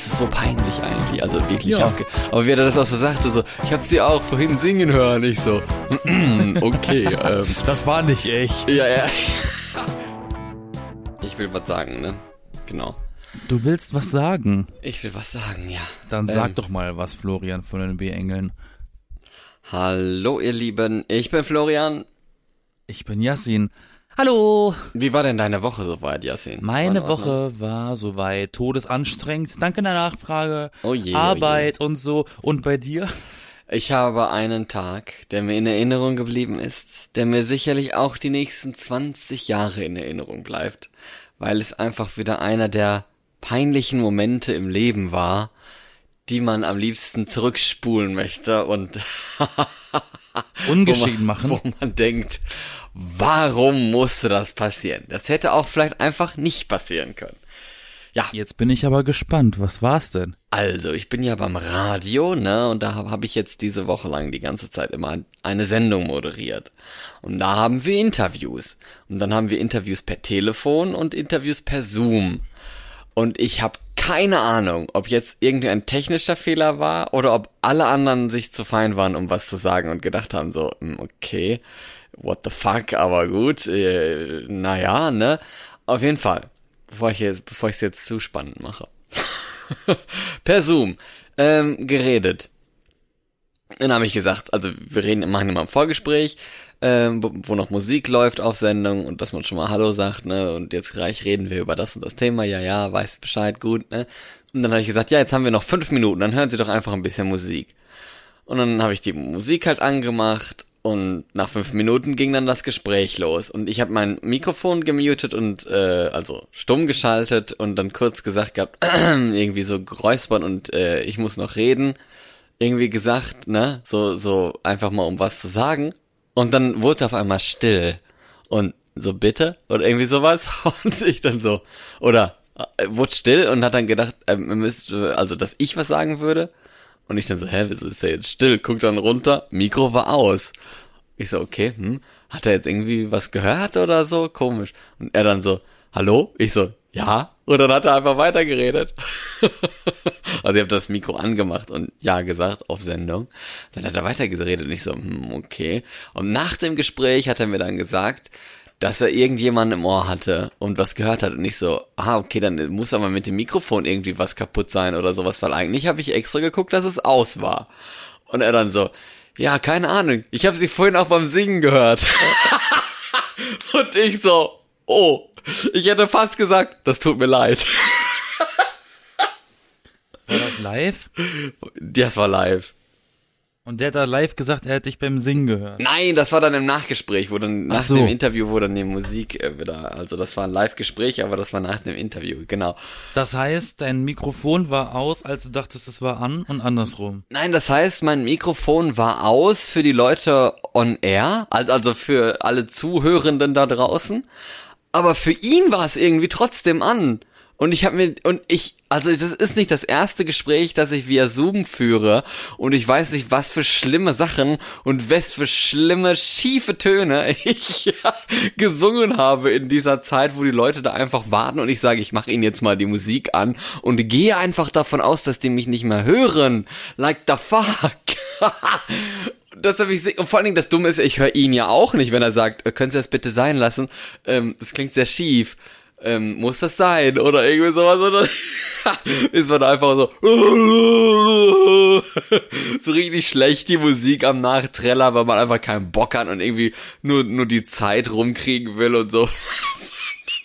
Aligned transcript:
es 0.00 0.06
ist 0.06 0.18
so 0.18 0.26
peinlich 0.28 0.80
eigentlich. 0.80 1.22
Also 1.22 1.40
wirklich. 1.40 1.64
Ja. 1.64 1.78
ich 1.98 2.06
aber 2.30 2.46
wie 2.46 2.50
er 2.50 2.56
das 2.56 2.78
auch 2.78 2.86
so 2.86 2.96
sagte, 2.96 3.30
so, 3.32 3.42
ich 3.64 3.72
hab's 3.72 3.88
dir 3.88 4.06
auch 4.06 4.22
vorhin 4.22 4.56
singen 4.58 4.92
hören. 4.92 5.24
Ich 5.24 5.40
so, 5.40 5.60
okay, 6.60 7.04
ähm, 7.06 7.46
Das 7.66 7.86
war 7.86 8.02
nicht 8.02 8.26
echt. 8.26 8.68
ja, 8.70 8.86
ja. 8.86 9.04
Ich 11.22 11.36
will 11.36 11.52
was 11.52 11.66
sagen, 11.68 12.00
ne? 12.00 12.14
Genau. 12.66 12.96
Du 13.48 13.64
willst 13.64 13.92
was 13.92 14.10
sagen? 14.10 14.66
Ich 14.82 15.02
will 15.02 15.14
was 15.14 15.32
sagen, 15.32 15.68
ja. 15.68 15.80
Dann 16.10 16.26
sag 16.28 16.50
Ähm. 16.50 16.54
doch 16.54 16.68
mal 16.68 16.96
was, 16.96 17.14
Florian 17.14 17.62
von 17.62 17.80
den 17.80 17.96
B-Engeln. 17.96 18.52
Hallo, 19.70 20.40
ihr 20.40 20.52
Lieben. 20.52 21.04
Ich 21.08 21.30
bin 21.30 21.44
Florian. 21.44 22.04
Ich 22.86 23.04
bin 23.04 23.20
Yassin. 23.20 23.70
Hallo! 24.20 24.74
Wie 24.94 25.12
war 25.12 25.22
denn 25.22 25.36
deine 25.36 25.62
Woche 25.62 25.84
soweit, 25.84 26.24
Yasin? 26.24 26.58
Meine 26.60 27.02
War? 27.02 27.08
Woche 27.08 27.60
war 27.60 27.94
soweit 27.94 28.52
todesanstrengend. 28.52 29.62
Danke 29.62 29.80
der 29.80 29.94
Nachfrage. 29.94 30.72
Oh 30.82 30.92
je, 30.92 31.02
oh 31.02 31.04
je. 31.04 31.14
Arbeit 31.14 31.80
und 31.80 31.94
so. 31.94 32.24
Und 32.42 32.62
bei 32.62 32.78
dir? 32.78 33.06
Ich 33.68 33.92
habe 33.92 34.30
einen 34.30 34.66
Tag, 34.66 35.28
der 35.30 35.42
mir 35.42 35.56
in 35.56 35.68
Erinnerung 35.68 36.16
geblieben 36.16 36.58
ist, 36.58 37.14
der 37.14 37.26
mir 37.26 37.44
sicherlich 37.44 37.94
auch 37.94 38.16
die 38.16 38.30
nächsten 38.30 38.74
20 38.74 39.46
Jahre 39.46 39.84
in 39.84 39.94
Erinnerung 39.94 40.42
bleibt, 40.42 40.90
weil 41.38 41.60
es 41.60 41.72
einfach 41.72 42.16
wieder 42.16 42.42
einer 42.42 42.68
der 42.68 43.04
peinlichen 43.40 44.00
Momente 44.00 44.52
im 44.52 44.68
Leben 44.68 45.12
war, 45.12 45.52
die 46.28 46.40
man 46.40 46.64
am 46.64 46.76
liebsten 46.76 47.28
zurückspulen 47.28 48.14
möchte 48.14 48.66
und 48.66 48.98
Ungeschehen 50.68 51.24
machen. 51.24 51.50
Wo 51.50 51.60
man 51.80 51.94
denkt, 51.94 52.40
warum 52.94 53.90
musste 53.90 54.28
das 54.28 54.52
passieren? 54.52 55.04
Das 55.08 55.28
hätte 55.28 55.52
auch 55.52 55.66
vielleicht 55.66 56.00
einfach 56.00 56.36
nicht 56.36 56.68
passieren 56.68 57.14
können. 57.14 57.36
Ja, 58.14 58.24
Jetzt 58.32 58.56
bin 58.56 58.70
ich 58.70 58.84
aber 58.86 59.04
gespannt. 59.04 59.60
Was 59.60 59.82
war's 59.82 60.10
denn? 60.10 60.34
also, 60.50 60.92
ich 60.92 61.08
bin 61.10 61.22
ja 61.22 61.36
beim 61.36 61.56
Radio, 61.56 62.34
ne, 62.34 62.70
und 62.70 62.82
da 62.82 62.94
habe 62.94 63.10
hab 63.10 63.22
ich 63.22 63.34
jetzt 63.34 63.60
diese 63.60 63.86
Woche 63.86 64.08
lang 64.08 64.32
die 64.32 64.40
ganze 64.40 64.70
Zeit 64.70 64.92
immer 64.92 65.18
eine 65.42 65.66
Sendung 65.66 66.06
moderiert. 66.06 66.72
Und 67.20 67.38
da 67.38 67.56
haben 67.56 67.84
wir 67.84 67.98
Interviews. 67.98 68.78
Und 69.08 69.18
dann 69.18 69.34
haben 69.34 69.50
wir 69.50 69.60
Interviews 69.60 70.02
per 70.02 70.22
Telefon 70.22 70.94
und 70.94 71.14
Interviews 71.14 71.62
per 71.62 71.82
Zoom. 71.82 72.40
Und 73.14 73.38
ich 73.38 73.60
habe 73.62 73.78
keine 73.94 74.40
Ahnung, 74.40 74.88
ob 74.94 75.08
jetzt 75.08 75.36
irgendwie 75.40 75.68
ein 75.68 75.84
technischer 75.84 76.36
Fehler 76.36 76.78
war 76.78 77.12
oder 77.12 77.34
ob 77.34 77.50
alle 77.60 77.86
anderen 77.86 78.30
sich 78.30 78.52
zu 78.52 78.64
fein 78.64 78.96
waren, 78.96 79.16
um 79.16 79.28
was 79.28 79.48
zu 79.48 79.56
sagen 79.56 79.90
und 79.90 80.02
gedacht 80.02 80.34
haben, 80.34 80.50
so, 80.50 80.70
hm, 80.80 80.98
okay, 80.98 81.60
what 82.22 82.40
the 82.44 82.50
fuck, 82.50 82.94
aber 82.94 83.28
gut, 83.28 83.66
äh, 83.66 84.44
naja, 84.48 85.10
ne. 85.10 85.40
Auf 85.86 86.02
jeden 86.02 86.16
Fall, 86.16 86.42
bevor 86.86 87.10
ich 87.10 87.20
jetzt, 87.20 87.44
bevor 87.44 87.68
ich 87.68 87.76
es 87.76 87.80
jetzt 87.80 88.06
zu 88.06 88.20
spannend 88.20 88.60
mache. 88.60 88.88
per 90.44 90.62
Zoom 90.62 90.96
ähm, 91.36 91.86
geredet. 91.86 92.50
Dann 93.78 93.92
habe 93.92 94.06
ich 94.06 94.12
gesagt, 94.12 94.52
also 94.52 94.70
wir 94.78 95.04
reden, 95.04 95.30
machen 95.30 95.48
immer 95.48 95.60
ein 95.60 95.68
Vorgespräch, 95.68 96.36
ähm, 96.80 97.22
wo, 97.22 97.54
noch 97.54 97.70
Musik 97.70 98.08
läuft 98.08 98.40
auf 98.40 98.56
Sendung 98.56 99.04
und 99.06 99.20
dass 99.20 99.32
man 99.32 99.44
schon 99.44 99.58
mal 99.58 99.68
Hallo 99.68 99.92
sagt, 99.92 100.26
ne? 100.26 100.54
Und 100.54 100.72
jetzt 100.72 100.92
gleich 100.92 101.24
reden 101.24 101.50
wir 101.50 101.60
über 101.60 101.76
das 101.76 101.96
und 101.96 102.04
das 102.04 102.16
Thema, 102.16 102.44
ja, 102.44 102.60
ja, 102.60 102.92
weiß 102.92 103.18
Bescheid, 103.18 103.60
gut, 103.60 103.90
ne? 103.90 104.06
Und 104.54 104.62
dann 104.62 104.70
habe 104.72 104.80
ich 104.80 104.86
gesagt, 104.86 105.10
ja, 105.10 105.18
jetzt 105.18 105.32
haben 105.32 105.44
wir 105.44 105.50
noch 105.50 105.62
fünf 105.62 105.90
Minuten, 105.90 106.20
dann 106.20 106.34
hören 106.34 106.50
Sie 106.50 106.56
doch 106.56 106.68
einfach 106.68 106.92
ein 106.92 107.02
bisschen 107.02 107.28
Musik. 107.28 107.74
Und 108.46 108.58
dann 108.58 108.82
habe 108.82 108.94
ich 108.94 109.02
die 109.02 109.12
Musik 109.12 109.66
halt 109.66 109.80
angemacht 109.80 110.64
und 110.88 111.26
nach 111.34 111.50
fünf 111.50 111.74
Minuten 111.74 112.16
ging 112.16 112.32
dann 112.32 112.46
das 112.46 112.62
Gespräch 112.62 113.18
los. 113.18 113.50
Und 113.50 113.68
ich 113.68 113.82
habe 113.82 113.92
mein 113.92 114.18
Mikrofon 114.22 114.84
gemutet 114.84 115.34
und 115.34 115.66
äh, 115.66 116.08
also 116.14 116.48
stumm 116.50 116.86
geschaltet 116.86 117.52
und 117.52 117.76
dann 117.76 117.92
kurz 117.92 118.22
gesagt 118.22 118.54
gehabt, 118.54 118.82
irgendwie 119.04 119.64
so 119.64 119.84
geräuspert 119.84 120.42
und 120.42 120.72
äh, 120.72 121.02
ich 121.02 121.18
muss 121.18 121.36
noch 121.36 121.56
reden. 121.56 121.92
Irgendwie 122.58 122.88
gesagt, 122.88 123.48
ne? 123.48 123.82
So, 123.84 124.16
so 124.16 124.58
einfach 124.62 124.90
mal 124.90 125.02
um 125.02 125.18
was 125.18 125.42
zu 125.42 125.48
sagen. 125.48 125.90
Und 126.32 126.54
dann 126.54 126.82
wurde 126.82 127.04
auf 127.04 127.12
einmal 127.12 127.40
still. 127.40 127.98
Und 128.48 128.72
so 128.94 129.12
bitte? 129.12 129.58
Oder 129.68 129.86
irgendwie 129.86 130.06
sowas. 130.06 130.48
Und 130.84 131.02
ich 131.02 131.20
dann 131.20 131.38
so, 131.38 131.60
oder 132.00 132.38
äh, 132.78 132.86
wurde 132.88 133.14
still 133.14 133.48
und 133.48 133.62
hat 133.62 133.74
dann 133.74 133.86
gedacht, 133.86 134.14
ihr 134.26 134.38
müsst, 134.38 134.90
äh, 134.90 135.10
also 135.10 135.36
dass 135.36 135.54
ich 135.58 135.76
was 135.76 135.88
sagen 135.88 136.20
würde. 136.20 136.48
Und 137.08 137.16
ich 137.16 137.26
dann 137.26 137.38
so, 137.38 137.46
hä, 137.46 137.66
wieso 137.68 137.88
ist 137.88 138.02
der 138.02 138.10
jetzt 138.10 138.28
still? 138.28 138.58
Guck 138.58 138.78
dann 138.80 138.98
runter, 138.98 139.46
Mikro 139.50 139.92
war 139.92 140.12
aus. 140.12 140.52
Ich 141.16 141.30
so, 141.30 141.40
okay, 141.40 141.72
hm, 141.74 142.00
hat 142.28 142.46
er 142.46 142.52
jetzt 142.52 142.66
irgendwie 142.66 143.10
was 143.10 143.30
gehört 143.30 143.76
oder 143.76 144.04
so? 144.04 144.28
Komisch. 144.28 144.72
Und 144.98 145.14
er 145.14 145.24
dann 145.24 145.42
so, 145.42 145.60
hallo? 145.92 146.34
Ich 146.38 146.52
so, 146.52 146.72
ja. 146.92 147.34
Und 147.44 147.58
dann 147.58 147.72
hat 147.72 147.86
er 147.86 147.96
einfach 147.96 148.18
weitergeredet. 148.18 148.94
also 150.42 150.56
ich 150.56 150.60
habe 150.60 150.68
das 150.68 150.90
Mikro 150.90 151.16
angemacht 151.16 151.70
und 151.70 151.92
ja 152.00 152.20
gesagt 152.20 152.68
auf 152.68 152.82
Sendung. 152.82 153.28
Dann 153.72 153.84
hat 153.84 153.94
er 153.94 154.04
weitergeredet 154.04 154.66
und 154.66 154.72
ich 154.72 154.82
so, 154.82 154.92
hm, 154.92 155.32
okay. 155.32 155.82
Und 156.14 156.30
nach 156.30 156.56
dem 156.56 156.76
Gespräch 156.76 157.28
hat 157.28 157.40
er 157.40 157.46
mir 157.46 157.58
dann 157.58 157.78
gesagt, 157.78 158.30
dass 158.80 159.00
er 159.00 159.08
irgendjemanden 159.08 159.80
im 159.80 159.84
Ohr 159.84 160.06
hatte 160.06 160.52
und 160.58 160.78
was 160.78 160.94
gehört 160.94 161.22
hat 161.22 161.32
und 161.32 161.44
ich 161.44 161.56
so, 161.56 161.84
ah, 161.96 162.16
okay, 162.16 162.38
dann 162.38 162.68
muss 162.68 162.94
aber 162.94 163.08
mit 163.08 163.26
dem 163.26 163.36
Mikrofon 163.36 163.84
irgendwie 163.84 164.18
was 164.18 164.36
kaputt 164.36 164.70
sein 164.70 164.94
oder 164.94 165.14
sowas, 165.14 165.42
weil 165.42 165.52
eigentlich 165.52 165.86
habe 165.86 166.00
ich 166.00 166.14
extra 166.14 166.38
geguckt, 166.40 166.72
dass 166.72 166.84
es 166.84 166.98
aus 166.98 167.40
war. 167.40 167.68
Und 168.26 168.40
er 168.40 168.52
dann 168.52 168.70
so, 168.70 168.90
ja, 169.36 169.58
keine 169.58 169.88
Ahnung, 169.88 170.24
ich 170.30 170.46
habe 170.46 170.56
sie 170.56 170.68
vorhin 170.68 170.96
auch 170.96 171.08
beim 171.08 171.26
Singen 171.26 171.60
gehört. 171.60 172.06
und 173.72 173.96
ich 173.96 174.20
so, 174.20 174.60
oh, 174.86 175.28
ich 175.72 175.86
hätte 175.86 176.06
fast 176.06 176.36
gesagt, 176.36 176.76
das 176.84 177.00
tut 177.00 177.18
mir 177.18 177.26
leid. 177.26 177.66
War 180.26 180.38
das 180.38 180.58
live? 180.58 181.10
Das 181.80 182.16
war 182.16 182.28
live. 182.28 182.74
Und 183.68 183.80
der 183.82 183.88
hat 183.88 183.96
da 183.96 184.04
live 184.04 184.34
gesagt, 184.34 184.64
er 184.64 184.76
hätte 184.76 184.88
dich 184.88 184.98
beim 184.98 185.18
Singen 185.18 185.46
gehört. 185.46 185.78
Nein, 185.78 186.14
das 186.14 186.32
war 186.32 186.40
dann 186.40 186.54
im 186.54 186.64
Nachgespräch, 186.64 187.30
wo 187.30 187.36
dann 187.36 187.66
nach 187.66 187.82
so. 187.82 187.96
dem 187.96 188.06
Interview, 188.08 188.48
wo 188.48 188.58
dann 188.58 188.74
die 188.74 188.82
Musik 188.82 189.42
äh, 189.44 189.58
wieder, 189.58 189.92
also 189.94 190.16
das 190.16 190.34
war 190.38 190.44
ein 190.44 190.52
Live-Gespräch, 190.54 191.22
aber 191.22 191.36
das 191.36 191.52
war 191.52 191.60
nach 191.60 191.80
dem 191.80 191.94
Interview, 191.94 192.38
genau. 192.48 192.76
Das 193.12 193.34
heißt, 193.34 193.82
dein 193.82 194.04
Mikrofon 194.04 194.70
war 194.70 194.94
aus, 194.94 195.22
als 195.22 195.42
du 195.42 195.50
dachtest, 195.50 195.86
es 195.86 196.00
war 196.00 196.22
an 196.22 196.44
und 196.48 196.62
andersrum. 196.62 197.24
Nein, 197.28 197.52
das 197.52 197.68
heißt, 197.68 198.02
mein 198.04 198.24
Mikrofon 198.24 198.96
war 198.96 199.24
aus 199.24 199.68
für 199.68 199.82
die 199.82 199.92
Leute 199.92 200.54
on 200.72 200.96
air, 201.02 201.46
al- 201.50 201.70
also 201.70 201.92
für 201.92 202.38
alle 202.40 202.64
Zuhörenden 202.66 203.52
da 203.52 203.66
draußen. 203.66 204.24
Aber 204.92 205.14
für 205.14 205.32
ihn 205.32 205.70
war 205.70 205.84
es 205.84 205.96
irgendwie 205.96 206.28
trotzdem 206.28 206.80
an. 206.80 207.20
Und 207.58 207.72
ich 207.72 207.84
habe 207.84 207.96
mir 207.96 208.14
und 208.22 208.40
ich 208.48 208.76
also 208.88 209.10
das 209.10 209.32
ist 209.32 209.56
nicht 209.56 209.70
das 209.70 209.84
erste 209.84 210.24
Gespräch, 210.24 210.72
das 210.72 210.92
ich 210.92 211.08
via 211.08 211.28
Zoom 211.28 211.66
führe 211.66 212.24
und 212.56 212.72
ich 212.72 212.88
weiß 212.88 213.12
nicht, 213.12 213.30
was 213.30 213.52
für 213.52 213.62
schlimme 213.62 214.14
Sachen 214.14 214.56
und 214.82 215.10
was 215.10 215.34
für 215.34 215.46
schlimme 215.46 216.16
schiefe 216.16 216.78
Töne 216.78 217.36
ich 217.44 217.94
gesungen 218.56 219.18
habe 219.18 219.50
in 219.50 219.68
dieser 219.68 220.00
Zeit, 220.00 220.36
wo 220.36 220.44
die 220.44 220.50
Leute 220.50 220.80
da 220.80 220.92
einfach 220.92 221.30
warten 221.30 221.60
und 221.60 221.68
ich 221.68 221.80
sage, 221.80 222.00
ich 222.00 222.12
mache 222.12 222.30
ihnen 222.30 222.42
jetzt 222.42 222.62
mal 222.62 222.76
die 222.76 222.86
Musik 222.86 223.34
an 223.34 223.56
und 223.82 224.08
gehe 224.08 224.36
einfach 224.36 224.70
davon 224.70 225.00
aus, 225.00 225.22
dass 225.22 225.38
die 225.38 225.50
mich 225.50 225.66
nicht 225.66 225.84
mehr 225.84 226.04
hören. 226.04 226.66
Like 226.96 227.20
the 227.26 227.34
fuck. 227.36 227.64
Das 229.60 229.80
habe 229.80 229.92
ich 229.92 230.18
und 230.18 230.28
vor 230.28 230.38
allen 230.38 230.44
Dingen 230.44 230.54
das 230.54 230.68
Dumme 230.68 230.88
ist, 230.88 231.00
ich 231.00 231.18
höre 231.18 231.34
ihn 231.34 231.52
ja 231.52 231.66
auch 231.66 231.92
nicht, 231.94 232.12
wenn 232.12 232.22
er 232.22 232.30
sagt, 232.30 232.64
äh, 232.64 232.70
können 232.70 232.92
Sie 232.92 232.98
das 232.98 233.08
bitte 233.08 233.32
sein 233.32 233.56
lassen? 233.56 233.88
Ähm, 234.24 234.54
das 234.60 234.72
klingt 234.72 234.94
sehr 234.94 235.06
schief. 235.06 235.56
Ähm, 236.00 236.36
muss 236.36 236.60
das 236.60 236.76
sein? 236.76 237.18
Oder 237.18 237.44
irgendwie 237.48 237.72
sowas, 237.72 237.98
oder? 237.98 238.28
ist 239.32 239.50
man 239.50 239.62
einfach 239.62 239.96
so, 239.96 240.10
so 242.82 242.92
richtig 242.92 243.28
schlecht 243.28 243.68
die 243.68 243.76
Musik 243.78 244.24
am 244.24 244.40
Nachtreller, 244.40 245.14
weil 245.14 245.24
man 245.24 245.38
einfach 245.38 245.60
keinen 245.60 245.90
Bock 245.90 246.14
hat 246.14 246.28
und 246.28 246.40
irgendwie 246.40 246.72
nur, 247.02 247.24
nur 247.24 247.46
die 247.46 247.66
Zeit 247.66 248.10
rumkriegen 248.10 248.78
will 248.78 248.94
und 248.94 249.10
so. 249.10 249.28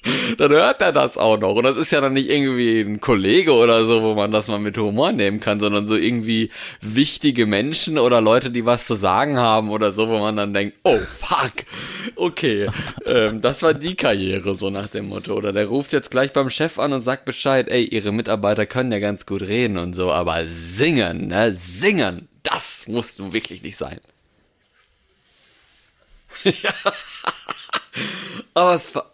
dann 0.38 0.52
hört 0.52 0.82
er 0.82 0.92
das 0.92 1.18
auch 1.18 1.40
noch. 1.40 1.56
Und 1.56 1.64
das 1.64 1.78
ist 1.78 1.92
ja 1.92 2.02
dann 2.02 2.14
nicht 2.14 2.30
irgendwie 2.30 2.82
ein 2.82 3.00
Kollege 3.00 3.54
oder 3.54 3.86
so, 3.86 4.02
wo 4.02 4.14
man 4.16 4.32
das 4.32 4.48
mal 4.48 4.60
mit 4.60 4.78
Humor 4.78 5.12
nehmen 5.12 5.40
kann, 5.40 5.60
sondern 5.60 5.88
so 5.88 5.96
irgendwie 5.96 6.50
wichtige 6.82 7.46
Menschen 7.46 7.98
oder 7.98 8.22
Leute, 8.22 8.52
die 8.52 8.66
was 8.66 8.88
zu 8.88 8.96
sagen 8.96 9.38
haben 9.38 9.70
oder 9.70 9.92
so, 9.92 10.10
wo 10.10 10.20
man 10.20 10.36
dann 10.36 10.54
denkt, 10.54 10.78
oh 10.84 10.98
fuck, 10.98 11.66
okay, 12.16 12.70
ähm, 13.06 13.42
das 13.42 13.64
war 13.64 13.74
die 13.74 13.96
Karriere, 13.96 14.56
so 14.56 14.70
nach 14.70 14.88
dem 14.88 15.10
Motto. 15.10 15.34
Oder 15.34 15.54
der 15.54 15.68
ruft 15.68 15.94
jetzt 15.94 16.12
gleich 16.12 16.34
beim 16.34 16.50
Chef 16.50 16.80
an 16.80 16.94
und 16.94 17.02
sagt 17.02 17.26
Bescheid, 17.26 17.68
ey, 17.70 17.84
ihre 17.84 18.12
Mitarbeiter 18.12 18.66
können 18.66 18.92
ja 18.92 19.00
ganz 19.00 19.26
gut 19.26 19.42
reden 19.44 19.78
und 19.78 19.94
so, 19.94 20.12
aber 20.12 20.46
singen, 20.48 21.28
ne, 21.28 21.54
singen, 21.56 22.28
das 22.44 22.88
musst 22.88 23.20
du 23.20 23.32
wirklich 23.34 23.64
nicht 23.64 23.78
sein. 23.78 24.00
ja. 26.44 26.74
Aber 28.54 28.74
es 28.74 28.94
war, 28.96 29.13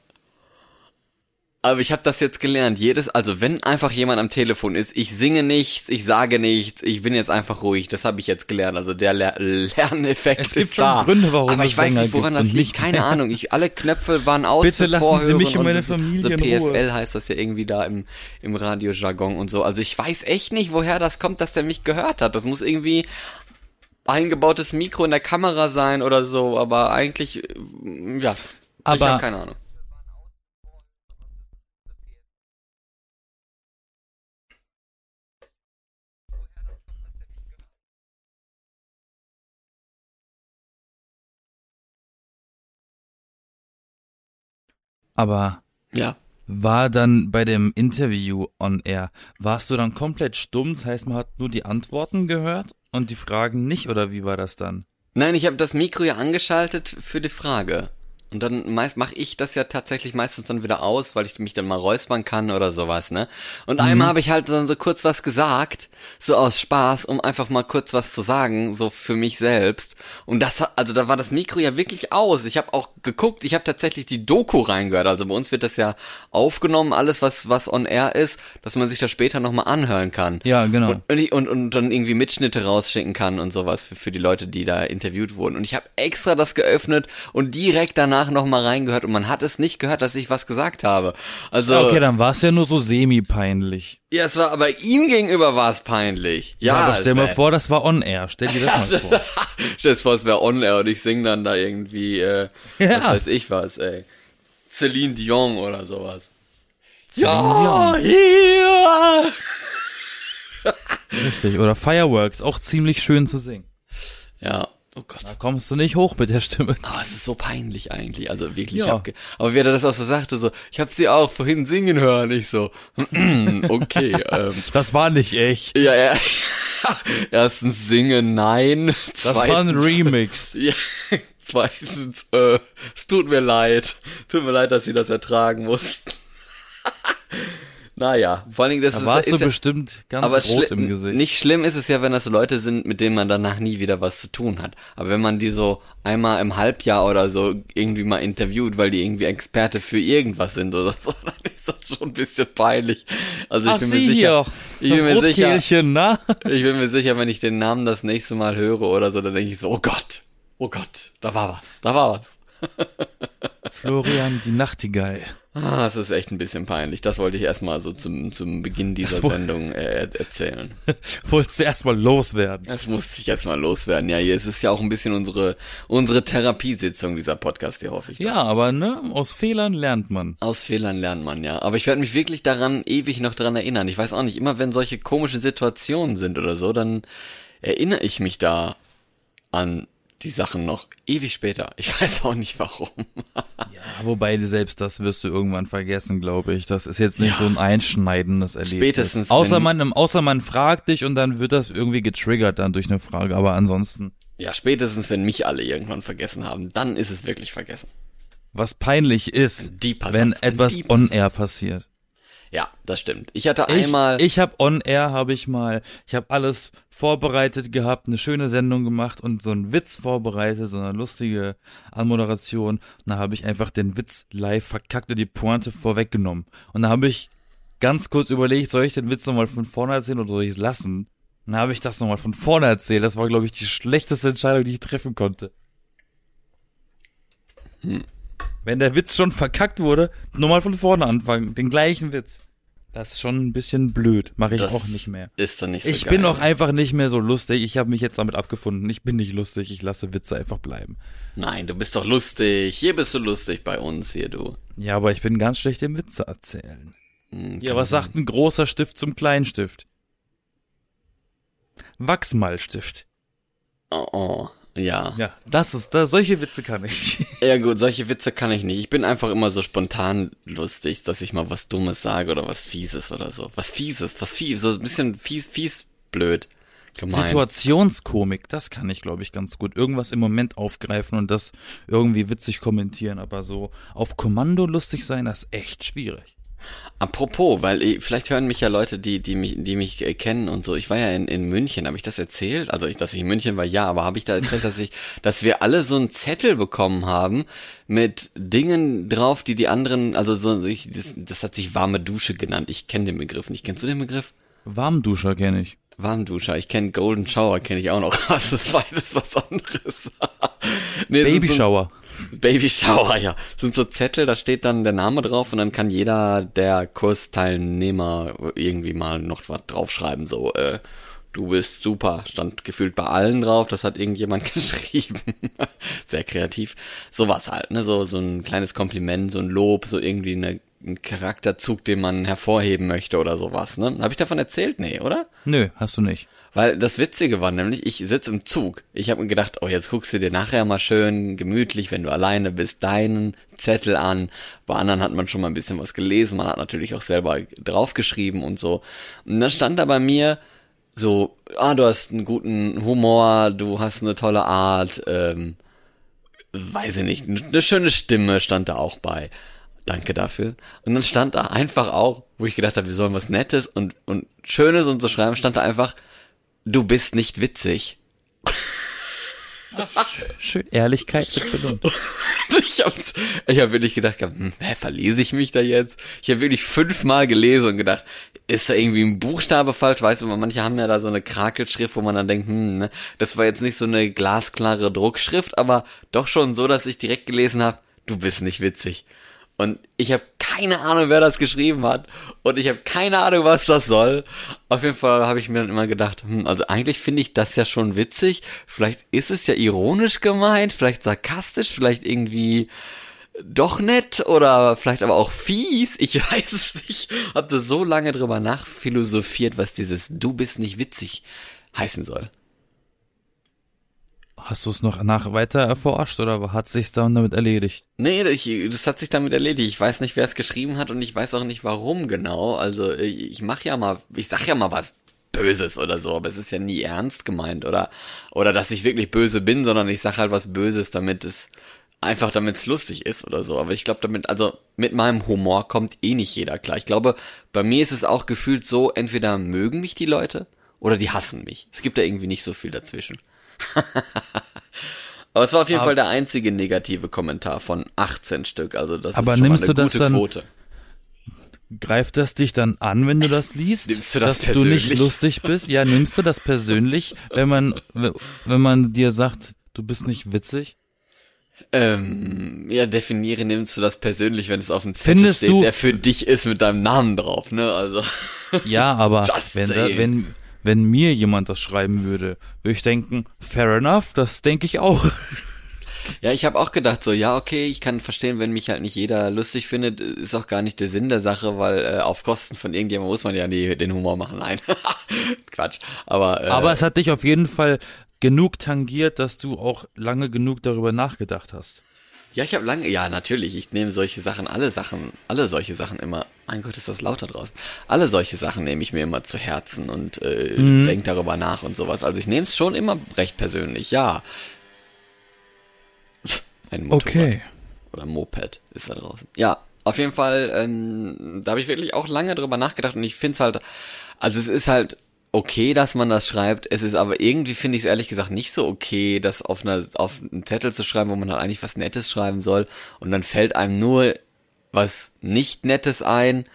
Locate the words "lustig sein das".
284.66-285.44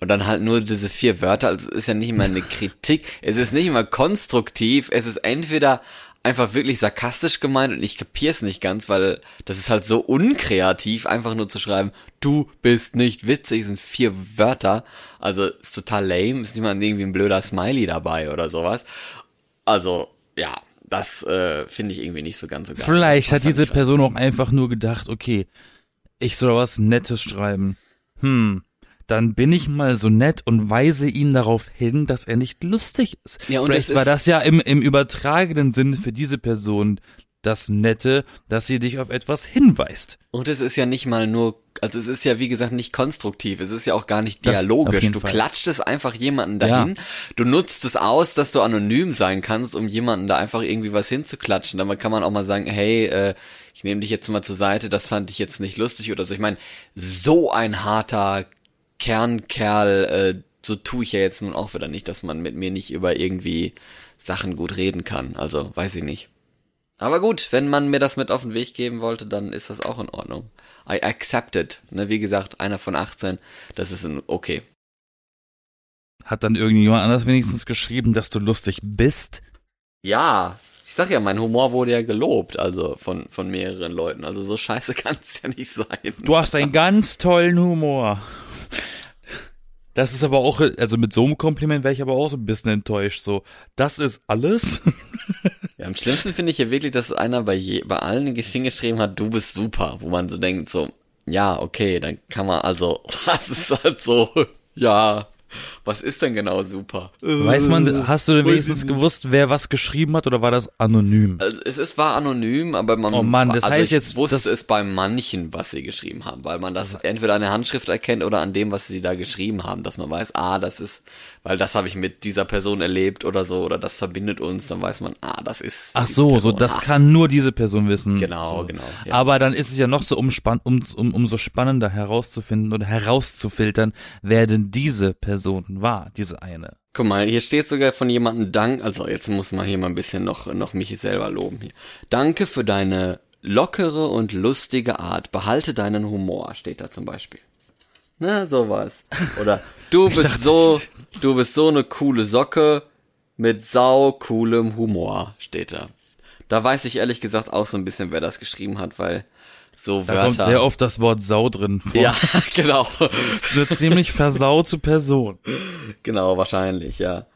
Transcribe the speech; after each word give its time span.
und 0.00 0.08
dann 0.08 0.26
halt 0.26 0.42
nur 0.42 0.60
diese 0.60 0.88
vier 0.88 1.20
Wörter, 1.20 1.48
also 1.48 1.68
es 1.70 1.74
ist 1.76 1.88
ja 1.88 1.94
nicht 1.94 2.08
immer 2.08 2.24
eine 2.24 2.42
Kritik, 2.42 3.04
es 3.22 3.36
ist 3.36 3.52
nicht 3.52 3.66
immer 3.66 3.84
konstruktiv, 3.84 4.88
es 4.90 5.06
ist 5.06 5.18
entweder 5.18 5.80
einfach 6.24 6.54
wirklich 6.54 6.78
sarkastisch 6.78 7.38
gemeint 7.38 7.74
und 7.74 7.82
ich 7.82 7.98
kapier's 7.98 8.42
nicht 8.42 8.60
ganz, 8.60 8.88
weil 8.88 9.20
das 9.44 9.58
ist 9.58 9.70
halt 9.70 9.84
so 9.84 10.00
unkreativ, 10.00 11.06
einfach 11.06 11.34
nur 11.34 11.48
zu 11.48 11.58
schreiben, 11.58 11.92
du 12.20 12.50
bist 12.62 12.96
nicht 12.96 13.26
witzig, 13.26 13.66
sind 13.66 13.78
vier 13.78 14.12
Wörter, 14.36 14.84
also 15.24 15.46
ist 15.46 15.74
total 15.74 16.06
lame, 16.06 16.42
ist 16.42 16.56
mal 16.60 16.80
irgendwie 16.80 17.02
ein 17.04 17.12
blöder 17.12 17.40
Smiley 17.42 17.86
dabei 17.86 18.30
oder 18.30 18.48
sowas. 18.48 18.84
Also, 19.64 20.08
ja, 20.36 20.54
das 20.82 21.22
äh, 21.22 21.66
finde 21.66 21.94
ich 21.94 22.00
irgendwie 22.02 22.22
nicht 22.22 22.36
so 22.36 22.46
ganz 22.46 22.68
so 22.68 22.74
geil. 22.74 22.84
Vielleicht 22.84 23.32
hat 23.32 23.42
passt 23.42 23.46
diese. 23.58 23.66
Person 23.66 24.00
auch 24.02 24.14
einfach 24.14 24.50
nur 24.52 24.68
gedacht, 24.68 25.08
okay, 25.08 25.46
ich 26.18 26.36
soll 26.36 26.54
was 26.54 26.78
Nettes 26.78 27.22
schreiben. 27.22 27.76
Hm, 28.20 28.62
dann 29.06 29.34
bin 29.34 29.52
ich 29.52 29.68
mal 29.68 29.96
so 29.96 30.10
nett 30.10 30.42
und 30.44 30.68
weise 30.70 31.08
ihn 31.08 31.32
darauf 31.34 31.68
hin, 31.74 32.06
dass 32.06 32.26
er 32.26 32.36
nicht 32.36 32.62
lustig 32.62 33.16
ist. 33.24 33.38
Ja, 33.48 33.60
und 33.60 33.66
Vielleicht 33.66 33.88
es 33.88 33.94
war 33.94 34.02
ist- 34.02 34.08
das 34.08 34.26
ja 34.26 34.40
im, 34.40 34.60
im 34.60 34.82
übertragenen 34.82 35.72
Sinn 35.74 35.94
für 35.94 36.12
diese 36.12 36.38
Person 36.38 37.00
das 37.42 37.68
Nette, 37.68 38.24
dass 38.48 38.66
sie 38.66 38.78
dich 38.78 38.98
auf 38.98 39.10
etwas 39.10 39.44
hinweist. 39.44 40.18
Und 40.30 40.48
es 40.48 40.60
ist 40.60 40.76
ja 40.76 40.86
nicht 40.86 41.06
mal 41.06 41.26
nur, 41.26 41.62
also 41.80 41.98
es 41.98 42.06
ist 42.06 42.24
ja 42.24 42.38
wie 42.38 42.48
gesagt 42.48 42.72
nicht 42.72 42.92
konstruktiv, 42.92 43.60
es 43.60 43.70
ist 43.70 43.84
ja 43.84 43.94
auch 43.94 44.06
gar 44.06 44.22
nicht 44.22 44.44
dialogisch. 44.44 45.10
Du 45.10 45.20
Fall. 45.20 45.30
klatscht 45.30 45.66
es 45.66 45.80
einfach 45.80 46.14
jemanden 46.14 46.58
dahin, 46.58 46.94
du 47.36 47.44
nutzt 47.44 47.84
es 47.84 47.96
aus, 47.96 48.34
dass 48.34 48.52
du 48.52 48.60
anonym 48.60 49.14
sein 49.14 49.40
kannst, 49.40 49.74
um 49.74 49.88
jemanden 49.88 50.26
da 50.26 50.36
einfach 50.36 50.62
irgendwie 50.62 50.92
was 50.92 51.08
hinzuklatschen. 51.08 51.78
Dann 51.78 51.98
kann 51.98 52.12
man 52.12 52.22
auch 52.22 52.30
mal 52.30 52.44
sagen, 52.44 52.66
hey, 52.66 53.06
äh, 53.06 53.34
ich 53.74 53.84
nehme 53.84 54.00
dich 54.00 54.10
jetzt 54.10 54.28
mal 54.28 54.42
zur 54.42 54.56
Seite, 54.56 54.88
das 54.88 55.08
fand 55.08 55.30
ich 55.30 55.38
jetzt 55.38 55.60
nicht 55.60 55.76
lustig 55.76 56.12
oder 56.12 56.24
so. 56.24 56.34
Ich 56.34 56.40
meine, 56.40 56.56
so 56.94 57.50
ein 57.50 57.84
harter 57.84 58.46
Kernkerl, 58.98 60.04
äh, 60.04 60.42
so 60.62 60.76
tue 60.76 61.04
ich 61.04 61.12
ja 61.12 61.20
jetzt 61.20 61.42
nun 61.42 61.54
auch 61.54 61.74
wieder 61.74 61.88
nicht, 61.88 62.08
dass 62.08 62.22
man 62.22 62.40
mit 62.40 62.54
mir 62.54 62.70
nicht 62.70 62.92
über 62.92 63.18
irgendwie 63.18 63.74
Sachen 64.16 64.56
gut 64.56 64.76
reden 64.76 65.04
kann. 65.04 65.36
Also, 65.36 65.72
weiß 65.74 65.96
ich 65.96 66.04
nicht. 66.04 66.28
Aber 66.98 67.20
gut, 67.20 67.48
wenn 67.50 67.68
man 67.68 67.88
mir 67.88 67.98
das 67.98 68.16
mit 68.16 68.30
auf 68.30 68.42
den 68.42 68.54
Weg 68.54 68.74
geben 68.74 69.00
wollte, 69.00 69.26
dann 69.26 69.52
ist 69.52 69.68
das 69.68 69.80
auch 69.80 69.98
in 69.98 70.08
Ordnung. 70.08 70.48
I 70.88 71.02
accept 71.02 71.56
it. 71.56 71.80
Ne, 71.90 72.08
wie 72.08 72.18
gesagt, 72.18 72.60
einer 72.60 72.78
von 72.78 72.94
18, 72.94 73.38
das 73.74 73.90
ist 73.90 74.04
in, 74.04 74.22
okay. 74.26 74.62
Hat 76.24 76.42
dann 76.42 76.56
irgendjemand 76.56 77.02
anders 77.02 77.26
wenigstens 77.26 77.66
geschrieben, 77.66 78.14
dass 78.14 78.30
du 78.30 78.38
lustig 78.38 78.78
bist? 78.82 79.42
Ja, 80.02 80.58
ich 80.86 80.94
sag 80.94 81.10
ja, 81.10 81.18
mein 81.20 81.40
Humor 81.40 81.72
wurde 81.72 81.92
ja 81.92 82.02
gelobt, 82.02 82.58
also 82.58 82.96
von, 82.98 83.26
von 83.28 83.50
mehreren 83.50 83.92
Leuten. 83.92 84.24
Also 84.24 84.42
so 84.42 84.56
scheiße 84.56 84.94
kann 84.94 85.16
es 85.22 85.42
ja 85.42 85.48
nicht 85.48 85.72
sein. 85.72 86.14
Du 86.22 86.36
hast 86.36 86.54
einen 86.54 86.72
ganz 86.72 87.18
tollen 87.18 87.58
Humor. 87.58 88.22
Das 89.94 90.12
ist 90.12 90.24
aber 90.24 90.38
auch, 90.38 90.60
also 90.60 90.96
mit 90.96 91.12
so 91.12 91.24
einem 91.24 91.38
Kompliment 91.38 91.84
wäre 91.84 91.94
ich 91.94 92.02
aber 92.02 92.12
auch 92.12 92.28
so 92.28 92.36
ein 92.36 92.44
bisschen 92.44 92.70
enttäuscht. 92.70 93.22
So, 93.22 93.42
das 93.76 93.98
ist 93.98 94.22
alles? 94.26 94.82
Ja, 95.76 95.86
am 95.86 95.96
schlimmsten 95.96 96.32
finde 96.32 96.52
ich 96.52 96.58
ja 96.58 96.70
wirklich, 96.70 96.92
dass 96.92 97.12
einer 97.12 97.42
bei, 97.42 97.54
je, 97.54 97.82
bei 97.84 97.96
allen 97.96 98.34
hingeschrieben 98.36 99.00
hat, 99.00 99.18
du 99.18 99.30
bist 99.30 99.54
super, 99.54 99.96
wo 100.00 100.08
man 100.08 100.28
so 100.28 100.36
denkt, 100.38 100.68
so, 100.68 100.88
ja, 101.26 101.58
okay, 101.60 101.98
dann 101.98 102.18
kann 102.28 102.46
man, 102.46 102.60
also, 102.60 103.00
das 103.26 103.48
ist 103.48 103.82
halt 103.82 104.00
so, 104.00 104.30
ja, 104.74 105.26
was 105.84 106.00
ist 106.00 106.22
denn 106.22 106.34
genau 106.34 106.62
super? 106.62 107.12
Weiß 107.20 107.68
man, 107.68 108.08
hast 108.08 108.28
du 108.28 108.34
denn 108.34 108.46
wenigstens 108.46 108.86
gewusst, 108.86 109.30
wer 109.30 109.50
was 109.50 109.68
geschrieben 109.68 110.16
hat 110.16 110.26
oder 110.26 110.42
war 110.42 110.50
das 110.50 110.68
anonym? 110.78 111.38
Also 111.40 111.58
es 111.64 111.78
ist 111.78 111.98
war 111.98 112.16
anonym, 112.16 112.74
aber 112.74 112.96
man 112.96 113.14
Oh 113.14 113.22
Mann, 113.22 113.48
das 113.48 113.64
also 113.64 113.74
heißt 113.74 113.84
ich 113.84 113.90
jetzt, 113.90 114.16
wusste 114.16 114.48
es 114.50 114.64
bei 114.64 114.82
manchen, 114.82 115.52
was 115.52 115.70
sie 115.70 115.82
geschrieben 115.82 116.24
haben, 116.24 116.44
weil 116.44 116.58
man 116.58 116.74
das 116.74 116.94
entweder 116.94 117.34
an 117.34 117.40
der 117.40 117.52
Handschrift 117.52 117.88
erkennt 117.88 118.24
oder 118.24 118.40
an 118.40 118.52
dem, 118.52 118.70
was 118.70 118.86
sie 118.86 119.00
da 119.00 119.14
geschrieben 119.14 119.64
haben, 119.64 119.82
dass 119.82 119.98
man 119.98 120.10
weiß, 120.10 120.34
ah, 120.34 120.58
das 120.58 120.80
ist, 120.80 121.02
weil 121.42 121.58
das 121.58 121.74
habe 121.74 121.88
ich 121.88 121.96
mit 121.96 122.24
dieser 122.24 122.44
Person 122.44 122.80
erlebt 122.80 123.24
oder 123.24 123.44
so 123.44 123.62
oder 123.62 123.78
das 123.78 123.96
verbindet 123.96 124.40
uns, 124.40 124.66
dann 124.66 124.80
weiß 124.80 125.00
man, 125.00 125.14
ah, 125.20 125.40
das 125.44 125.60
ist 125.60 125.90
Ach 125.94 126.06
so, 126.06 126.38
so 126.38 126.52
das 126.52 126.76
ah, 126.76 126.80
kann 126.80 127.12
nur 127.12 127.28
diese 127.28 127.52
Person 127.52 127.88
wissen. 127.88 128.18
Genau, 128.18 128.60
so. 128.60 128.66
genau, 128.66 128.82
ja. 129.04 129.14
Aber 129.14 129.38
dann 129.38 129.52
ist 129.52 129.70
es 129.70 129.78
ja 129.78 129.86
noch 129.86 130.02
so 130.02 130.16
umspann 130.16 130.60
um, 130.64 130.82
um, 130.96 131.14
umso 131.14 131.36
spannender 131.36 131.90
herauszufinden 131.90 132.72
oder 132.72 132.86
herauszufiltern, 132.86 133.92
wer 134.22 134.46
denn 134.46 134.70
diese 134.70 135.14
Person 135.14 135.43
war, 135.44 136.10
diese 136.16 136.42
eine. 136.42 136.76
Guck 136.92 137.06
mal, 137.06 137.26
hier 137.26 137.40
steht 137.40 137.68
sogar 137.68 137.92
von 137.92 138.08
jemandem 138.08 138.52
Dank, 138.52 138.84
also 138.84 139.08
jetzt 139.08 139.28
muss 139.28 139.52
man 139.52 139.66
hier 139.66 139.78
mal 139.78 139.88
ein 139.88 139.94
bisschen 139.94 140.24
noch, 140.24 140.52
noch 140.52 140.74
mich 140.74 140.96
selber 141.00 141.30
loben 141.30 141.58
hier. 141.60 141.72
Danke 142.08 142.46
für 142.46 142.64
deine 142.64 143.20
lockere 143.42 144.08
und 144.08 144.32
lustige 144.32 145.00
Art. 145.00 145.30
Behalte 145.32 145.74
deinen 145.74 146.06
Humor, 146.06 146.54
steht 146.54 146.80
da 146.80 146.90
zum 146.90 147.04
Beispiel. 147.04 147.40
Na, 148.18 148.46
sowas. 148.46 149.04
Oder 149.40 149.62
du 149.90 150.08
bist 150.08 150.42
so, 150.42 150.80
du 151.20 151.34
bist 151.34 151.54
so 151.54 151.68
eine 151.68 151.84
coole 151.84 152.24
Socke 152.24 152.82
mit 153.36 153.66
sau 153.66 154.12
coolem 154.12 154.76
Humor, 154.76 155.34
steht 155.38 155.72
da. 155.72 155.88
Da 156.48 156.62
weiß 156.62 156.84
ich 156.84 156.96
ehrlich 156.96 157.20
gesagt 157.20 157.52
auch 157.52 157.66
so 157.66 157.76
ein 157.76 157.84
bisschen, 157.84 158.12
wer 158.12 158.20
das 158.20 158.38
geschrieben 158.38 158.78
hat, 158.78 158.98
weil 158.98 159.24
so 159.76 160.02
Da 160.06 160.24
kommt 160.24 160.38
Wörter. 160.38 160.50
sehr 160.50 160.62
oft 160.62 160.80
das 160.80 161.00
Wort 161.00 161.22
Sau 161.22 161.48
drin 161.48 161.80
vor. 161.80 162.00
ja, 162.00 162.14
genau. 162.54 162.86
Eine 162.98 163.68
ziemlich 163.68 164.12
versaute 164.12 164.78
Person. 164.78 165.38
Genau, 166.02 166.36
wahrscheinlich, 166.36 166.98
ja. 166.98 167.26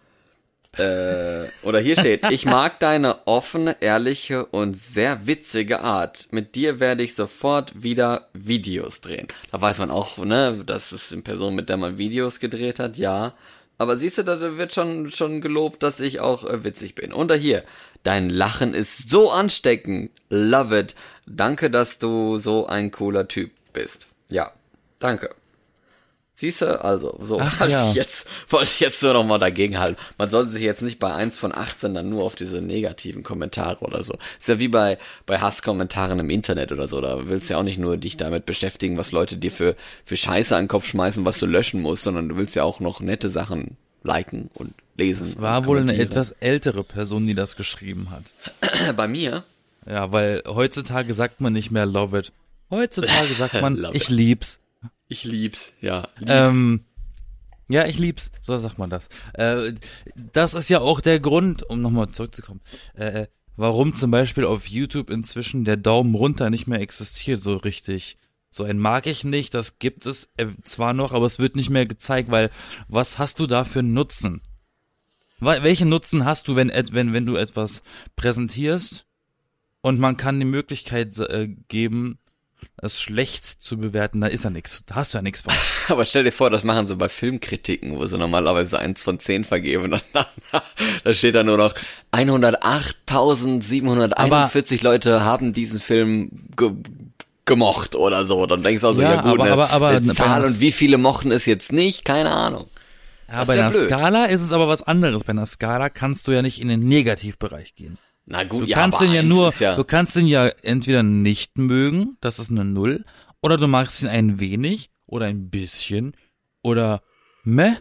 Äh, 0.76 1.48
oder 1.62 1.80
hier 1.80 1.96
steht, 1.98 2.30
ich 2.30 2.44
mag 2.44 2.78
deine 2.78 3.26
offene, 3.26 3.76
ehrliche 3.80 4.44
und 4.46 4.76
sehr 4.78 5.26
witzige 5.26 5.80
Art. 5.80 6.28
Mit 6.30 6.54
dir 6.54 6.78
werde 6.78 7.02
ich 7.02 7.14
sofort 7.14 7.82
wieder 7.82 8.28
Videos 8.34 9.00
drehen. 9.00 9.28
Da 9.50 9.60
weiß 9.60 9.78
man 9.78 9.90
auch, 9.90 10.18
ne, 10.18 10.62
das 10.64 10.92
ist 10.92 11.12
eine 11.12 11.22
Person, 11.22 11.54
mit 11.54 11.68
der 11.68 11.78
man 11.78 11.98
Videos 11.98 12.38
gedreht 12.38 12.78
hat, 12.78 12.96
ja. 12.96 13.34
Aber 13.78 13.96
siehst 13.96 14.18
du, 14.18 14.24
da 14.24 14.40
wird 14.58 14.74
schon, 14.74 15.10
schon 15.10 15.40
gelobt, 15.40 15.82
dass 15.82 16.00
ich 16.00 16.20
auch 16.20 16.44
äh, 16.44 16.64
witzig 16.64 16.94
bin. 16.94 17.12
Und 17.12 17.28
da 17.28 17.34
hier, 17.34 17.64
dein 18.02 18.28
Lachen 18.28 18.74
ist 18.74 19.08
so 19.08 19.30
ansteckend. 19.30 20.10
Love 20.30 20.78
it. 20.80 20.94
Danke, 21.28 21.70
dass 21.70 21.98
du 21.98 22.38
so 22.38 22.66
ein 22.66 22.90
cooler 22.90 23.28
Typ 23.28 23.52
bist. 23.72 24.08
Ja, 24.30 24.52
danke. 24.98 25.30
Siehst 26.38 26.62
du, 26.62 26.84
also, 26.84 27.18
so, 27.20 27.40
Ach, 27.40 27.58
wollte 27.58 27.72
ja. 27.72 27.88
ich 27.88 27.96
jetzt, 27.96 28.28
wollte 28.48 28.66
ich 28.66 28.78
jetzt 28.78 29.02
nur 29.02 29.12
noch 29.12 29.24
mal 29.24 29.38
dagegen 29.38 29.80
halten. 29.80 30.00
Man 30.18 30.30
sollte 30.30 30.52
sich 30.52 30.62
jetzt 30.62 30.82
nicht 30.82 31.00
bei 31.00 31.12
1 31.12 31.36
von 31.36 31.52
18 31.52 31.94
dann 31.94 32.08
nur 32.08 32.22
auf 32.22 32.36
diese 32.36 32.60
negativen 32.60 33.24
Kommentare 33.24 33.80
oder 33.80 34.04
so. 34.04 34.16
Ist 34.38 34.48
ja 34.48 34.60
wie 34.60 34.68
bei, 34.68 34.98
bei 35.26 35.40
Hasskommentaren 35.40 36.16
im 36.20 36.30
Internet 36.30 36.70
oder 36.70 36.86
so. 36.86 37.00
Da 37.00 37.28
willst 37.28 37.50
du 37.50 37.54
ja 37.54 37.58
auch 37.58 37.64
nicht 37.64 37.80
nur 37.80 37.96
dich 37.96 38.16
damit 38.18 38.46
beschäftigen, 38.46 38.96
was 38.96 39.10
Leute 39.10 39.36
dir 39.36 39.50
für, 39.50 39.74
für 40.04 40.16
Scheiße 40.16 40.54
an 40.54 40.64
den 40.64 40.68
Kopf 40.68 40.86
schmeißen, 40.86 41.24
was 41.24 41.40
du 41.40 41.46
löschen 41.46 41.82
musst, 41.82 42.04
sondern 42.04 42.28
du 42.28 42.36
willst 42.36 42.54
ja 42.54 42.62
auch 42.62 42.78
noch 42.78 43.00
nette 43.00 43.30
Sachen 43.30 43.76
liken 44.04 44.48
und 44.54 44.74
lesen. 44.96 45.24
Es 45.24 45.40
war 45.40 45.66
wohl 45.66 45.78
eine 45.78 45.96
etwas 45.96 46.30
ältere 46.38 46.84
Person, 46.84 47.26
die 47.26 47.34
das 47.34 47.56
geschrieben 47.56 48.10
hat. 48.12 48.96
Bei 48.96 49.08
mir? 49.08 49.42
Ja, 49.88 50.12
weil 50.12 50.42
heutzutage 50.46 51.14
sagt 51.14 51.40
man 51.40 51.52
nicht 51.52 51.70
mehr 51.70 51.86
love 51.86 52.18
it. 52.18 52.32
Heutzutage 52.70 53.32
sagt 53.34 53.54
man, 53.62 53.86
ich 53.92 54.04
it. 54.04 54.08
lieb's. 54.10 54.60
Ich 55.08 55.24
lieb's, 55.24 55.72
ja. 55.80 56.06
Lieb's. 56.18 56.30
Ähm, 56.32 56.84
ja, 57.68 57.86
ich 57.86 57.98
lieb's. 57.98 58.30
So 58.42 58.58
sagt 58.58 58.78
man 58.78 58.90
das. 58.90 59.08
Äh, 59.34 59.72
das 60.32 60.54
ist 60.54 60.68
ja 60.68 60.80
auch 60.80 61.00
der 61.00 61.20
Grund, 61.20 61.62
um 61.68 61.80
nochmal 61.80 62.10
zurückzukommen, 62.10 62.60
äh, 62.94 63.26
warum 63.56 63.94
zum 63.94 64.10
Beispiel 64.10 64.44
auf 64.44 64.66
YouTube 64.66 65.08
inzwischen 65.10 65.64
der 65.64 65.76
Daumen 65.78 66.14
runter 66.14 66.50
nicht 66.50 66.66
mehr 66.66 66.80
existiert, 66.80 67.40
so 67.40 67.56
richtig. 67.56 68.18
So 68.50 68.64
ein 68.64 68.78
mag 68.78 69.06
ich 69.06 69.24
nicht, 69.24 69.52
das 69.54 69.78
gibt 69.78 70.06
es 70.06 70.28
äh, 70.36 70.46
zwar 70.62 70.92
noch, 70.94 71.12
aber 71.12 71.26
es 71.26 71.38
wird 71.38 71.56
nicht 71.56 71.70
mehr 71.70 71.86
gezeigt, 71.86 72.30
weil 72.30 72.50
was 72.88 73.18
hast 73.18 73.40
du 73.40 73.46
da 73.46 73.64
für 73.64 73.80
einen 73.80 73.92
Nutzen? 73.94 74.40
Wel- 75.40 75.62
Welchen 75.62 75.88
Nutzen 75.90 76.24
hast 76.24 76.48
du, 76.48 76.56
wenn, 76.56 76.70
wenn, 76.92 77.12
wenn 77.12 77.26
du 77.26 77.36
etwas 77.36 77.82
präsentierst 78.16 79.04
und 79.80 79.98
man 79.98 80.16
kann 80.16 80.38
die 80.38 80.46
Möglichkeit 80.46 81.16
äh, 81.18 81.48
geben, 81.68 82.18
es 82.80 83.00
schlecht 83.00 83.44
zu 83.44 83.76
bewerten, 83.78 84.20
da 84.20 84.26
ist 84.26 84.42
ja 84.44 84.50
nichts, 84.50 84.82
da 84.86 84.96
hast 84.96 85.14
du 85.14 85.18
ja 85.18 85.22
nichts 85.22 85.42
von. 85.42 85.52
Aber 85.88 86.04
stell 86.06 86.24
dir 86.24 86.32
vor, 86.32 86.50
das 86.50 86.64
machen 86.64 86.86
sie 86.88 86.96
bei 86.96 87.08
Filmkritiken, 87.08 87.96
wo 87.96 88.04
sie 88.06 88.18
normalerweise 88.18 88.78
eins 88.78 89.02
von 89.02 89.18
zehn 89.20 89.44
vergeben. 89.44 89.84
Und 89.84 90.02
dann, 90.12 90.24
da 91.04 91.14
steht 91.14 91.34
da 91.36 91.42
nur 91.44 91.56
noch 91.56 91.72
108.741 92.12 94.82
Leute 94.82 95.24
haben 95.24 95.52
diesen 95.52 95.78
Film 95.80 96.30
ge 96.56 96.72
gemocht 97.44 97.94
oder 97.94 98.26
so. 98.26 98.44
Dann 98.44 98.62
denkst 98.62 98.82
du 98.82 98.88
also, 98.88 99.00
ja, 99.00 99.14
Ja, 99.14 99.20
gut, 99.22 99.40
aber- 99.40 99.44
eine, 99.44 99.52
aber- 99.52 99.70
aber 99.70 99.88
eine 99.88 100.12
Zahl 100.12 100.44
und 100.44 100.60
wie 100.60 100.72
viele 100.72 100.98
mochten 100.98 101.30
es 101.32 101.46
jetzt 101.46 101.72
nicht? 101.72 102.04
Keine 102.04 102.30
Ahnung. 102.30 102.66
Ja, 103.26 103.44
bei 103.44 103.56
ja 103.56 103.62
einer 103.62 103.70
blöd. 103.70 103.88
Skala 103.88 104.26
ist 104.26 104.42
es 104.42 104.52
aber 104.52 104.68
was 104.68 104.82
anderes. 104.82 105.24
Bei 105.24 105.30
einer 105.30 105.46
Skala 105.46 105.88
kannst 105.88 106.28
du 106.28 106.32
ja 106.32 106.42
nicht 106.42 106.60
in 106.60 106.68
den 106.68 106.80
Negativbereich 106.86 107.74
gehen. 107.74 107.96
Na 108.30 108.44
gut, 108.44 108.62
Du 108.62 108.66
ja, 108.66 108.76
kannst 108.76 109.00
den 109.00 109.12
ja 109.12 109.22
nur, 109.22 109.52
ja, 109.58 109.74
du 109.74 109.84
kannst 109.84 110.14
den 110.14 110.26
ja 110.26 110.48
entweder 110.62 111.02
nicht 111.02 111.56
mögen, 111.56 112.16
das 112.20 112.38
ist 112.38 112.50
eine 112.50 112.64
Null, 112.64 113.04
oder 113.40 113.56
du 113.56 113.66
magst 113.68 114.02
ihn 114.02 114.08
ein 114.08 114.38
wenig 114.38 114.90
oder 115.06 115.26
ein 115.26 115.48
bisschen 115.48 116.12
oder 116.62 117.00
meh 117.42 117.72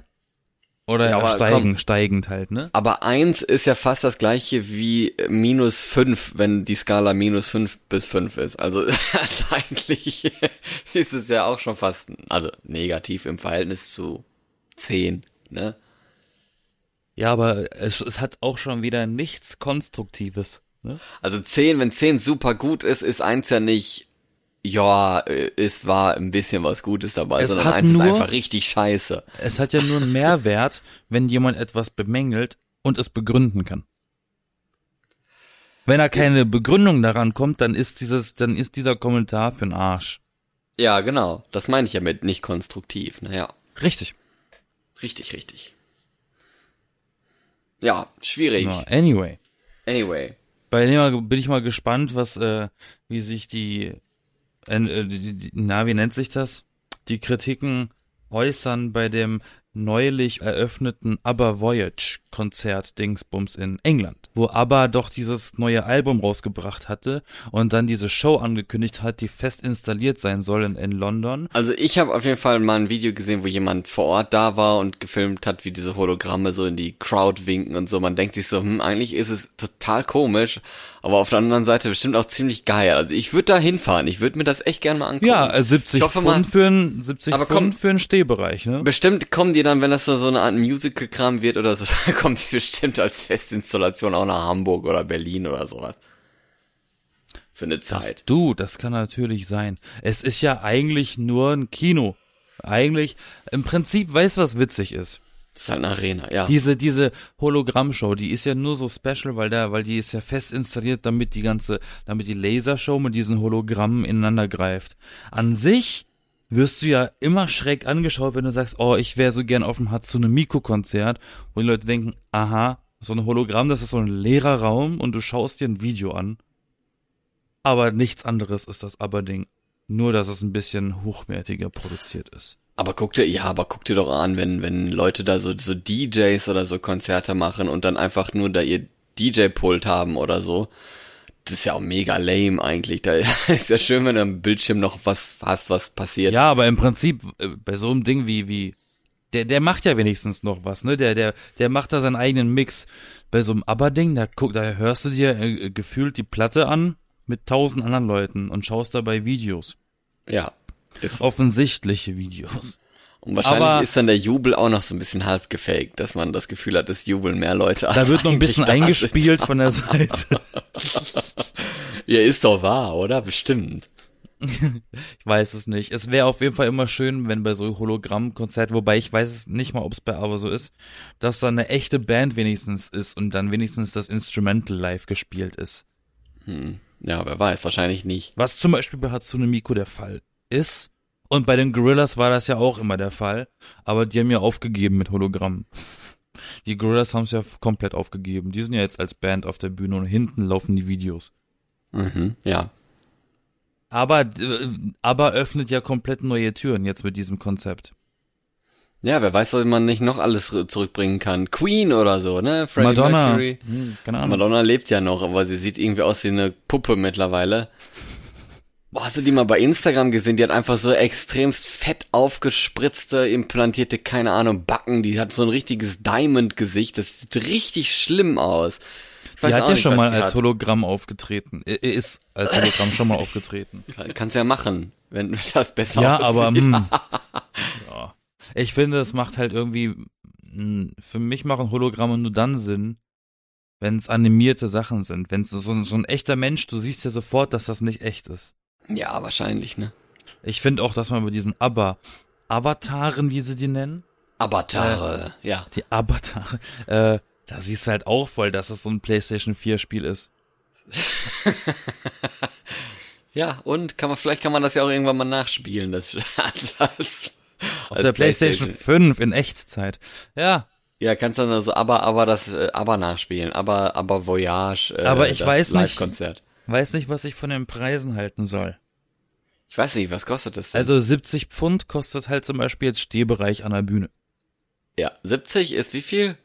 oder 0.85 1.09
Ja, 1.09 1.27
steigen, 1.27 1.71
komm. 1.71 1.77
steigend 1.77 2.29
halt, 2.29 2.51
ne? 2.51 2.69
aber 2.71 3.03
eins 3.03 3.41
ist 3.41 3.65
ja 3.65 3.75
fast 3.75 4.05
das 4.05 4.17
gleiche 4.17 4.69
wie 4.69 5.09
äh, 5.17 5.27
minus 5.27 5.81
fünf, 5.81 6.31
wenn 6.35 6.63
die 6.63 6.75
Skala 6.75 7.13
minus 7.13 7.49
fünf 7.49 7.77
bis 7.89 8.05
fünf 8.05 8.37
ist. 8.37 8.55
Also, 8.57 8.79
also 9.19 9.43
eigentlich 9.51 10.31
ist 10.93 11.11
es 11.11 11.27
ja 11.27 11.45
auch 11.45 11.59
schon 11.59 11.75
fast, 11.75 12.09
also 12.29 12.49
negativ 12.63 13.25
im 13.25 13.37
Verhältnis 13.37 13.91
zu 13.93 14.23
zehn, 14.77 15.23
ne? 15.49 15.75
Ja, 17.17 17.31
aber 17.33 17.75
es, 17.75 17.99
es 17.99 18.19
hat 18.21 18.37
auch 18.41 18.57
schon 18.59 18.83
wieder 18.83 19.07
nichts 19.07 19.57
Konstruktives. 19.59 20.61
Ne? 20.83 20.99
Also 21.21 21.39
10, 21.39 21.79
wenn 21.79 21.91
10 21.91 22.19
super 22.19 22.53
gut 22.53 22.83
ist, 22.83 23.01
ist 23.01 23.21
eins 23.21 23.49
ja 23.49 23.59
nicht, 23.59 24.07
ja, 24.63 25.21
äh, 25.21 25.49
es 25.57 25.87
war 25.87 26.15
ein 26.15 26.29
bisschen 26.29 26.63
was 26.63 26.83
Gutes 26.83 27.15
dabei, 27.15 27.41
Es 27.41 27.49
sondern 27.49 27.65
hat 27.65 27.73
eins 27.73 27.89
ist 27.89 27.93
nur- 27.97 28.03
einfach 28.03 28.31
richtig 28.31 28.67
scheiße. 28.67 29.23
Es 29.39 29.57
hat 29.59 29.73
ja 29.73 29.81
nur 29.81 29.97
einen 29.97 30.13
Mehrwert, 30.13 30.83
wenn 31.09 31.27
jemand 31.27 31.57
etwas 31.57 31.89
bemängelt 31.89 32.57
und 32.83 32.99
es 32.99 33.09
begründen 33.09 33.65
kann. 33.65 33.83
Wenn 35.87 35.99
er 35.99 36.09
keine 36.09 36.45
Begründung 36.45 37.01
daran 37.01 37.33
kommt, 37.33 37.61
dann 37.61 37.73
ist 37.73 38.01
dieses, 38.01 38.35
dann 38.35 38.55
ist 38.55 38.75
dieser 38.75 38.95
Kommentar 38.95 39.53
für 39.53 39.65
den 39.65 39.73
Arsch. 39.73 40.19
Ja, 40.77 40.99
genau. 41.01 41.43
Das 41.51 41.67
meine 41.67 41.87
ich 41.87 41.93
ja 41.93 42.01
mit 42.01 42.23
nicht 42.23 42.43
konstruktiv. 42.43 43.21
Naja, 43.23 43.51
Richtig. 43.81 44.13
richtig, 45.01 45.33
richtig. 45.33 45.73
Ja, 47.81 48.07
schwierig. 48.21 48.65
Ja, 48.65 48.83
anyway. 48.87 49.39
Anyway. 49.85 50.33
Bei 50.69 50.85
dem 50.85 51.29
bin 51.29 51.39
ich 51.39 51.47
mal 51.47 51.61
gespannt, 51.61 52.15
was, 52.15 52.37
äh, 52.37 52.67
wie 53.07 53.21
sich 53.21 53.47
die, 53.47 53.93
äh, 54.65 54.79
die, 54.79 55.33
die, 55.33 55.49
na, 55.53 55.85
wie 55.85 55.93
nennt 55.93 56.13
sich 56.13 56.29
das? 56.29 56.65
Die 57.07 57.19
Kritiken 57.19 57.89
äußern 58.29 58.91
bei 58.91 59.07
dem 59.07 59.41
neulich 59.83 60.41
eröffneten 60.41 61.17
Aber 61.23 61.59
Voyage 61.59 62.19
Konzert 62.31 62.99
Dingsbums 62.99 63.55
in 63.55 63.79
England, 63.81 64.17
wo 64.35 64.47
ABBA 64.47 64.89
doch 64.89 65.09
dieses 65.09 65.57
neue 65.57 65.85
Album 65.85 66.19
rausgebracht 66.19 66.87
hatte 66.87 67.23
und 67.51 67.73
dann 67.73 67.87
diese 67.87 68.09
Show 68.09 68.35
angekündigt 68.35 69.01
hat, 69.01 69.21
die 69.21 69.27
fest 69.27 69.63
installiert 69.63 70.19
sein 70.19 70.41
soll 70.41 70.63
in, 70.63 70.75
in 70.75 70.91
London. 70.91 71.47
Also 71.53 71.73
ich 71.73 71.97
habe 71.97 72.13
auf 72.13 72.25
jeden 72.25 72.37
Fall 72.37 72.59
mal 72.59 72.75
ein 72.75 72.89
Video 72.89 73.11
gesehen, 73.11 73.41
wo 73.43 73.47
jemand 73.47 73.87
vor 73.87 74.05
Ort 74.05 74.35
da 74.35 74.55
war 74.55 74.77
und 74.77 74.99
gefilmt 74.99 75.47
hat, 75.47 75.65
wie 75.65 75.71
diese 75.71 75.95
Hologramme 75.95 76.53
so 76.53 76.65
in 76.65 76.75
die 76.75 76.93
Crowd 76.99 77.47
winken 77.47 77.75
und 77.75 77.89
so. 77.89 77.99
Man 77.99 78.15
denkt 78.15 78.35
sich 78.35 78.47
so, 78.47 78.59
hm, 78.61 78.81
eigentlich 78.81 79.15
ist 79.15 79.29
es 79.29 79.49
total 79.57 80.03
komisch, 80.03 80.59
aber 81.01 81.17
auf 81.17 81.29
der 81.29 81.39
anderen 81.39 81.65
Seite 81.65 81.89
bestimmt 81.89 82.15
auch 82.15 82.25
ziemlich 82.25 82.65
geil. 82.65 82.91
Also 82.91 83.15
ich 83.15 83.33
würde 83.33 83.45
da 83.45 83.57
hinfahren, 83.57 84.05
ich 84.07 84.19
würde 84.19 84.37
mir 84.37 84.43
das 84.43 84.63
echt 84.63 84.81
gerne 84.81 84.99
mal 84.99 85.07
angucken. 85.07 85.25
Ja, 85.25 85.51
äh, 85.51 85.63
70 85.63 85.97
Ich 85.99 86.03
hoffe 86.03 86.21
Pfund 86.21 86.45
für 86.45 86.67
ein 86.67 87.01
70 87.01 87.33
Aber 87.33 87.47
Pfund 87.47 87.57
komm- 87.57 87.73
für 87.73 87.89
einen 87.89 87.99
Stehbereich, 87.99 88.67
ne? 88.67 88.83
Bestimmt 88.83 89.31
kommen 89.31 89.53
die 89.53 89.63
dann, 89.67 89.81
wenn 89.81 89.91
das 89.91 90.05
so, 90.05 90.17
so 90.17 90.27
eine 90.27 90.41
Art 90.41 90.55
Musical-Kram 90.55 91.41
wird 91.41 91.57
oder 91.57 91.75
so, 91.75 91.85
dann 92.05 92.15
kommen 92.15 92.35
die 92.35 92.55
bestimmt 92.55 92.99
als 92.99 93.23
Festinstallation 93.23 94.15
auch 94.15 94.25
nach 94.25 94.47
Hamburg 94.47 94.85
oder 94.85 95.03
Berlin 95.03 95.45
oder 95.47 95.67
sowas. 95.67 95.95
Für 97.53 97.65
eine 97.65 97.79
Das, 97.79 97.87
Zeit. 97.87 98.23
du, 98.25 98.53
das 98.53 98.77
kann 98.77 98.91
natürlich 98.93 99.47
sein. 99.47 99.77
Es 100.01 100.23
ist 100.23 100.41
ja 100.41 100.61
eigentlich 100.61 101.17
nur 101.17 101.53
ein 101.53 101.69
Kino. 101.71 102.15
Eigentlich, 102.63 103.15
im 103.51 103.63
Prinzip, 103.63 104.11
weißt 104.13 104.37
du, 104.37 104.41
was 104.41 104.57
witzig 104.59 104.91
ist? 104.93 105.21
Das 105.53 105.63
ist 105.63 105.69
halt 105.69 105.83
eine 105.83 105.87
Arena, 105.89 106.31
ja. 106.31 106.45
Diese, 106.45 106.75
diese 106.77 107.11
Hologrammshow, 107.41 108.13
die 108.13 108.29
ist 108.29 108.45
ja 108.45 108.53
nur 108.53 108.75
so 108.75 108.87
special, 108.89 109.35
weil 109.35 109.49
da, 109.49 109.71
weil 109.71 109.81
die 109.81 109.97
ist 109.97 110.11
ja 110.11 110.21
fest 110.21 110.53
installiert, 110.53 111.05
damit 111.05 111.33
die 111.33 111.41
ganze, 111.41 111.79
damit 112.05 112.27
die 112.27 112.35
Lasershow 112.35 112.99
mit 112.99 113.15
diesen 113.15 113.39
Hologrammen 113.39 114.05
ineinander 114.05 114.47
greift. 114.47 114.97
An 115.31 115.55
sich 115.55 116.05
wirst 116.49 116.81
du 116.81 116.87
ja 116.87 117.09
immer 117.19 117.47
schräg 117.47 117.85
angeschaut, 117.85 118.35
wenn 118.35 118.45
du 118.45 118.51
sagst, 118.51 118.79
oh, 118.79 118.95
ich 118.95 119.17
wäre 119.17 119.31
so 119.31 119.43
gern 119.43 119.63
auf 119.63 119.77
dem 119.77 119.91
Hatsune 119.91 120.29
Miku 120.29 120.61
Konzert, 120.61 121.19
wo 121.53 121.61
die 121.61 121.67
Leute 121.67 121.85
denken, 121.85 122.15
aha, 122.31 122.79
so 122.99 123.13
ein 123.13 123.25
Hologramm, 123.25 123.69
das 123.69 123.81
ist 123.81 123.91
so 123.91 123.97
ein 123.97 124.07
leerer 124.07 124.61
Raum 124.61 124.99
und 124.99 125.13
du 125.13 125.21
schaust 125.21 125.61
dir 125.61 125.67
ein 125.67 125.81
Video 125.81 126.11
an. 126.11 126.37
Aber 127.63 127.91
nichts 127.91 128.25
anderes 128.25 128.65
ist 128.65 128.83
das 128.83 128.99
Aberding. 128.99 129.47
Nur, 129.87 130.13
dass 130.13 130.27
es 130.27 130.41
ein 130.41 130.53
bisschen 130.53 131.03
hochwertiger 131.03 131.69
produziert 131.69 132.29
ist. 132.29 132.57
Aber 132.75 132.93
guck 132.93 133.13
dir, 133.13 133.27
ja, 133.27 133.45
aber 133.45 133.65
guck 133.65 133.85
dir 133.85 133.95
doch 133.95 134.11
an, 134.11 134.37
wenn, 134.37 134.61
wenn 134.61 134.87
Leute 134.87 135.23
da 135.23 135.39
so, 135.39 135.53
so 135.57 135.73
DJs 135.73 136.47
oder 136.49 136.65
so 136.65 136.77
Konzerte 136.77 137.33
machen 137.35 137.69
und 137.69 137.85
dann 137.85 137.97
einfach 137.97 138.33
nur 138.33 138.49
da 138.49 138.61
ihr 138.61 138.85
DJ-Pult 139.17 139.85
haben 139.85 140.15
oder 140.15 140.41
so. 140.41 140.67
Das 141.49 141.59
ist 141.59 141.65
ja 141.65 141.73
auch 141.73 141.79
mega 141.79 142.17
lame 142.17 142.61
eigentlich. 142.61 143.01
Da 143.01 143.13
ist 143.47 143.69
ja 143.69 143.77
schön, 143.77 144.05
wenn 144.05 144.15
du 144.15 144.21
am 144.21 144.41
Bildschirm 144.41 144.79
noch 144.79 144.99
was 145.05 145.35
hast, 145.41 145.69
was 145.69 145.89
passiert. 145.89 146.33
Ja, 146.33 146.49
aber 146.49 146.67
im 146.67 146.77
Prinzip 146.77 147.23
äh, 147.39 147.47
bei 147.63 147.75
so 147.77 147.89
einem 147.89 148.03
Ding 148.03 148.27
wie 148.27 148.47
wie 148.47 148.75
der 149.33 149.45
der 149.45 149.61
macht 149.61 149.85
ja 149.85 149.97
wenigstens 149.97 150.43
noch 150.43 150.63
was, 150.63 150.83
ne? 150.83 150.97
Der 150.97 151.15
der 151.15 151.33
der 151.57 151.69
macht 151.69 151.93
da 151.93 152.01
seinen 152.01 152.15
eigenen 152.15 152.49
Mix. 152.53 152.85
Bei 153.31 153.41
so 153.41 153.51
einem 153.51 153.63
Aber-Ding, 153.65 154.15
da 154.15 154.27
guck, 154.27 154.53
da 154.53 154.73
hörst 154.73 155.05
du 155.05 155.09
dir 155.09 155.37
äh, 155.39 155.69
gefühlt 155.69 156.17
die 156.17 156.23
Platte 156.23 156.67
an 156.67 156.95
mit 157.25 157.45
tausend 157.45 157.83
anderen 157.83 158.07
Leuten 158.07 158.49
und 158.49 158.65
schaust 158.65 158.95
dabei 158.95 159.25
Videos, 159.25 159.75
Ja. 160.27 160.53
Offensichtliche 161.19 162.17
Videos. 162.17 162.79
Und 163.27 163.35
wahrscheinlich 163.35 163.61
aber- 163.63 163.83
ist 163.83 163.95
dann 163.95 164.07
der 164.07 164.17
Jubel 164.17 164.55
auch 164.55 164.69
noch 164.69 164.81
so 164.81 164.95
ein 164.95 164.99
bisschen 164.99 165.25
halb 165.25 165.49
gefaked, 165.49 165.99
dass 165.99 166.15
man 166.15 166.33
das 166.33 166.47
Gefühl 166.47 166.77
hat, 166.77 166.89
es 166.89 167.05
jubeln 167.05 167.37
mehr 167.39 167.55
Leute. 167.55 167.89
Da 167.93 168.07
wird 168.07 168.23
noch 168.23 168.31
ein 168.31 168.39
bisschen 168.39 168.65
da 168.65 168.73
sind. 168.73 168.83
eingespielt 168.83 169.41
von 169.41 169.57
der 169.59 169.71
Seite. 169.71 170.39
Ja, 172.09 172.21
ist 172.21 172.45
doch 172.45 172.61
wahr, 172.63 172.95
oder? 172.95 173.21
Bestimmt. 173.21 173.89
Ich 174.39 175.25
weiß 175.25 175.55
es 175.55 175.67
nicht. 175.67 175.91
Es 175.91 176.09
wäre 176.09 176.25
auf 176.27 176.39
jeden 176.39 176.55
Fall 176.55 176.67
immer 176.67 176.87
schön, 176.87 177.27
wenn 177.27 177.43
bei 177.43 177.53
so 177.53 177.77
Hologrammkonzerten, 177.79 178.73
wobei 178.75 178.97
ich 178.97 179.11
weiß 179.11 179.29
es 179.29 179.47
nicht 179.47 179.73
mal, 179.73 179.81
ob 179.81 179.91
es 179.91 179.99
bei 179.99 180.15
aber 180.15 180.37
so 180.37 180.47
ist, 180.47 180.71
dass 181.19 181.39
da 181.41 181.49
eine 181.49 181.67
echte 181.67 181.99
Band 181.99 182.37
wenigstens 182.37 182.87
ist 182.87 183.17
und 183.17 183.31
dann 183.33 183.51
wenigstens 183.51 183.91
das 183.91 184.07
Instrumental 184.07 184.77
live 184.77 185.05
gespielt 185.05 185.57
ist. 185.57 185.85
Ja, 187.01 187.25
wer 187.25 187.37
weiß, 187.39 187.63
wahrscheinlich 187.65 188.05
nicht. 188.05 188.31
Was 188.37 188.57
zum 188.57 188.71
Beispiel 188.71 188.99
bei 188.99 189.11
Hatsune 189.11 189.47
Miku 189.47 189.73
der 189.73 189.85
Fall 189.85 190.21
ist. 190.49 190.91
Und 191.29 191.45
bei 191.45 191.55
den 191.55 191.73
Gorillas 191.73 192.17
war 192.17 192.29
das 192.29 192.47
ja 192.47 192.57
auch 192.57 192.77
immer 192.77 192.97
der 192.97 193.11
Fall. 193.11 193.47
Aber 193.83 194.05
die 194.05 194.19
haben 194.19 194.31
ja 194.31 194.39
aufgegeben 194.39 194.97
mit 194.97 195.11
Hologrammen. 195.11 195.65
Die 196.65 196.77
Gorillas 196.77 197.13
haben 197.13 197.23
es 197.23 197.31
ja 197.31 197.43
komplett 197.59 197.93
aufgegeben. 197.93 198.51
Die 198.51 198.61
sind 198.61 198.73
ja 198.73 198.81
jetzt 198.81 198.99
als 198.99 199.13
Band 199.13 199.45
auf 199.45 199.57
der 199.57 199.69
Bühne 199.69 199.95
und 199.95 200.05
hinten 200.05 200.45
laufen 200.45 200.75
die 200.75 200.87
Videos. 200.87 201.31
Mhm, 201.91 202.35
ja. 202.43 202.69
Aber, 203.89 204.21
äh, 204.21 204.69
aber 205.01 205.31
öffnet 205.31 205.71
ja 205.71 205.81
komplett 205.81 206.23
neue 206.23 206.53
Türen 206.53 206.85
jetzt 206.85 207.03
mit 207.03 207.17
diesem 207.17 207.39
Konzept. 207.39 207.93
Ja, 209.03 209.21
wer 209.21 209.31
weiß, 209.31 209.53
was 209.53 209.65
man 209.65 209.85
nicht 209.85 210.01
noch 210.01 210.17
alles 210.17 210.47
zurückbringen 210.67 211.19
kann. 211.19 211.51
Queen 211.51 211.93
oder 211.93 212.19
so, 212.19 212.41
ne? 212.41 212.67
Freddie 212.67 212.87
Madonna. 212.87 213.27
Mercury. 213.27 213.59
Hm, 213.65 213.97
keine 214.03 214.17
Ahnung. 214.17 214.31
Madonna 214.31 214.61
lebt 214.61 214.89
ja 214.89 215.01
noch, 215.01 215.21
aber 215.21 215.45
sie 215.45 215.57
sieht 215.57 215.77
irgendwie 215.77 216.01
aus 216.01 216.23
wie 216.23 216.29
eine 216.29 216.51
Puppe 216.51 216.95
mittlerweile. 216.95 217.69
Boah, 218.91 219.03
hast 219.05 219.17
du 219.17 219.21
die 219.21 219.31
mal 219.33 219.43
bei 219.45 219.59
Instagram 219.59 220.11
gesehen? 220.11 220.37
Die 220.37 220.43
hat 220.43 220.49
einfach 220.49 220.77
so 220.77 220.91
extremst 220.91 221.67
fett 221.67 222.07
aufgespritzte, 222.11 223.27
implantierte, 223.27 223.97
keine 223.97 224.31
Ahnung, 224.31 224.65
Backen. 224.65 225.03
Die 225.03 225.19
hat 225.19 225.33
so 225.33 225.43
ein 225.43 225.49
richtiges 225.49 226.03
Diamond-Gesicht. 226.03 226.97
Das 226.97 227.19
sieht 227.19 227.35
richtig 227.35 227.95
schlimm 227.95 228.37
aus. 228.37 228.79
Ich 229.35 229.41
Die 229.41 229.53
hat 229.53 229.63
ja 229.65 229.69
nicht, 229.71 229.81
schon 229.81 229.95
mal 229.97 230.09
als 230.11 230.27
hat. 230.27 230.35
Hologramm 230.35 230.85
aufgetreten. 230.85 231.61
Ist 231.63 232.21
als 232.33 232.55
Hologramm 232.55 232.91
schon 232.93 233.09
mal 233.09 233.15
aufgetreten. 233.15 233.83
Kann- 233.95 234.13
Kannst 234.13 234.35
ja 234.37 234.43
machen, 234.45 234.93
wenn 235.09 235.37
das 235.53 235.75
besser 235.75 236.01
Ja, 236.01 236.19
aber 236.21 236.47
aussieht. 236.47 236.63
hm, 236.63 236.85
ja. 237.89 238.15
ich 238.55 238.73
finde, 238.73 238.99
es 239.01 239.11
macht 239.13 239.37
halt 239.37 239.51
irgendwie, 239.51 239.95
mh, 240.41 240.91
für 240.99 241.19
mich 241.19 241.43
machen 241.43 241.71
Hologramme 241.71 242.17
nur 242.17 242.31
dann 242.31 242.57
Sinn, 242.57 242.97
wenn 243.81 243.97
es 243.97 244.07
animierte 244.09 244.69
Sachen 244.69 245.03
sind. 245.03 245.29
Wenn 245.29 245.41
es 245.41 245.49
so, 245.49 245.59
so 245.59 245.95
ein 245.95 246.05
echter 246.05 246.37
Mensch, 246.37 246.65
du 246.67 246.79
siehst 246.79 247.03
ja 247.03 247.11
sofort, 247.11 247.53
dass 247.53 247.65
das 247.65 247.81
nicht 247.81 248.01
echt 248.01 248.27
ist. 248.29 248.55
Ja, 248.89 249.21
wahrscheinlich, 249.23 249.77
ne? 249.77 249.91
Ich 250.43 250.61
finde 250.61 250.83
auch, 250.83 250.93
dass 250.93 251.09
man 251.09 251.23
bei 251.25 251.29
diesen 251.31 251.55
Aber 251.59 251.97
Avataren, 252.47 253.29
wie 253.31 253.41
sie 253.41 253.55
die 253.55 253.67
nennen, 253.67 254.03
Avatare, 254.39 255.33
ja. 255.41 255.65
die 255.75 255.83
Avatare, 255.89 256.59
äh, 256.85 257.19
da 257.47 257.61
siehst 257.61 257.87
du 257.87 257.91
halt 257.91 258.07
auch 258.07 258.29
voll, 258.29 258.51
dass 258.51 258.67
das 258.67 258.83
so 258.83 258.89
ein 258.89 259.01
PlayStation 259.01 259.55
4 259.55 259.77
Spiel 259.77 260.05
ist. 260.05 260.31
Ja, 263.33 263.59
und 263.65 263.99
kann 263.99 264.09
man, 264.09 264.17
vielleicht 264.17 264.41
kann 264.41 264.51
man 264.51 264.63
das 264.63 264.73
ja 264.73 264.81
auch 264.83 264.89
irgendwann 264.89 265.17
mal 265.17 265.23
nachspielen, 265.23 265.91
das 265.91 266.15
als, 266.37 266.75
als, 266.81 267.33
Auf 267.89 267.99
der 268.01 268.11
PlayStation 268.11 268.67
5 268.67 269.19
in 269.19 269.31
Echtzeit. 269.31 269.99
Ja, 270.35 270.67
Ja, 270.99 271.15
kannst 271.15 271.37
dann 271.37 271.51
also 271.51 271.71
aber, 271.75 272.01
aber 272.01 272.25
das, 272.25 272.47
äh, 272.51 272.69
aber 272.73 272.97
nachspielen, 272.97 273.53
aber, 273.53 273.95
aber 273.95 274.25
Voyage, 274.25 274.91
äh, 274.97 275.05
Aber 275.05 275.29
ich 275.29 275.45
weiß 275.45 275.73
nicht- 275.73 275.81
Live-Konzert. 275.81 276.41
Weiß 276.67 276.93
nicht, 276.93 277.09
was 277.09 277.25
ich 277.25 277.35
von 277.35 277.49
den 277.49 277.65
Preisen 277.65 278.15
halten 278.15 278.45
soll. 278.45 278.77
Ich 279.69 279.77
weiß 279.77 279.95
nicht, 279.95 280.11
was 280.11 280.25
kostet 280.25 280.55
das 280.57 280.71
denn? 280.71 280.79
Also 280.79 280.99
70 280.99 281.47
Pfund 281.47 281.87
kostet 281.87 282.29
halt 282.29 282.45
zum 282.45 282.57
Beispiel 282.57 282.87
jetzt 282.87 283.01
Stehbereich 283.01 283.65
an 283.65 283.73
der 283.73 283.81
Bühne. 283.83 284.09
ja, 284.97 285.11
70 285.23 285.73
ist 285.73 285.93
wie 285.93 286.01
viel? 286.01 286.37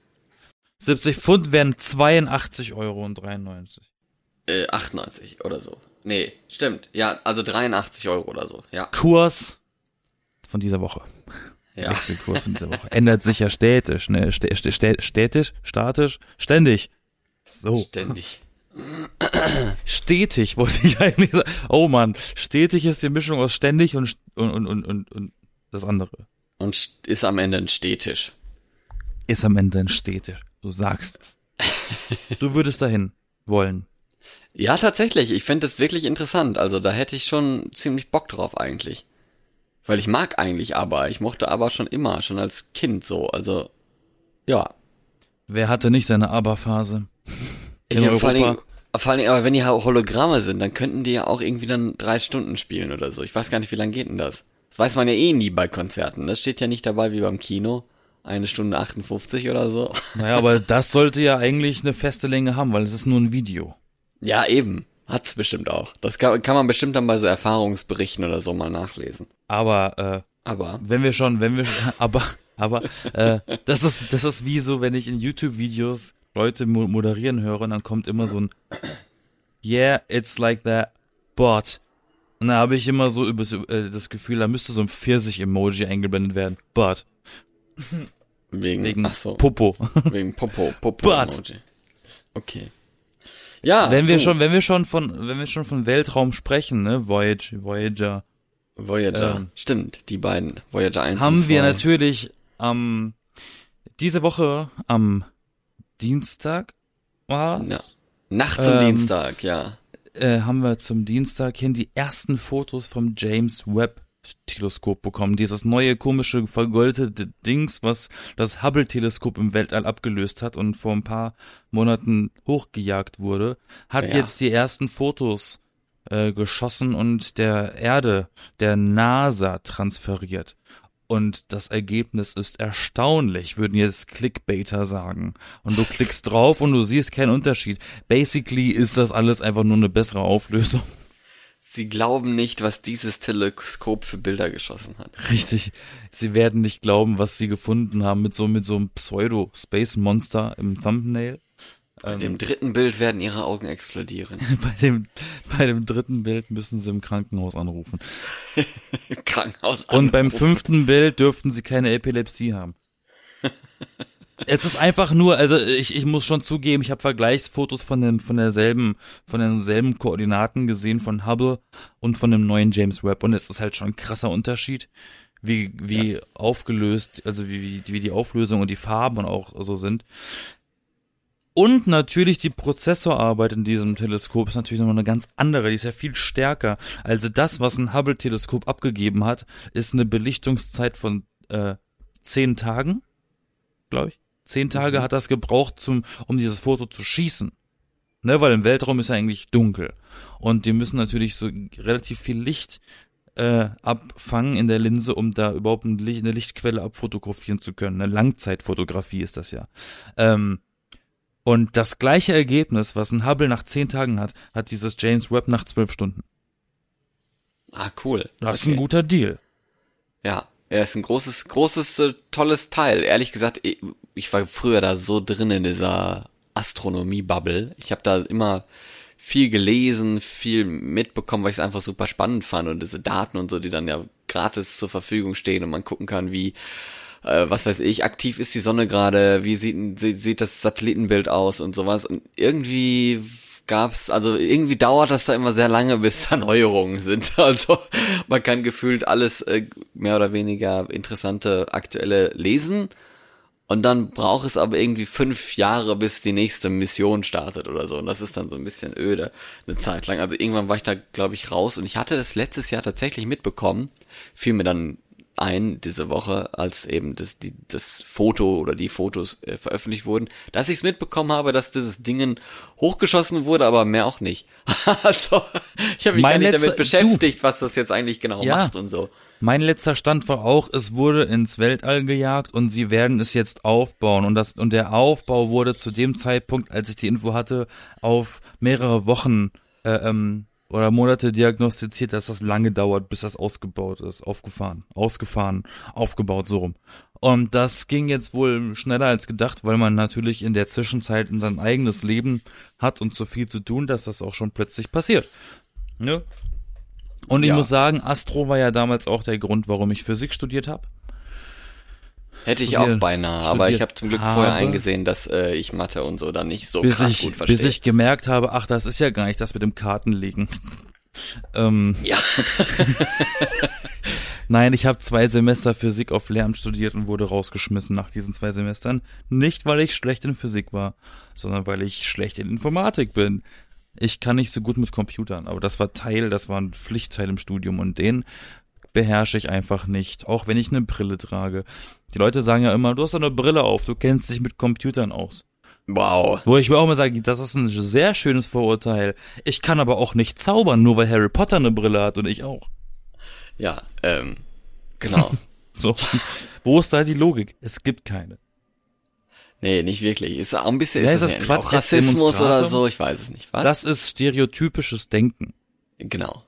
70 0.81 1.17
Pfund 1.17 1.53
wären 1.53 1.79
82 1.79 2.73
Euro 2.75 3.05
und 3.05 3.15
93. 3.15 3.93
Äh, 4.47 4.67
98 4.69 5.45
oder 5.45 5.61
so. 5.61 5.81
Nee, 6.03 6.33
stimmt. 6.49 6.89
Ja, 6.93 7.21
also 7.23 7.45
83 7.45 8.09
Euro 8.09 8.29
oder 8.29 8.49
so. 8.49 8.65
Ja, 8.73 8.87
Kurs 8.87 9.59
von 10.49 10.59
dieser 10.59 10.81
Woche. 10.81 11.03
ja. 11.77 11.91
Wechselkurs 11.91 12.43
von 12.43 12.55
dieser 12.55 12.69
Woche. 12.71 12.91
Ändert 12.91 13.23
sich 13.23 13.39
ja 13.39 13.49
stätisch, 13.51 14.09
ne? 14.09 14.31
Stä- 14.31 14.53
stä- 14.53 14.73
stä- 14.73 15.01
Stätisch, 15.01 15.53
statisch, 15.63 16.19
ständig. 16.39 16.91
So. 17.45 17.77
Ständig. 17.89 18.43
Stetig 19.85 20.57
wollte 20.57 20.87
ich 20.87 21.01
eigentlich 21.01 21.31
sagen. 21.33 21.51
Oh 21.69 21.89
man, 21.89 22.15
stetig 22.35 22.87
ist 22.87 23.03
die 23.03 23.09
Mischung 23.09 23.39
aus 23.39 23.53
ständig 23.53 23.97
und, 23.97 24.17
und, 24.35 24.67
und, 24.67 24.85
und, 24.85 25.13
und, 25.13 25.33
das 25.71 25.85
andere. 25.85 26.27
Und 26.59 26.75
st- 26.75 27.07
ist 27.07 27.25
am 27.25 27.39
Ende 27.39 27.59
ein 27.59 27.69
Stehtisch. 27.69 28.33
Ist 29.27 29.45
am 29.45 29.57
Ende 29.57 29.81
ein 29.81 29.89
stetisch. 29.89 30.41
Du 30.61 30.71
sagst 30.71 31.19
es. 31.21 31.39
Du 32.39 32.55
würdest 32.55 32.83
dahin 32.83 33.13
wollen. 33.47 33.87
Ja, 34.55 34.77
tatsächlich. 34.77 35.31
Ich 35.33 35.45
finde 35.45 35.67
das 35.67 35.79
wirklich 35.79 36.05
interessant. 36.05 36.59
Also 36.59 36.81
da 36.81 36.91
hätte 36.91 37.17
ich 37.17 37.25
schon 37.25 37.71
ziemlich 37.73 38.11
Bock 38.11 38.29
drauf 38.29 38.59
eigentlich. 38.59 39.07
Weil 39.85 39.99
ich 39.99 40.07
mag 40.07 40.39
eigentlich 40.39 40.77
aber. 40.77 41.11
Ich 41.11 41.21
mochte 41.21 41.49
aber 41.49 41.71
schon 41.71 41.87
immer, 41.87 42.23
schon 42.23 42.39
als 42.39 42.73
Kind 42.73 43.05
so. 43.05 43.29
Also, 43.29 43.71
ja. 44.47 44.75
Wer 45.49 45.69
hatte 45.69 45.91
nicht 45.91 46.07
seine 46.07 46.31
Aber-Phase? 46.31 47.07
Ich 47.93 47.99
In 47.99 48.05
meine, 48.05 48.19
vor 48.19 48.29
allen 48.29 48.37
Dingen, 48.39 48.49
Europa. 48.51 48.99
vor 48.99 49.11
allen 49.11 49.19
Dingen, 49.19 49.31
aber 49.31 49.45
wenn 49.45 49.55
die 49.55 49.65
Hologramme 49.65 50.41
sind, 50.41 50.59
dann 50.61 50.75
könnten 50.75 51.05
die 51.05 51.13
ja 51.13 51.27
auch 51.27 51.41
irgendwie 51.41 51.67
dann 51.67 51.95
drei 51.99 52.19
Stunden 52.19 52.57
spielen 52.57 52.93
oder 52.93 53.13
so. 53.13 53.23
Ich 53.23 53.35
weiß 53.35 53.51
gar 53.51 53.59
nicht, 53.61 53.73
wie 53.73 53.77
lange 53.77 53.93
geht 53.93 54.09
denn 54.09 54.19
das? 54.19 54.45
Das 54.71 54.79
weiß 54.79 54.97
man 54.97 55.09
ja 55.09 55.15
eh 55.15 55.33
nie 55.33 55.51
bei 55.51 55.69
Konzerten. 55.69 56.27
Das 56.27 56.39
steht 56.39 56.61
ja 56.61 56.67
nicht 56.67 56.87
dabei 56.87 57.13
wie 57.13 57.21
beim 57.21 57.39
Kino. 57.39 57.85
Eine 58.25 58.47
Stunde 58.47 58.79
58 58.79 59.51
oder 59.51 59.69
so. 59.71 59.91
Naja, 60.15 60.37
aber 60.37 60.61
das 60.61 60.93
sollte 60.93 61.21
ja 61.21 61.37
eigentlich 61.39 61.83
eine 61.83 61.93
feste 61.93 62.29
Länge 62.29 62.55
haben, 62.57 62.73
weil 62.73 62.85
es 62.85 62.93
ist 62.95 63.07
nur 63.07 63.21
ein 63.21 63.33
Video. 63.33 63.75
Ja, 64.21 64.47
eben. 64.47 64.87
Hat's 65.09 65.35
bestimmt 65.35 65.69
auch. 65.71 65.93
Das 66.01 66.19
kann, 66.19 66.41
kann 66.43 66.55
man 66.55 66.67
bestimmt 66.69 66.95
dann 66.97 67.07
bei 67.07 67.19
so 67.19 67.27
Erfahrungsberichten 67.27 68.25
oder 68.25 68.41
so 68.41 68.55
mal 68.55 68.71
nachlesen. 68.71 69.27
Aber 69.49 69.99
äh, 69.99 70.21
Aber, 70.45 70.81
wenn 70.85 71.03
wir 71.03 71.13
schon, 71.13 71.41
wenn 71.41 71.57
wir 71.57 71.67
aber 71.99 72.23
Aber 72.57 72.83
äh, 73.13 73.41
das 73.65 73.83
ist 73.83 74.13
das 74.13 74.25
ist 74.25 74.45
wie 74.47 74.61
so, 74.61 74.81
wenn 74.81 74.95
ich 74.95 75.09
in 75.09 75.19
YouTube-Videos 75.19 76.15
Leute 76.35 76.67
mo 76.67 76.89
moderieren 76.89 77.41
höre 77.41 77.61
und 77.63 77.71
dann 77.71 77.83
kommt 77.83 78.07
immer 78.07 78.27
so 78.27 78.41
ein 78.41 78.51
Yeah, 79.65 80.01
it's 80.09 80.39
like 80.39 80.65
that, 80.65 80.93
but 81.37 81.81
und 82.41 82.49
da 82.49 82.55
habe 82.55 82.75
ich 82.75 82.89
immer 82.89 83.09
so 83.11 83.25
über 83.25 83.45
äh, 83.69 83.89
das 83.91 84.09
Gefühl, 84.09 84.41
da 84.41 84.49
müsste 84.49 84.73
so 84.73 84.81
ein 84.81 84.89
Pfirsich-Emoji 84.89 85.87
eingeblendet 85.87 86.35
werden. 86.35 86.57
But. 86.75 87.07
Wegen, 88.51 88.83
Wegen 88.83 89.07
ach 89.07 89.15
so, 89.15 89.35
Popo. 89.35 89.77
wegen 90.11 90.35
Popo, 90.35 90.75
Popo 90.81 91.09
But. 91.09 91.29
Emoji. 91.29 91.61
Okay. 92.35 92.73
Ja, 93.63 93.93
wenn 93.93 94.09
wir 94.09 94.17
gut. 94.17 94.25
schon, 94.25 94.41
wenn 94.41 94.51
wir 94.51 94.61
schon 94.61 94.87
von, 94.87 95.29
wenn 95.29 95.39
wir 95.39 95.47
schon 95.47 95.65
von 95.65 95.87
Weltraum 95.87 96.33
sprechen, 96.33 96.83
ne, 96.83 97.07
Voyage, 97.07 97.63
Voyager, 97.63 98.25
Voyager, 98.75 99.37
ähm, 99.37 99.49
stimmt, 99.55 100.09
die 100.09 100.19
beiden, 100.19 100.59
Voyager 100.73 101.03
1 101.03 101.21
haben 101.21 101.37
und 101.37 101.43
2. 101.45 101.49
wir 101.49 101.63
natürlich 101.63 102.33
am 102.59 103.15
diese 104.01 104.23
Woche 104.23 104.69
am 104.89 105.25
Dienstag 106.03 106.73
war 107.29 107.63
Ja. 107.65 107.81
Nacht 108.29 108.63
zum 108.63 108.75
Ähm, 108.75 108.87
Dienstag, 108.87 109.43
ja. 109.43 109.77
äh, 110.15 110.41
haben 110.41 110.63
wir 110.63 110.79
zum 110.79 111.05
Dienstag 111.05 111.57
hin 111.57 111.75
die 111.75 111.91
ersten 111.95 112.39
Fotos 112.39 112.87
vom 112.87 113.15
James 113.17 113.67
Webb 113.67 114.03
Teleskop 114.47 115.03
bekommen. 115.03 115.37
Dieses 115.37 115.65
neue 115.65 115.97
komische 115.97 116.47
vergoldete 116.47 117.33
Dings, 117.45 117.83
was 117.83 118.09
das 118.37 118.63
Hubble 118.63 118.87
Teleskop 118.87 119.37
im 119.39 119.53
Weltall 119.53 119.85
abgelöst 119.85 120.43
hat 120.43 120.57
und 120.57 120.75
vor 120.77 120.93
ein 120.93 121.03
paar 121.03 121.35
Monaten 121.71 122.31
hochgejagt 122.47 123.19
wurde, 123.19 123.57
hat 123.89 124.05
Ja. 124.09 124.17
jetzt 124.17 124.41
die 124.41 124.51
ersten 124.53 124.89
Fotos 124.89 125.59
äh, 126.11 126.33
geschossen 126.33 126.95
und 126.95 127.39
der 127.39 127.75
Erde, 127.77 128.29
der 128.61 128.77
NASA 128.77 129.59
transferiert. 129.59 130.57
Und 131.13 131.53
das 131.53 131.67
Ergebnis 131.67 132.33
ist 132.33 132.59
erstaunlich, 132.59 133.59
würden 133.59 133.75
jetzt 133.75 134.09
Clickbaiter 134.09 134.87
sagen. 134.87 135.35
Und 135.63 135.77
du 135.77 135.85
klickst 135.85 136.31
drauf 136.31 136.63
und 136.63 136.73
du 136.73 136.83
siehst 136.85 137.13
keinen 137.13 137.29
Unterschied. 137.29 137.79
Basically 138.09 138.71
ist 138.71 138.97
das 138.97 139.13
alles 139.13 139.43
einfach 139.43 139.63
nur 139.63 139.77
eine 139.77 139.91
bessere 139.91 140.21
Auflösung. 140.21 140.81
Sie 141.61 141.91
glauben 141.91 142.35
nicht, 142.35 142.63
was 142.63 142.81
dieses 142.81 143.19
Teleskop 143.19 144.07
für 144.07 144.17
Bilder 144.17 144.49
geschossen 144.49 144.95
hat. 144.97 145.13
Richtig. 145.31 145.73
Sie 146.11 146.33
werden 146.33 146.63
nicht 146.63 146.81
glauben, 146.81 147.19
was 147.19 147.37
sie 147.37 147.49
gefunden 147.49 148.05
haben 148.05 148.23
mit 148.23 148.33
so, 148.33 148.49
mit 148.49 148.65
so 148.65 148.77
einem 148.77 148.89
Pseudo-Space-Monster 148.89 150.55
im 150.57 150.81
Thumbnail. 150.81 151.42
Bei 152.03 152.17
dem 152.17 152.37
dritten 152.37 152.73
Bild 152.73 152.99
werden 152.99 153.21
ihre 153.21 153.45
Augen 153.45 153.67
explodieren. 153.67 154.39
Bei 154.61 154.75
dem, 154.83 155.07
bei 155.57 155.67
dem 155.67 155.87
dritten 155.87 156.25
Bild 156.25 156.51
müssen 156.51 156.81
sie 156.81 156.91
im 156.91 157.01
Krankenhaus 157.01 157.55
anrufen. 157.55 158.01
Krankenhaus. 159.25 159.85
Und 159.85 160.11
beim 160.11 160.27
anrufen. 160.27 160.39
fünften 160.39 160.87
Bild 160.87 161.21
dürften 161.21 161.53
sie 161.53 161.63
keine 161.63 161.93
Epilepsie 161.93 162.55
haben. 162.55 162.75
Es 164.47 164.65
ist 164.65 164.77
einfach 164.77 165.13
nur, 165.13 165.37
also 165.37 165.57
ich, 165.57 165.95
ich 165.95 166.05
muss 166.05 166.27
schon 166.27 166.43
zugeben, 166.43 166.83
ich 166.83 166.91
habe 166.91 167.01
Vergleichsfotos 167.01 167.85
von 167.85 168.01
dem 168.01 168.19
von 168.19 168.39
derselben 168.39 168.97
von 169.25 169.39
denselben 169.39 169.99
Koordinaten 169.99 170.67
gesehen 170.67 170.99
von 170.99 171.27
Hubble 171.27 171.61
und 172.01 172.19
von 172.19 172.33
dem 172.33 172.47
neuen 172.49 172.73
James 172.73 173.05
Webb 173.05 173.23
und 173.23 173.35
es 173.35 173.51
ist 173.51 173.61
halt 173.61 173.77
schon 173.77 173.89
ein 173.89 173.97
krasser 173.97 174.31
Unterschied, 174.31 174.89
wie 175.43 175.71
wie 175.81 176.19
aufgelöst, 176.35 177.23
also 177.25 177.49
wie, 177.49 177.63
wie 177.63 177.93
wie 177.93 178.01
die 178.01 178.11
Auflösung 178.11 178.61
und 178.61 178.69
die 178.69 178.75
Farben 178.75 179.25
auch 179.25 179.53
so 179.63 179.77
sind. 179.77 180.05
Und 181.55 181.87
natürlich 181.87 182.39
die 182.39 182.51
Prozessorarbeit 182.51 183.53
in 183.53 183.65
diesem 183.65 183.95
Teleskop 183.95 184.49
ist 184.49 184.55
natürlich 184.55 184.81
noch 184.81 184.89
eine 184.89 185.05
ganz 185.05 185.29
andere, 185.37 185.69
die 185.69 185.75
ist 185.75 185.85
ja 185.85 185.93
viel 185.93 186.15
stärker. 186.15 186.79
Also 187.05 187.29
das, 187.29 187.61
was 187.61 187.77
ein 187.77 187.93
Hubble-Teleskop 187.93 188.67
abgegeben 188.69 189.25
hat, 189.25 189.45
ist 189.75 189.93
eine 189.93 190.07
Belichtungszeit 190.07 190.97
von 190.97 191.25
äh, 191.49 191.75
zehn 192.23 192.57
Tagen, 192.57 193.03
glaube 193.91 194.11
ich. 194.11 194.21
Zehn 194.45 194.71
Tage 194.71 195.03
hat 195.03 195.13
das 195.13 195.29
gebraucht, 195.29 195.79
zum, 195.79 196.05
um 196.27 196.39
dieses 196.39 196.59
Foto 196.59 196.87
zu 196.87 197.03
schießen. 197.03 197.53
Ne, 198.25 198.41
weil 198.41 198.53
im 198.53 198.65
Weltraum 198.65 199.01
ist 199.01 199.09
ja 199.09 199.17
eigentlich 199.17 199.51
dunkel. 199.51 199.93
Und 200.39 200.65
die 200.65 200.73
müssen 200.73 200.97
natürlich 200.97 201.35
so 201.35 201.51
relativ 201.77 202.21
viel 202.21 202.41
Licht 202.41 202.81
äh, 203.35 203.71
abfangen 203.83 204.57
in 204.57 204.69
der 204.69 204.79
Linse, 204.79 205.15
um 205.15 205.33
da 205.33 205.53
überhaupt 205.53 205.85
Licht, 205.85 206.23
eine 206.23 206.31
Lichtquelle 206.31 206.83
abfotografieren 206.83 207.61
zu 207.61 207.73
können. 207.73 208.01
Eine 208.01 208.13
Langzeitfotografie 208.13 209.23
ist 209.23 209.37
das 209.37 209.51
ja. 209.51 209.67
Ähm, 210.17 210.61
und 211.45 211.77
das 211.77 211.99
gleiche 211.99 212.33
Ergebnis, 212.33 212.95
was 212.97 213.11
ein 213.13 213.27
Hubble 213.27 213.49
nach 213.49 213.63
zehn 213.65 213.89
Tagen 213.89 214.21
hat, 214.21 214.33
hat 214.55 214.71
dieses 214.71 214.97
James 214.99 215.31
Webb 215.31 215.49
nach 215.49 215.65
zwölf 215.65 215.91
Stunden. 215.93 216.23
Ah, 217.73 217.91
cool. 218.05 218.29
Das 218.41 218.61
ist 218.61 218.67
Okay. 218.67 218.75
ein 218.75 218.77
guter 218.77 219.03
Deal. 219.03 219.39
Ja, 220.25 220.47
er 220.69 220.83
ist 220.83 220.95
ein 220.95 221.03
großes, 221.03 221.47
großes, 221.47 221.99
äh, 222.01 222.15
tolles 222.31 222.71
Teil. 222.71 223.03
Ehrlich 223.03 223.33
gesagt, 223.33 223.61
ich, 223.63 223.79
ich 224.15 224.33
war 224.33 224.47
früher 224.47 224.81
da 224.81 224.97
so 224.97 225.21
drin 225.21 225.51
in 225.51 225.65
dieser 225.65 226.29
Astronomie-Bubble. 226.55 227.75
Ich 227.79 227.91
habe 227.93 228.03
da 228.03 228.19
immer 228.19 228.65
viel 229.17 229.49
gelesen, 229.51 230.21
viel 230.21 230.65
mitbekommen, 230.65 231.45
weil 231.45 231.51
ich 231.51 231.57
es 231.57 231.61
einfach 231.65 231.81
super 231.83 232.07
spannend 232.07 232.45
fand 232.45 232.69
und 232.69 232.81
diese 232.81 233.01
Daten 233.01 233.37
und 233.39 233.51
so, 233.51 233.59
die 233.59 233.71
dann 233.71 233.89
ja 233.89 234.05
gratis 234.29 234.77
zur 234.77 234.89
Verfügung 234.89 235.35
stehen 235.35 235.63
und 235.65 235.71
man 235.71 235.85
gucken 235.85 236.07
kann, 236.07 236.33
wie 236.33 236.55
äh, 237.23 237.47
was 237.49 237.67
weiß 237.67 237.81
ich, 237.81 238.05
aktiv 238.05 238.39
ist 238.39 238.55
die 238.55 238.61
Sonne 238.61 238.87
gerade, 238.87 239.45
wie 239.45 239.57
sieht, 239.57 239.99
sieht, 239.99 240.41
das 240.41 240.61
Satellitenbild 240.61 241.29
aus 241.29 241.61
und 241.61 241.75
sowas. 241.75 242.05
Und 242.05 242.23
irgendwie 242.37 243.23
gab's, 243.67 244.11
also 244.11 244.37
irgendwie 244.37 244.77
dauert 244.77 245.11
das 245.11 245.27
da 245.27 245.35
immer 245.35 245.53
sehr 245.53 245.69
lange, 245.69 245.99
bis 245.99 246.29
da 246.29 246.37
Neuerungen 246.37 247.01
sind. 247.01 247.33
Also 247.39 247.79
man 248.29 248.43
kann 248.43 248.63
gefühlt 248.63 249.07
alles 249.07 249.43
äh, 249.43 249.67
mehr 249.95 250.17
oder 250.17 250.33
weniger 250.33 250.89
interessante 250.91 251.67
aktuelle 251.73 252.33
lesen. 252.35 252.89
Und 253.69 253.83
dann 253.83 254.11
braucht 254.11 254.47
es 254.47 254.59
aber 254.59 254.77
irgendwie 254.77 255.07
fünf 255.07 255.57
Jahre, 255.57 255.97
bis 255.97 256.21
die 256.21 256.33
nächste 256.33 256.69
Mission 256.69 257.23
startet 257.23 257.69
oder 257.69 257.89
so. 257.89 257.97
Und 257.97 258.05
das 258.07 258.21
ist 258.21 258.37
dann 258.37 258.51
so 258.51 258.57
ein 258.57 258.65
bisschen 258.65 258.93
öde, 258.99 259.33
eine 259.67 259.79
Zeit 259.79 260.07
lang. 260.09 260.21
Also 260.21 260.35
irgendwann 260.39 260.69
war 260.69 260.77
ich 260.77 260.83
da, 260.83 260.95
glaube 260.95 261.35
ich, 261.35 261.51
raus. 261.51 261.79
Und 261.79 261.87
ich 261.87 261.97
hatte 261.97 262.17
das 262.17 262.35
letztes 262.35 262.71
Jahr 262.71 262.83
tatsächlich 262.83 263.25
mitbekommen. 263.25 263.89
Fiel 264.35 264.53
mir 264.53 264.65
dann 264.65 264.99
ein 265.37 265.81
diese 265.81 266.09
Woche, 266.11 266.51
als 266.59 266.85
eben 266.85 267.15
das, 267.17 267.39
die, 267.39 267.55
das 267.69 268.03
Foto 268.07 268.59
oder 268.59 268.75
die 268.75 268.89
Fotos 268.89 269.39
äh, 269.43 269.57
veröffentlicht 269.59 270.05
wurden, 270.07 270.29
dass 270.53 270.69
ich 270.69 270.79
es 270.79 270.83
mitbekommen 270.83 271.33
habe, 271.33 271.53
dass 271.53 271.71
dieses 271.71 272.03
Dingen 272.03 272.39
hochgeschossen 272.81 273.45
wurde, 273.45 273.65
aber 273.67 273.85
mehr 273.85 274.07
auch 274.07 274.21
nicht. 274.21 274.47
also 275.03 275.43
ich 275.99 276.07
habe 276.07 276.17
mich 276.17 276.23
Mein 276.23 276.33
gar 276.33 276.39
nicht 276.39 276.51
letzter- 276.53 276.67
damit 276.67 276.77
beschäftigt, 276.77 277.43
was 277.43 277.59
das 277.61 277.75
jetzt 277.77 277.91
eigentlich 277.93 278.21
genau 278.21 278.43
Ja. 278.43 278.57
macht 278.57 278.77
und 278.77 278.87
so. 278.89 279.09
Mein 279.41 279.61
letzter 279.61 279.97
Stand 279.97 280.29
war 280.29 280.45
auch, 280.45 280.69
es 280.73 280.93
wurde 280.95 281.25
ins 281.25 281.59
Weltall 281.59 282.05
gejagt 282.05 282.55
und 282.55 282.69
sie 282.69 282.91
werden 282.91 283.19
es 283.19 283.35
jetzt 283.35 283.65
aufbauen 283.65 284.25
und 284.25 284.37
das 284.37 284.53
und 284.53 284.73
der 284.73 284.93
Aufbau 284.93 285.49
wurde 285.49 285.75
zu 285.75 285.91
dem 285.91 286.17
Zeitpunkt, 286.17 286.71
als 286.71 286.89
ich 286.91 286.97
die 286.97 287.09
Info 287.09 287.35
hatte, 287.35 287.67
auf 288.01 288.41
mehrere 288.61 289.05
Wochen 289.07 289.51
äh, 289.85 289.95
ähm, 290.09 290.47
oder 290.73 290.91
Monate 290.91 291.33
diagnostiziert, 291.33 292.13
dass 292.13 292.27
das 292.27 292.41
lange 292.43 292.73
dauert, 292.73 293.09
bis 293.09 293.21
das 293.21 293.37
ausgebaut 293.37 294.01
ist, 294.01 294.23
aufgefahren, 294.23 294.85
ausgefahren, 294.95 295.63
aufgebaut 295.95 296.49
so 296.49 296.59
rum. 296.59 296.75
Und 297.21 297.55
das 297.55 297.87
ging 297.87 298.09
jetzt 298.09 298.35
wohl 298.35 298.75
schneller 298.75 299.07
als 299.07 299.29
gedacht, 299.29 299.63
weil 299.63 299.77
man 299.77 299.95
natürlich 299.95 300.43
in 300.43 300.55
der 300.55 300.67
Zwischenzeit 300.67 301.29
sein 301.31 301.61
eigenes 301.61 302.03
Leben 302.03 302.43
hat 302.81 303.01
und 303.01 303.15
so 303.15 303.27
viel 303.27 303.49
zu 303.49 303.61
tun, 303.61 303.87
dass 303.87 304.05
das 304.05 304.23
auch 304.23 304.35
schon 304.35 304.51
plötzlich 304.51 304.91
passiert. 304.91 305.29
Ne? 305.99 306.23
Und 307.29 307.45
ich 307.45 307.51
Ja. 307.51 307.55
muss 307.55 307.69
sagen, 307.69 308.01
Astro 308.01 308.49
war 308.49 308.59
ja 308.59 308.73
damals 308.73 309.07
auch 309.07 309.23
der 309.23 309.39
Grund, 309.39 309.69
warum 309.69 309.93
ich 309.93 310.03
Physik 310.03 310.35
studiert 310.35 310.67
habe. 310.67 310.83
Hätte 312.45 312.65
ich 312.65 312.79
auch 312.79 312.99
beinahe, 312.99 313.45
aber 313.47 313.71
ich 313.71 313.81
habe 313.81 313.95
zum 313.95 314.09
Glück 314.09 314.21
vorher 314.21 314.53
habe. 314.53 314.55
eingesehen, 314.55 315.05
dass 315.05 315.27
äh, 315.27 315.55
ich 315.55 315.73
Mathe 315.73 316.05
und 316.05 316.19
so 316.19 316.33
dann 316.33 316.49
nicht 316.49 316.69
so 316.69 316.83
Bis 316.83 316.97
krass 316.97 317.13
ich, 317.13 317.23
gut 317.23 317.37
verstehe. 317.37 317.57
bis 317.57 317.65
ich 317.65 317.83
gemerkt 317.83 318.29
habe, 318.29 318.53
ach, 318.53 318.67
das 318.67 318.87
ist 318.87 318.99
ja 318.99 319.11
gar 319.11 319.27
nicht 319.27 319.41
das 319.41 319.55
mit 319.55 319.63
dem 319.63 319.75
Kartenlegen. 319.75 320.49
ähm, 321.55 321.95
ja, 322.03 322.19
nein, 324.49 324.73
ich 324.73 324.87
habe 324.87 324.99
zwei 324.99 325.27
Semester 325.29 325.75
Physik 325.75 326.11
auf 326.11 326.29
Lehramt 326.31 326.57
studiert 326.57 326.95
und 326.95 327.07
wurde 327.07 327.25
rausgeschmissen 327.25 327.95
nach 327.95 328.11
diesen 328.11 328.35
zwei 328.35 328.51
Semestern. 328.51 329.03
Nicht, 329.29 329.65
weil 329.65 329.81
ich 329.81 329.95
schlecht 329.95 330.25
in 330.25 330.35
Physik 330.35 330.73
war, 330.73 330.95
sondern 331.35 331.67
weil 331.67 331.83
ich 331.83 332.09
schlecht 332.09 332.39
in 332.39 332.49
Informatik 332.51 333.13
bin. 333.13 333.43
Ich 333.99 334.21
kann 334.21 334.37
nicht 334.37 334.53
so 334.53 334.63
gut 334.63 334.79
mit 334.79 334.91
Computern, 334.91 335.47
aber 335.47 335.61
das 335.61 335.79
war 335.79 335.93
Teil, 335.93 336.31
das 336.31 336.49
war 336.49 336.59
ein 336.59 336.73
Pflichtteil 336.73 337.29
im 337.29 337.37
Studium 337.37 337.79
und 337.79 337.99
den 337.99 338.25
beherrsche 338.93 339.39
ich 339.39 339.49
einfach 339.51 339.87
nicht, 339.87 340.27
auch 340.29 340.47
wenn 340.47 340.57
ich 340.57 340.71
eine 340.71 340.83
Brille 340.83 341.19
trage. 341.19 341.65
Die 342.15 342.19
Leute 342.19 342.43
sagen 342.43 342.65
ja 342.65 342.73
immer, 342.75 342.95
du 342.95 343.03
hast 343.05 343.15
eine 343.15 343.31
Brille 343.31 343.63
auf, 343.63 343.85
du 343.85 343.95
kennst 343.95 344.31
dich 344.31 344.41
mit 344.41 344.59
Computern 344.59 345.13
aus. 345.13 345.45
wow. 345.87 346.41
Wo 346.45 346.57
ich 346.59 346.69
mir 346.71 346.79
auch 346.79 346.87
mal 346.87 346.97
sage, 346.97 347.21
das 347.23 347.41
ist 347.41 347.55
ein 347.55 347.69
sehr 347.69 348.15
schönes 348.15 348.47
Vorurteil. 348.47 349.15
Ich 349.45 349.63
kann 349.63 349.81
aber 349.81 349.97
auch 349.99 350.15
nicht 350.15 350.39
zaubern, 350.39 350.83
nur 350.83 350.97
weil 350.97 351.09
Harry 351.09 351.29
Potter 351.29 351.57
eine 351.57 351.71
Brille 351.73 352.01
hat 352.03 352.19
und 352.19 352.27
ich 352.27 352.43
auch. 352.45 352.69
Ja, 353.59 353.83
ähm, 354.03 354.37
genau. 354.99 355.31
So. 355.75 355.97
Wo 356.65 356.79
ist 356.79 356.93
da 356.93 357.03
die 357.03 357.15
Logik? 357.15 357.57
Es 357.63 357.83
gibt 357.83 358.05
keine. 358.05 358.39
nee, 359.63 359.83
nicht 359.83 360.03
wirklich. 360.03 360.37
Ist 360.39 360.55
auch 360.55 360.67
ein 360.67 360.77
bisschen 360.79 361.05
Ja, 361.05 361.13
ist 361.13 361.23
das 361.23 361.33
das 361.35 361.45
Quatsch- 361.45 361.73
Rassismus 361.73 362.41
oder 362.41 362.67
so, 362.67 362.87
ich 362.87 363.01
weiß 363.01 363.19
es 363.19 363.31
nicht. 363.31 363.49
Was? 363.53 363.65
Das 363.65 363.85
ist 363.85 364.11
stereotypisches 364.11 365.09
Denken. 365.09 365.55
genau. 365.99 366.43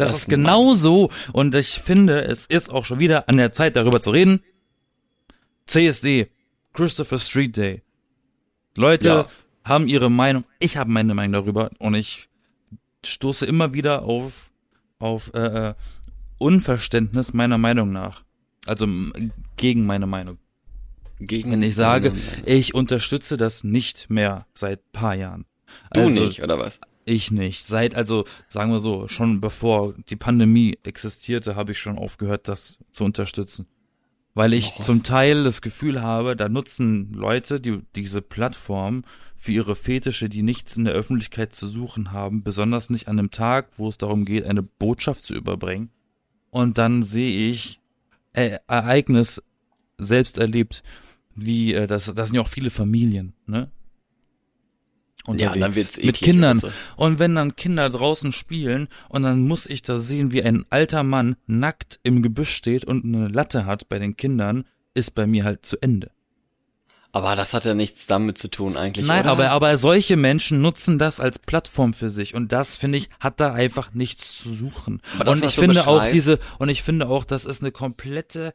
Das, 0.00 0.14
ist 0.14 0.28
genau 0.28 0.74
so. 0.74 1.10
Und 1.32 1.54
ich 1.54 1.80
finde, 1.80 2.22
es 2.22 2.46
ist 2.46 2.70
auch 2.70 2.84
schon 2.84 2.98
wieder 2.98 3.28
an 3.28 3.36
der 3.36 3.52
Zeit, 3.52 3.76
darüber 3.76 4.00
zu 4.00 4.10
reden. 4.10 4.42
CSD, 5.66 6.30
Christopher 6.72 7.18
Street 7.18 7.56
Day. 7.56 7.82
Leute 8.76 9.08
Ja. 9.08 9.26
haben 9.64 9.86
ihre 9.88 10.10
Meinung, 10.10 10.44
ich 10.58 10.76
habe 10.76 10.90
meine 10.90 11.14
Meinung 11.14 11.32
darüber 11.32 11.70
und 11.78 11.94
ich 11.94 12.28
stoße 13.04 13.46
immer 13.46 13.72
wieder 13.74 14.02
auf, 14.02 14.50
auf 14.98 15.32
äh, 15.34 15.68
äh, 15.70 15.74
Unverständnis 16.38 17.32
meiner 17.32 17.58
Meinung 17.58 17.92
nach. 17.92 18.24
Also 18.66 18.86
gegen 19.56 19.86
meine 19.86 20.06
Meinung. 20.06 20.38
Gegen 21.18 21.52
Wenn 21.52 21.62
ich 21.62 21.74
sage, 21.74 22.12
Du 22.12 22.16
ich 22.46 22.74
unterstütze 22.74 23.36
das 23.36 23.62
nicht 23.62 24.08
mehr 24.08 24.46
seit 24.54 24.90
paar 24.92 25.14
Jahren. 25.14 25.44
Also, 25.90 26.08
nicht, 26.08 26.42
oder 26.42 26.58
was? 26.58 26.80
Ich 27.04 27.30
nicht. 27.30 27.66
Seit, 27.66 27.94
also 27.94 28.24
sagen 28.48 28.70
wir 28.70 28.80
so, 28.80 29.08
schon 29.08 29.40
bevor 29.40 29.94
die 30.08 30.16
Pandemie 30.16 30.78
existierte, 30.82 31.56
habe 31.56 31.72
ich 31.72 31.78
schon 31.78 31.98
aufgehört, 31.98 32.46
das 32.48 32.78
zu 32.92 33.04
unterstützen. 33.04 33.66
Weil 34.34 34.52
ich 34.52 34.74
Oh. 34.78 34.82
zum 34.82 35.02
Teil 35.02 35.42
das 35.42 35.60
Gefühl 35.60 36.02
habe, 36.02 36.36
da 36.36 36.48
nutzen 36.48 37.12
Leute 37.12 37.60
die, 37.60 37.80
diese 37.96 38.22
Plattform 38.22 39.02
für 39.34 39.50
ihre 39.52 39.74
Fetische, 39.74 40.28
die 40.28 40.42
nichts 40.42 40.76
in 40.76 40.84
der 40.84 40.94
Öffentlichkeit 40.94 41.52
zu 41.52 41.66
suchen 41.66 42.12
haben, 42.12 42.44
besonders 42.44 42.90
nicht 42.90 43.08
an 43.08 43.18
einem 43.18 43.30
Tag, 43.32 43.78
wo 43.78 43.88
es 43.88 43.98
darum 43.98 44.24
geht, 44.24 44.44
eine 44.44 44.62
Botschaft 44.62 45.24
zu 45.24 45.34
überbringen. 45.34 45.90
Und 46.50 46.78
dann 46.78 47.02
sehe 47.02 47.50
ich 47.50 47.80
äh, 48.34 48.58
Ereignis 48.68 49.42
selbst 49.98 50.38
erlebt, 50.38 50.82
wie 51.34 51.74
äh, 51.74 51.86
das, 51.88 52.12
das 52.14 52.28
sind 52.28 52.36
ja 52.36 52.42
auch 52.42 52.48
viele 52.48 52.70
Familien, 52.70 53.34
ne? 53.46 53.70
Ja, 55.26 55.34
dann 55.50 55.54
Unterwegs. 55.54 55.76
wird's 55.76 56.04
mit 56.04 56.16
Kindern. 56.16 56.58
oder 56.58 56.68
so. 56.68 56.74
Und 56.96 57.18
wenn 57.18 57.34
dann 57.34 57.56
Kinder 57.56 57.88
draußen 57.90 58.32
spielen 58.32 58.88
und 59.08 59.22
dann 59.22 59.40
muss 59.46 59.66
ich 59.66 59.82
da 59.82 59.98
sehen, 59.98 60.32
wie 60.32 60.42
ein 60.42 60.64
alter 60.70 61.02
Mann 61.02 61.36
nackt 61.46 62.00
im 62.02 62.22
Gebüsch 62.22 62.50
steht 62.50 62.84
und 62.84 63.04
eine 63.04 63.28
Latte 63.28 63.66
hat 63.66 63.88
bei 63.88 63.98
den 63.98 64.16
Kindern, 64.16 64.64
ist 64.94 65.14
bei 65.14 65.26
mir 65.26 65.44
halt 65.44 65.64
zu 65.66 65.80
Ende. 65.80 66.10
Aber 67.12 67.34
das 67.34 67.54
hat 67.54 67.64
ja 67.64 67.74
nichts 67.74 68.06
damit 68.06 68.38
zu 68.38 68.48
tun 68.48 68.76
eigentlich, 68.76 69.06
Nein, 69.06 69.22
oder? 69.22 69.30
aber, 69.32 69.50
aber 69.50 69.76
solche 69.76 70.16
Menschen 70.16 70.62
nutzen 70.62 70.96
das 70.98 71.18
als 71.18 71.40
Plattform 71.40 71.92
für 71.92 72.08
sich 72.08 72.34
und 72.34 72.52
das 72.52 72.76
finde 72.76 72.98
ich 72.98 73.08
hat 73.18 73.40
da 73.40 73.52
einfach 73.52 73.92
nichts 73.92 74.40
zu 74.40 74.54
suchen. 74.54 75.02
Das, 75.18 75.28
und 75.28 75.44
ich 75.44 75.54
finde 75.56 75.88
auch 75.88 76.06
diese 76.06 76.38
und 76.58 76.68
ich 76.68 76.84
finde 76.84 77.08
auch, 77.08 77.24
das 77.24 77.44
ist 77.44 77.62
eine 77.62 77.72
komplette 77.72 78.54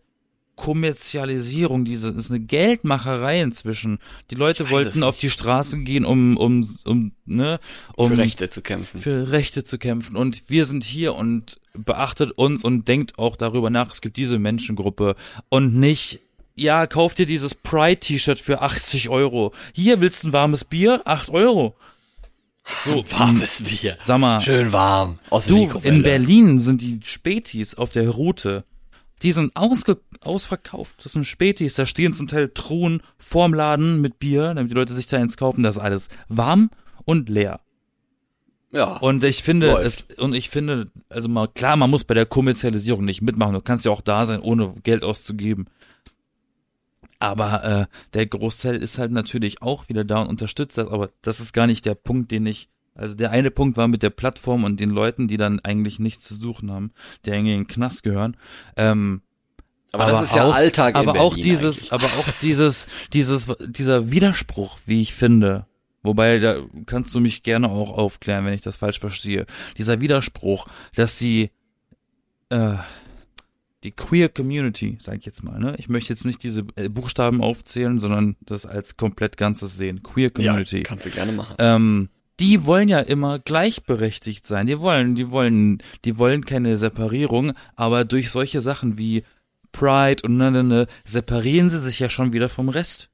Kommerzialisierung, 0.56 1.86
diese 1.86 2.10
ist 2.10 2.30
eine 2.30 2.40
Geldmacherei 2.40 3.42
inzwischen. 3.42 4.00
Die 4.32 4.36
Leute 4.36 4.70
wollten 4.70 5.04
auf 5.04 5.18
die 5.18 5.30
Straße 5.30 5.80
gehen, 5.84 6.06
um 6.06 6.38
um 6.38 6.68
um 6.86 7.12
ne, 7.26 7.60
um 7.96 8.12
für 8.12 8.18
Rechte 8.18 8.50
zu 8.50 8.62
kämpfen. 8.62 9.00
für 9.00 9.32
Rechte 9.32 9.64
zu 9.64 9.78
kämpfen. 9.78 10.16
Und 10.16 10.50
wir 10.50 10.66
sind 10.66 10.84
hier 10.84 11.16
und 11.16 11.60
beachtet 11.74 12.32
uns 12.32 12.64
und 12.64 12.88
denkt 12.88 13.20
auch 13.20 13.36
darüber 13.36 13.70
nach, 13.70 13.92
es 13.92 14.02
gibt 14.02 14.18
diese 14.18 14.40
Menschengruppe 14.40 15.16
und 15.50 15.76
nicht, 15.76 16.22
ja, 16.56 16.88
kauf 16.88 17.14
dir 17.14 17.26
dieses 17.26 17.54
Pride-T-Shirt 17.56 18.40
für 18.40 18.62
80 18.62 19.10
Euro. 19.10 19.54
Hier 19.74 20.00
willst 20.00 20.24
du 20.24 20.30
ein 20.30 20.34
warmes 20.34 20.64
Bier? 20.64 21.02
8 21.06 21.32
Euro. 21.32 21.76
So, 22.84 23.04
Warmes 23.12 23.62
Bier. 23.62 23.98
sag 24.02 24.20
mal, 24.20 24.42
Schön 24.42 24.72
warm. 24.72 25.20
Aus 25.30 25.46
du, 25.46 25.70
in 25.84 26.02
Berlin 26.02 26.60
sind 26.62 26.82
die 26.82 27.00
Spätis 27.04 27.76
auf 27.76 27.92
der 27.92 28.10
Route. 28.10 28.64
Die 29.24 29.32
sind 29.32 29.56
ausge 29.56 30.00
ausverkauft. 30.22 31.04
Das 31.04 31.14
sind 31.14 31.26
Spätis. 31.26 31.76
Da 31.76 31.86
stehen 31.86 32.14
zum 32.14 32.28
Teil 32.28 32.50
Truhen 32.54 33.02
vorm 33.18 33.54
Laden 33.54 34.02
mit 34.02 34.20
Bier, 34.20 34.54
damit 34.54 34.72
die 34.72 34.76
Leute 34.76 34.94
sich 34.94 35.08
da 35.08 35.18
eins 35.18 35.38
kaufen. 35.38 35.64
Das 35.64 35.78
ist 35.78 35.82
alles 35.82 36.10
warm 36.28 36.70
und 37.06 37.30
leer. 37.30 37.62
Ja. 38.72 38.98
Und 38.98 39.24
ich 39.24 39.42
finde 39.42 39.72
Läuft. 39.72 40.12
es, 40.12 40.18
und 40.18 40.34
ich 40.34 40.50
finde, 40.50 40.92
also 41.08 41.30
mal, 41.30 41.48
klar, 41.48 41.78
man 41.78 41.90
muss 41.90 42.04
bei 42.04 42.14
der 42.14 42.26
Kommerzialisierung 42.26 43.06
nicht 43.06 43.22
mitmachen. 43.22 43.54
Du 43.54 43.62
kannst 43.62 43.86
ja 43.86 43.92
auch 43.92 44.02
da 44.02 44.26
sein, 44.26 44.42
ohne 44.42 44.74
Geld 44.84 45.04
auszugeben. 45.04 45.68
Aber 47.20 47.64
äh, 47.64 47.86
der 48.14 48.26
Großteil 48.26 48.76
ist 48.76 48.98
halt 48.98 49.12
natürlich 49.12 49.62
auch 49.62 49.88
wieder 49.88 50.04
da 50.04 50.20
und 50.20 50.28
unterstützt 50.28 50.78
das. 50.78 50.90
Aber 50.90 51.10
das 51.22 51.40
ist 51.40 51.54
gar 51.54 51.68
nicht 51.68 51.86
der 51.86 51.96
Punkt, 51.96 52.32
den 52.32 52.46
ich. 52.46 52.70
Also 52.96 53.14
der 53.14 53.32
eine 53.32 53.52
Punkt 53.52 53.78
war 53.78 53.88
mit 53.88 54.02
der 54.04 54.10
Plattform 54.10 54.64
und 54.64 54.80
den 54.80 54.90
Leuten, 54.90 55.28
die 55.28 55.38
dann 55.38 55.60
eigentlich 55.60 56.00
nichts 56.00 56.24
zu 56.24 56.36
suchen 56.36 56.72
haben, 56.72 56.92
die 57.26 57.32
eigentlich 57.32 57.54
in 57.54 57.62
den 57.62 57.68
Knast 57.68 58.04
gehören. 58.04 58.38
Ähm, 58.78 59.22
aber, 59.92 60.08
das 60.08 60.24
ist 60.24 60.36
ja 60.36 60.46
auch, 60.46 60.54
Alltag 60.54 60.96
in 60.96 61.02
aber 61.02 61.14
Berlin 61.14 61.22
auch 61.22 61.36
dieses, 61.36 61.92
eigentlich. 61.92 61.94
aber 61.94 62.06
auch 62.20 62.28
dieses, 62.42 62.88
dieses, 63.14 63.48
dieser 63.68 64.12
Widerspruch, 64.12 64.80
wie 64.86 65.02
ich 65.02 65.14
finde. 65.14 65.68
Wobei, 66.04 66.40
da 66.40 66.62
kannst 66.86 67.16
du 67.16 67.20
mich 67.20 67.44
gerne 67.44 67.70
auch 67.70 67.98
aufklären, 67.98 68.46
wenn 68.46 68.54
ich 68.54 68.62
das 68.62 68.78
falsch 68.78 69.00
verstehe. 69.00 69.46
Dieser 69.78 70.02
Widerspruch, 70.02 70.68
dass 70.96 71.18
die, 71.18 71.50
äh, 72.50 72.76
die 73.84 73.92
Queer 73.92 74.30
Community, 74.30 74.98
sag 75.00 75.20
ich 75.20 75.26
jetzt 75.26 75.44
mal, 75.44 75.60
ne? 75.60 75.76
Ich 75.78 75.90
möchte 75.90 76.14
jetzt 76.14 76.26
nicht 76.26 76.44
diese 76.44 76.66
äh, 76.76 76.90
Buchstaben 76.90 77.42
aufzählen, 77.42 78.00
sondern 78.00 78.36
das 78.42 78.66
als 78.66 78.98
komplett 78.98 79.38
Ganzes 79.38 79.78
sehen. 79.78 80.04
Queer 80.04 80.30
Community 80.30 80.78
Ja, 80.78 80.84
kannst 80.84 81.06
du 81.06 81.10
gerne 81.10 81.32
machen. 81.32 81.56
ähm, 81.60 82.10
die 82.40 82.66
wollen 82.66 82.90
ja 82.90 83.00
immer 83.00 83.40
gleichberechtigt 83.40 84.46
sein. 84.46 84.68
Die 84.68 84.80
wollen, 84.80 85.16
die 85.16 85.32
wollen, 85.32 85.80
die 86.04 86.18
wollen 86.18 86.46
keine 86.46 86.78
Separierung, 86.78 87.54
aber 87.76 88.06
durch 88.06 88.30
solche 88.30 88.62
Sachen 88.62 88.98
wie 88.98 89.24
Pride 89.72 90.24
und 90.24 90.38
ne, 90.38 90.52
ne, 90.52 90.64
ne, 90.64 90.88
separieren 91.06 91.70
sie 91.70 91.80
sich 91.80 92.00
ja 92.00 92.10
schon 92.10 92.34
wieder 92.34 92.50
vom 92.50 92.70
Rest. 92.70 93.10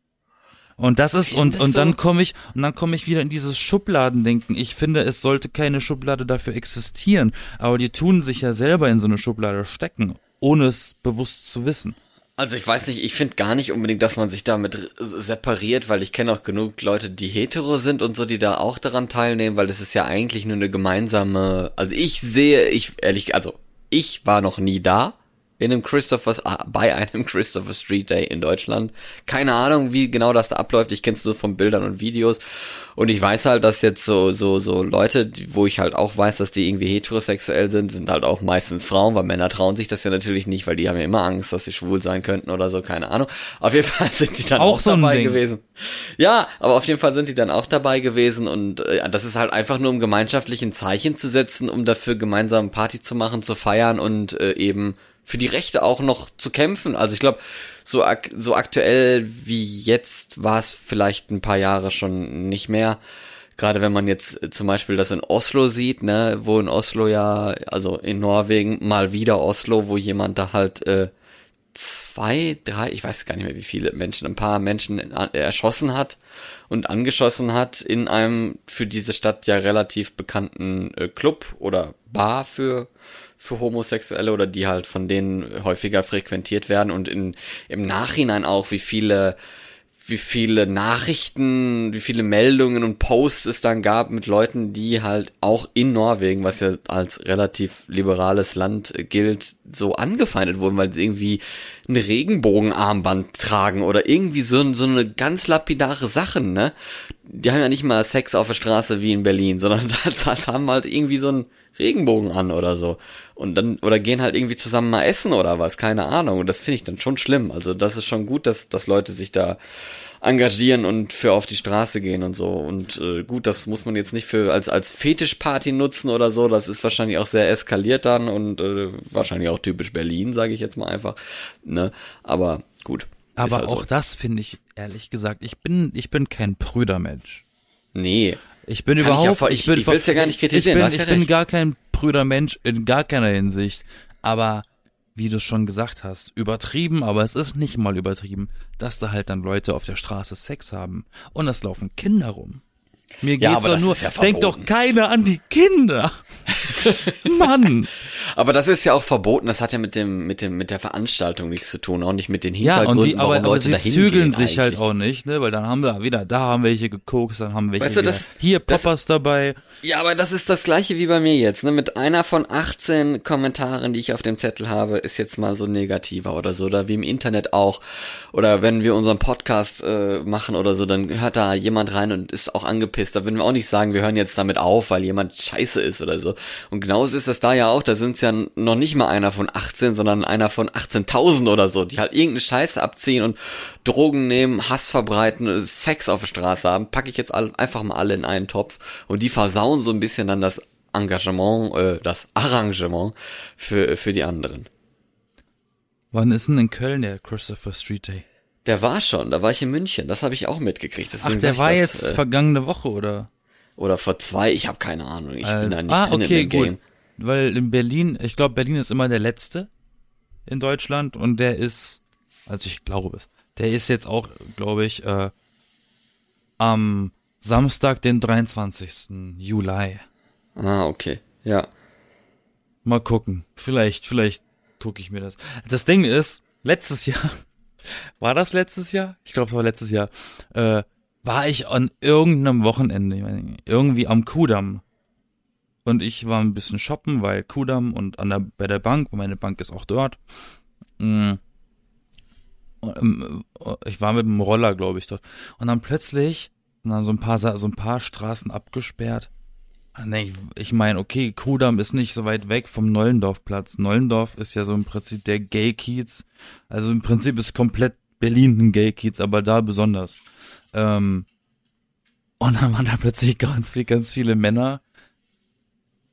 Und 0.78 0.98
das 0.98 1.14
ist, 1.14 1.34
und, 1.36 1.60
und 1.60 1.78
dann 1.78 1.96
komme 1.96 2.24
ich, 2.24 2.34
und 2.56 2.64
dann 2.64 2.74
komme 2.74 2.96
ich 2.96 3.06
wieder 3.06 3.22
in 3.22 3.30
dieses 3.30 3.60
Schubladendenken. 3.60 4.56
Ich 4.56 4.74
finde, 4.74 5.02
es 5.02 5.22
sollte 5.22 5.50
keine 5.50 5.80
Schublade 5.80 6.26
dafür 6.26 6.56
existieren, 6.56 7.34
aber 7.60 7.78
die 7.78 7.90
tun 7.90 8.22
sich 8.22 8.42
ja 8.42 8.54
selber 8.54 8.90
in 8.90 8.98
so 8.98 9.06
eine 9.06 9.20
Schublade 9.20 9.66
stecken, 9.66 10.16
ohne 10.40 10.66
es 10.66 10.96
bewusst 11.04 11.52
zu 11.52 11.66
wissen. 11.66 11.94
Also 12.42 12.56
ich 12.56 12.66
weiß 12.66 12.88
nicht, 12.88 13.04
ich 13.04 13.14
finde 13.14 13.36
gar 13.36 13.54
nicht 13.54 13.72
unbedingt, 13.72 14.02
dass 14.02 14.18
man 14.18 14.32
sich 14.32 14.44
damit 14.44 14.90
separiert, 14.98 15.90
weil 15.90 16.02
ich 16.02 16.12
kenne 16.12 16.34
auch 16.34 16.42
genug 16.42 16.82
Leute, 16.82 17.12
die 17.12 17.28
hetero 17.28 17.78
sind 17.78 18.02
und 18.02 18.16
so, 18.16 18.26
die 18.26 18.40
da 18.40 18.58
auch 18.58 18.80
daran 18.80 19.10
teilnehmen, 19.10 19.58
weil 19.58 19.68
das 19.68 19.80
ist 19.80 19.94
ja 19.94 20.06
eigentlich 20.06 20.48
nur 20.48 20.56
eine 20.56 20.72
gemeinsame, 20.72 21.72
also 21.76 21.94
ich 21.94 22.20
sehe, 22.20 22.68
ich 22.70 22.94
ehrlich, 23.04 23.36
also 23.36 23.54
ich 23.92 24.26
war 24.26 24.42
noch 24.42 24.58
nie 24.58 24.80
da 24.80 25.14
in 25.62 25.72
einem 25.72 25.84
Christopher, 25.84 26.36
ah, 26.44 26.66
bei 26.68 26.96
einem 26.96 27.24
Christopher 27.26 27.74
Street 27.76 28.10
Day 28.10 28.24
in 28.24 28.42
Deutschland. 28.42 28.92
Keine 29.28 29.54
Ahnung, 29.54 29.94
wie 29.94 30.10
genau 30.10 30.34
das 30.34 30.50
da 30.50 30.56
abläuft. 30.56 30.92
Ich 30.92 31.04
kenne 31.04 31.16
es 31.16 31.24
nur 31.24 31.36
von 31.36 31.56
Bildern 31.56 31.84
und 31.84 32.00
Videos. 32.02 32.40
Und 32.96 33.10
ich 33.10 33.22
weiß 33.22 33.46
halt, 33.46 33.64
dass 33.64 33.82
jetzt 33.82 34.04
so, 34.04 34.32
so, 34.32 34.60
so 34.60 34.84
Leute, 34.84 35.26
die, 35.26 35.54
wo 35.54 35.66
ich 35.66 35.80
halt 35.80 35.96
auch 35.96 36.18
weiß, 36.18 36.38
dass 36.38 36.52
die 36.52 36.68
irgendwie 36.68 36.88
heterosexuell 36.88 37.70
sind, 37.70 37.92
sind 37.92 38.10
halt 38.10 38.24
auch 38.24 38.42
meistens 38.42 38.86
Frauen, 38.86 39.16
weil 39.16 39.24
Männer 39.24 39.50
trauen 39.50 39.76
sich 39.76 39.88
das 39.88 40.04
ja 40.04 40.12
natürlich 40.12 40.46
nicht, 40.48 40.68
weil 40.68 40.76
die 40.76 40.90
haben 40.90 40.98
ja 40.98 41.04
immer 41.04 41.24
Angst, 41.24 41.54
dass 41.54 41.66
sie 41.66 41.72
schwul 41.72 42.02
sein 42.02 42.22
könnten 42.24 42.50
oder 42.50 42.70
so, 42.70 42.82
keine 42.82 43.12
Ahnung. 43.12 43.28
Auf 43.60 43.74
jeden 43.76 43.88
Fall 43.88 44.10
sind 44.10 44.38
die 44.38 44.44
dann 44.44 44.60
Auch 44.62 44.74
auch, 44.74 44.80
so 44.80 44.92
dabei 44.92 45.18
Ding. 45.18 45.26
gewesen. 45.26 45.60
Ja, 46.18 46.48
aber 46.60 46.76
auf 46.76 46.86
jeden 46.86 47.00
Fall 47.00 47.14
sind 47.14 47.30
die 47.30 47.36
dann 47.36 47.52
auch 47.52 47.66
dabei 47.66 48.00
gewesen 48.02 48.48
und 48.48 48.82
äh, 48.82 49.08
das 49.10 49.24
ist 49.26 49.36
halt 49.36 49.54
einfach 49.54 49.78
nur 49.78 49.92
um 49.92 50.00
gemeinschaftlichen 50.00 50.74
Zeichen 50.74 51.18
zu 51.18 51.30
setzen, 51.30 51.70
um 51.70 51.86
dafür 51.86 52.16
gemeinsam 52.16 52.72
Party 52.72 53.02
zu 53.02 53.16
machen, 53.16 53.42
zu 53.44 53.56
feiern 53.56 54.00
und 54.00 54.40
äh, 54.40 54.54
eben 54.54 54.96
für 55.32 55.38
die 55.38 55.48
Rechte 55.48 55.82
auch 55.82 56.02
noch 56.02 56.30
zu 56.36 56.50
kämpfen. 56.50 56.98
Also 56.98 57.14
ich 57.14 57.22
glaube, 57.22 57.40
so, 57.86 58.04
ak 58.04 58.32
so 58.36 58.54
aktuell 58.54 59.26
wie 59.26 59.80
jetzt 59.80 60.44
war 60.44 60.60
es 60.60 60.70
vielleicht 60.70 61.32
ein 61.32 61.40
paar 61.40 61.56
Jahre 61.56 61.90
schon 61.90 62.50
nicht 62.50 62.68
mehr. 62.68 63.00
Gerade 63.56 63.80
wenn 63.80 63.94
man 63.94 64.10
jetzt 64.10 64.44
äh, 64.44 64.50
zum 64.50 64.68
Beispiel 64.68 64.98
das 64.98 65.10
in 65.10 65.24
Oslo 65.24 65.70
sieht, 65.70 66.04
ne, 66.04 66.40
wo 66.42 66.60
in 66.60 66.68
Oslo 66.68 67.08
ja, 67.08 67.48
also 67.68 67.98
in 67.98 68.20
Norwegen 68.20 68.86
mal 68.86 69.14
wieder 69.14 69.40
Oslo, 69.40 69.88
wo 69.88 69.96
jemand 69.96 70.38
da 70.38 70.52
halt 70.52 70.86
äh, 70.86 71.12
zwei, 71.74 72.58
drei, 72.66 72.92
ich 72.92 73.02
weiß 73.02 73.24
gar 73.24 73.38
nicht 73.38 73.46
mehr 73.46 73.56
wie 73.56 73.64
viele 73.64 73.94
Menschen, 73.94 74.28
ein 74.28 74.36
paar 74.36 74.60
Menschen 74.60 75.00
äh, 75.00 75.30
erschossen 75.32 75.94
hat 75.94 76.18
und 76.68 76.90
angeschossen 76.90 77.54
hat 77.54 77.80
in 77.80 78.10
einem 78.10 78.58
für 78.68 78.86
diese 78.86 79.14
Stadt 79.14 79.48
ja 79.48 79.56
relativ 79.56 80.12
bekannten 80.18 80.94
äh, 80.96 81.08
Club 81.08 81.56
oder 81.60 81.94
Bar 82.12 82.44
für 82.44 82.90
für 83.44 83.60
Homosexuelle 83.60 84.32
oder 84.32 84.46
die 84.46 84.68
halt 84.68 84.86
von 84.86 85.08
denen 85.08 85.64
häufiger 85.64 86.04
frequentiert 86.04 86.70
werden 86.70 86.92
und 86.92 87.08
in 87.08 87.36
im 87.70 87.88
Nachhinein 87.88 88.46
auch 88.46 88.70
wie 88.70 88.78
viele 88.78 89.36
wie 90.06 90.18
viele 90.18 90.68
Nachrichten, 90.68 91.92
wie 91.92 92.02
viele 92.02 92.22
Meldungen 92.22 92.84
und 92.84 93.00
Posts 93.00 93.46
es 93.48 93.62
dann 93.62 93.82
gab 93.82 94.12
mit 94.12 94.28
Leuten, 94.28 94.74
die 94.74 95.02
halt 95.02 95.34
auch 95.42 95.70
in 95.74 95.92
Norwegen, 95.92 96.44
was 96.44 96.60
ja 96.60 96.76
als 96.88 97.26
relativ 97.26 97.84
liberales 97.88 98.54
Land 98.54 98.94
gilt, 99.10 99.56
so 99.72 99.96
angefeindet 99.96 100.60
wurden, 100.60 100.78
weil 100.78 100.94
sie 100.94 101.04
irgendwie 101.04 101.40
ein 101.90 101.96
Regenbogenarmband 101.96 103.34
tragen 103.34 103.82
oder 103.82 104.08
irgendwie 104.08 104.42
so, 104.42 104.74
so 104.74 104.86
eine 104.86 105.10
ganz 105.10 105.48
lapidare 105.48 106.08
Sachen, 106.08 106.54
ne? 106.54 106.74
Die 107.24 107.50
haben 107.52 107.60
ja 107.60 107.70
nicht 107.70 107.84
mal 107.84 108.04
Sex 108.04 108.36
auf 108.36 108.48
der 108.48 108.54
Straße 108.54 109.02
wie 109.02 109.14
in 109.14 109.24
Berlin, 109.24 109.60
sondern 109.60 109.92
das 110.26 110.48
haben 110.48 110.70
halt 110.70 110.86
irgendwie 110.86 111.18
so 111.18 111.30
einen 111.30 111.46
Regenbogen 111.82 112.32
an 112.32 112.52
oder 112.52 112.76
so. 112.76 112.98
Und 113.36 113.56
dann, 113.56 113.80
oder 113.80 114.00
gehen 114.00 114.22
halt 114.22 114.36
irgendwie 114.36 114.56
zusammen 114.56 114.90
mal 114.90 115.04
essen 115.04 115.34
oder 115.34 115.60
was, 115.60 115.78
keine 115.78 116.06
Ahnung. 116.06 116.40
Und 116.40 116.48
das 116.48 116.62
finde 116.62 116.76
ich 116.76 116.84
dann 116.84 117.00
schon 117.00 117.18
schlimm. 117.18 117.52
Also 117.52 117.74
das 117.74 117.98
ist 117.98 118.06
schon 118.06 118.26
gut, 118.26 118.46
dass, 118.46 118.70
dass 118.70 118.88
Leute 118.88 119.14
sich 119.14 119.32
da 119.32 119.58
engagieren 120.22 120.86
und 120.86 121.14
für 121.14 121.34
auf 121.34 121.48
die 121.48 121.56
Straße 121.56 122.00
gehen 122.00 122.22
und 122.22 122.38
so. 122.38 122.50
Und 122.50 122.98
äh, 122.98 123.24
gut, 123.24 123.48
das 123.48 123.66
muss 123.66 123.86
man 123.86 123.96
jetzt 123.96 124.14
nicht 124.14 124.26
für 124.26 124.54
als, 124.54 124.70
als 124.70 124.92
Fetischparty 124.92 125.72
nutzen 125.72 126.10
oder 126.10 126.30
so. 126.30 126.48
Das 126.48 126.68
ist 126.68 126.84
wahrscheinlich 126.84 127.18
auch 127.18 127.26
sehr 127.26 127.50
eskaliert 127.50 128.06
dann 128.06 128.30
und 128.30 128.62
äh, 128.62 128.90
wahrscheinlich 129.10 129.50
auch 129.50 129.60
typisch 129.60 129.92
Berlin, 129.92 130.34
sage 130.34 130.54
ich 130.54 130.60
jetzt 130.60 130.78
mal 130.78 130.88
einfach. 130.88 131.16
Ne? 131.66 131.92
Aber 132.22 132.62
gut. 132.84 133.08
Aber 133.36 133.58
halt 133.58 133.70
so. 133.72 133.78
auch 133.78 133.86
das 133.86 134.14
finde 134.14 134.42
ich, 134.42 134.60
ehrlich 134.76 135.10
gesagt, 135.10 135.42
ich 135.44 135.58
bin, 135.58 135.92
ich 135.96 136.12
bin 136.12 136.30
kein 136.30 136.56
Brüdermensch. 136.56 137.46
Nee. 137.94 138.38
Ich 138.68 138.86
bin 138.86 138.98
Kann 138.98 139.14
ich 139.14 139.20
ja 139.26 139.32
überhaupt, 139.32 139.54
ich, 139.54 139.60
ich- 139.62 139.66
bin, 139.66 139.80
ich 139.80 139.88
will's 139.88 140.06
ja 140.08 140.14
gar 140.14 140.26
nicht 140.28 140.40
kritisieren, 140.40 140.78
Ich 140.78 140.84
bin, 140.84 140.86
hast 140.86 140.98
ja 140.98 141.04
ich 141.04 141.10
bin 141.20 141.28
gar 141.28 141.46
kein 141.46 141.76
Brüdermensch 141.92 142.60
in 142.64 142.86
gar 142.86 143.04
keiner 143.04 143.28
Hinsicht. 143.28 143.84
Aber 144.22 144.64
wie 145.16 145.30
du 145.30 145.40
schon 145.40 145.66
gesagt 145.66 146.04
hast, 146.04 146.32
übertrieben, 146.36 147.04
aber 147.04 147.24
es 147.24 147.36
ist 147.36 147.56
nicht 147.56 147.78
mal 147.78 147.98
übertrieben, 147.98 148.50
dass 148.78 148.98
da 149.00 149.12
halt 149.12 149.30
dann 149.30 149.42
Leute 149.44 149.74
auf 149.76 149.86
der 149.86 149.96
Straße 149.96 150.36
Sex 150.36 150.72
haben 150.74 151.06
und 151.34 151.48
es 151.48 151.64
laufen 151.64 151.92
Kinder 151.96 152.30
rum. 152.30 152.62
Mir 153.22 153.36
Ja, 153.38 153.52
geht's 153.54 153.66
aber 153.66 153.76
doch 153.76 153.82
nur, 153.82 153.96
ja 153.98 154.10
denk 154.22 154.42
doch 154.42 154.66
keiner 154.66 155.10
an 155.10 155.24
die 155.24 155.40
Kinder. 155.50 156.12
Mann. 157.38 157.88
Aber 158.36 158.54
das 158.54 158.68
ist 158.68 158.84
ja 158.84 158.94
auch 158.94 159.04
verboten, 159.04 159.48
das 159.48 159.62
hat 159.62 159.74
ja 159.74 159.78
mit 159.80 159.96
dem, 159.96 160.26
mit 160.28 160.42
dem, 160.42 160.58
mit 160.58 160.70
der 160.70 160.80
Veranstaltung 160.80 161.50
nichts 161.50 161.70
zu 161.72 161.78
tun, 161.80 162.04
auch 162.04 162.14
nicht 162.14 162.30
mit 162.30 162.44
den 162.44 162.54
Ja, 162.56 162.76
Hintergründen, 162.80 163.00
und 163.04 163.06
die, 163.10 163.16
aber, 163.18 163.30
warum 163.30 163.38
aber 163.46 163.48
Leute 163.50 163.64
sie 163.66 163.72
dahin 163.72 163.92
zügeln 163.92 164.32
sich 164.34 164.58
halt 164.58 164.74
eigentlich. 164.76 164.80
auch 164.80 164.94
nicht, 164.94 165.26
ne, 165.26 165.42
weil 165.42 165.52
dann 165.52 165.66
haben 165.66 165.82
wir 165.82 166.02
wieder, 166.02 166.26
da 166.26 166.40
haben 166.40 166.64
welche 166.64 166.90
gekokst, 166.90 167.42
dann 167.42 167.54
haben 167.54 167.72
welche 167.72 167.86
Weißt 167.86 167.98
du, 167.98 168.04
das- 168.04 168.30
hier 168.40 168.60
Poppers 168.60 169.06
dabei. 169.06 169.56
Ja, 169.82 170.00
aber 170.00 170.16
das 170.16 170.32
ist 170.32 170.50
das 170.50 170.64
gleiche 170.64 170.98
wie 170.98 171.08
bei 171.08 171.20
mir 171.20 171.36
jetzt, 171.36 171.64
ne? 171.64 171.72
Mit 171.72 171.98
einer 171.98 172.24
von 172.24 172.46
18 172.50 173.24
Kommentaren, 173.24 173.94
die 173.94 174.00
ich 174.00 174.14
auf 174.14 174.22
dem 174.22 174.38
Zettel 174.38 174.70
habe, 174.70 174.98
ist 174.98 175.18
jetzt 175.18 175.38
mal 175.38 175.56
so 175.56 175.68
negativer 175.68 176.36
oder 176.36 176.54
so, 176.54 176.66
oder 176.66 176.88
wie 176.88 176.94
im 176.96 177.04
Internet 177.04 177.54
auch. 177.54 177.82
Oder 178.32 178.62
wenn 178.62 178.84
wir 178.84 178.96
unseren 178.96 179.18
Podcast 179.20 179.84
äh, 179.84 180.20
machen 180.24 180.56
oder 180.56 180.76
so, 180.76 180.86
dann 180.86 181.20
hört 181.20 181.36
da 181.36 181.54
jemand 181.54 181.94
rein 181.94 182.12
und 182.12 182.32
ist 182.32 182.54
auch 182.56 182.64
angepisst. 182.64 183.01
Da 183.10 183.24
würden 183.24 183.38
wir 183.38 183.44
auch 183.44 183.52
nicht 183.52 183.68
sagen, 183.68 183.94
wir 183.94 184.02
hören 184.04 184.16
jetzt 184.16 184.38
damit 184.38 184.60
auf, 184.60 184.92
weil 184.92 185.04
jemand 185.04 185.36
scheiße 185.36 185.82
ist 185.82 186.02
oder 186.02 186.20
so. 186.20 186.36
Und 186.70 186.82
genauso 186.82 187.18
ist 187.18 187.28
das 187.28 187.40
da 187.40 187.54
ja 187.54 187.70
auch, 187.70 187.82
da 187.82 187.96
sind 187.96 188.16
es 188.16 188.22
ja 188.22 188.32
noch 188.56 188.76
nicht 188.76 188.96
mal 188.96 189.08
einer 189.08 189.32
von 189.32 189.50
18, 189.52 189.96
sondern 189.96 190.24
einer 190.24 190.50
von 190.50 190.70
18.000 190.70 191.52
oder 191.52 191.70
so, 191.70 191.86
die 191.86 192.00
halt 192.00 192.14
irgendeine 192.14 192.42
Scheiße 192.42 192.82
abziehen 192.82 193.24
und 193.24 193.38
Drogen 193.84 194.28
nehmen, 194.28 194.70
Hass 194.70 194.92
verbreiten, 194.92 195.60
Sex 195.60 196.10
auf 196.10 196.22
der 196.22 196.28
Straße 196.28 196.70
haben, 196.70 196.92
packe 196.92 197.10
ich 197.10 197.18
jetzt 197.18 197.34
einfach 197.34 197.84
mal 197.84 197.96
alle 197.96 198.14
in 198.14 198.26
einen 198.26 198.48
Topf 198.48 198.78
und 199.08 199.24
die 199.24 199.30
versauen 199.30 199.82
so 199.82 199.92
ein 199.92 200.00
bisschen 200.00 200.28
dann 200.28 200.42
das 200.42 200.62
Engagement, 200.94 201.76
äh, 201.76 202.00
das 202.04 202.28
Arrangement 202.34 203.14
für, 203.58 203.98
für 203.98 204.14
die 204.14 204.24
anderen. 204.24 204.68
Wann 206.12 206.32
ist 206.32 206.50
denn 206.50 206.58
in 206.58 206.70
Köln 206.70 207.02
der 207.04 207.20
Christopher 207.20 207.72
Street 207.72 208.08
Day? 208.08 208.26
Der 208.68 208.82
war 208.82 209.02
schon, 209.02 209.32
da 209.32 209.42
war 209.42 209.52
ich 209.52 209.62
in 209.62 209.72
München, 209.72 210.08
das 210.08 210.22
habe 210.24 210.34
ich 210.34 210.48
auch 210.48 210.60
mitgekriegt. 210.60 211.14
Deswegen 211.14 211.38
Ach, 211.38 211.42
der 211.42 211.58
war 211.58 211.70
das, 211.70 211.80
jetzt 211.80 212.12
äh, 212.12 212.14
vergangene 212.14 212.68
Woche, 212.68 212.90
oder? 212.90 213.32
oder 213.82 213.98
vor 213.98 214.20
zwei, 214.20 214.52
ich 214.52 214.68
habe 214.68 214.78
keine 214.78 215.06
Ahnung, 215.06 215.34
ich 215.34 215.46
bin 215.46 215.72
da 215.72 215.82
nicht 215.82 215.92
ah, 215.92 216.08
drin 216.08 216.22
okay, 216.22 216.44
in 216.44 216.50
dem 216.50 216.60
gut. 216.60 216.68
Game. 216.68 216.78
Weil 217.18 217.58
in 217.58 217.72
Berlin, 217.72 218.18
ich 218.22 218.36
glaube, 218.36 218.56
Berlin 218.56 218.76
ist 218.76 218.92
immer 218.92 219.10
der 219.10 219.20
letzte 219.20 219.70
in 220.46 220.60
Deutschland 220.60 221.18
und 221.18 221.40
der 221.40 221.58
ist, 221.58 222.02
also 222.46 222.68
ich 222.68 222.86
glaube 222.86 223.18
es, 223.18 223.30
der 223.58 223.72
ist 223.72 223.88
jetzt 223.88 224.08
auch, 224.08 224.30
glaube 224.56 224.86
ich, 224.86 225.04
äh, 225.04 225.30
am 226.58 227.12
Samstag, 227.40 228.02
den 228.04 228.20
23. 228.20 229.36
Juli. 229.38 230.00
Ah, 230.56 230.86
okay, 230.86 231.20
ja. 231.44 231.68
Mal 232.84 233.02
gucken. 233.02 233.46
Vielleicht, 233.56 234.06
vielleicht 234.06 234.44
gucke 234.80 235.02
ich 235.02 235.10
mir 235.10 235.22
das. 235.22 235.38
Das 235.68 235.86
Ding 235.86 236.04
ist, 236.04 236.44
letztes 236.64 237.06
Jahr, 237.08 237.32
war 238.20 238.34
das 238.34 238.54
letztes 238.54 238.92
Jahr? 238.92 239.18
Ich 239.24 239.34
glaube, 239.34 239.50
es 239.50 239.56
war 239.56 239.64
letztes 239.64 239.92
Jahr, 239.92 240.10
äh, 240.54 240.84
war 241.24 241.48
ich 241.48 241.68
an 241.68 241.92
irgendeinem 242.02 242.64
Wochenende, 242.64 243.58
irgendwie 243.66 244.08
am 244.08 244.26
Kudamm. 244.26 244.82
Und 245.84 246.04
ich 246.04 246.28
war 246.28 246.40
ein 246.40 246.54
bisschen 246.54 246.80
shoppen, 246.80 247.22
weil 247.22 247.44
Kudamm 247.44 247.94
und 247.94 248.20
an 248.20 248.30
der, 248.30 248.40
bei 248.58 248.68
der 248.68 248.80
Bank, 248.80 249.08
und 249.12 249.18
meine 249.18 249.36
Bank 249.36 249.60
ist 249.62 249.72
auch 249.72 249.86
dort. 249.86 250.20
Mm. 251.00 251.34
Und, 252.82 252.98
ähm, 252.98 253.44
Ich 253.86 254.02
war 254.02 254.14
mit 254.14 254.26
dem 254.26 254.42
Roller, 254.42 254.76
glaube 254.76 255.00
ich, 255.00 255.08
dort. 255.08 255.22
Und 255.58 255.68
dann 255.68 255.82
plötzlich 255.82 256.52
sind 256.82 256.92
dann 256.92 257.04
so 257.04 257.12
ein 257.12 257.20
paar, 257.20 257.38
so 257.38 257.68
ein 257.68 257.76
paar 257.76 258.00
Straßen 258.00 258.52
abgesperrt. 258.52 259.32
Nee, 260.06 260.24
ich, 260.24 260.34
ich 260.56 260.74
meine, 260.74 261.00
okay, 261.00 261.34
Kudamm 261.34 261.80
ist 261.80 261.94
nicht 261.94 262.14
so 262.14 262.24
weit 262.24 262.48
weg 262.50 262.68
vom 262.68 262.92
Nollendorfplatz. 262.92 263.78
Nollendorf 263.78 264.36
ist 264.36 264.56
ja 264.56 264.64
so 264.64 264.74
im 264.74 264.86
Prinzip 264.86 265.26
der 265.26 265.40
Gay-Kiez. 265.40 266.26
Also 266.70 266.92
im 266.92 267.02
Prinzip 267.02 267.38
ist 267.38 267.54
komplett 267.54 267.96
Berlin 268.20 268.58
ein 268.60 268.72
Gay-Kiez, 268.72 269.20
aber 269.20 269.42
da 269.42 269.62
besonders. 269.62 270.16
Ähm, 270.74 271.26
und 272.38 272.62
dann 272.62 272.74
waren 272.74 272.86
da 272.86 272.98
plötzlich 272.98 273.38
ganz 273.38 273.70
viel, 273.70 273.84
ganz 273.84 274.14
viele 274.14 274.36
Männer, 274.36 274.82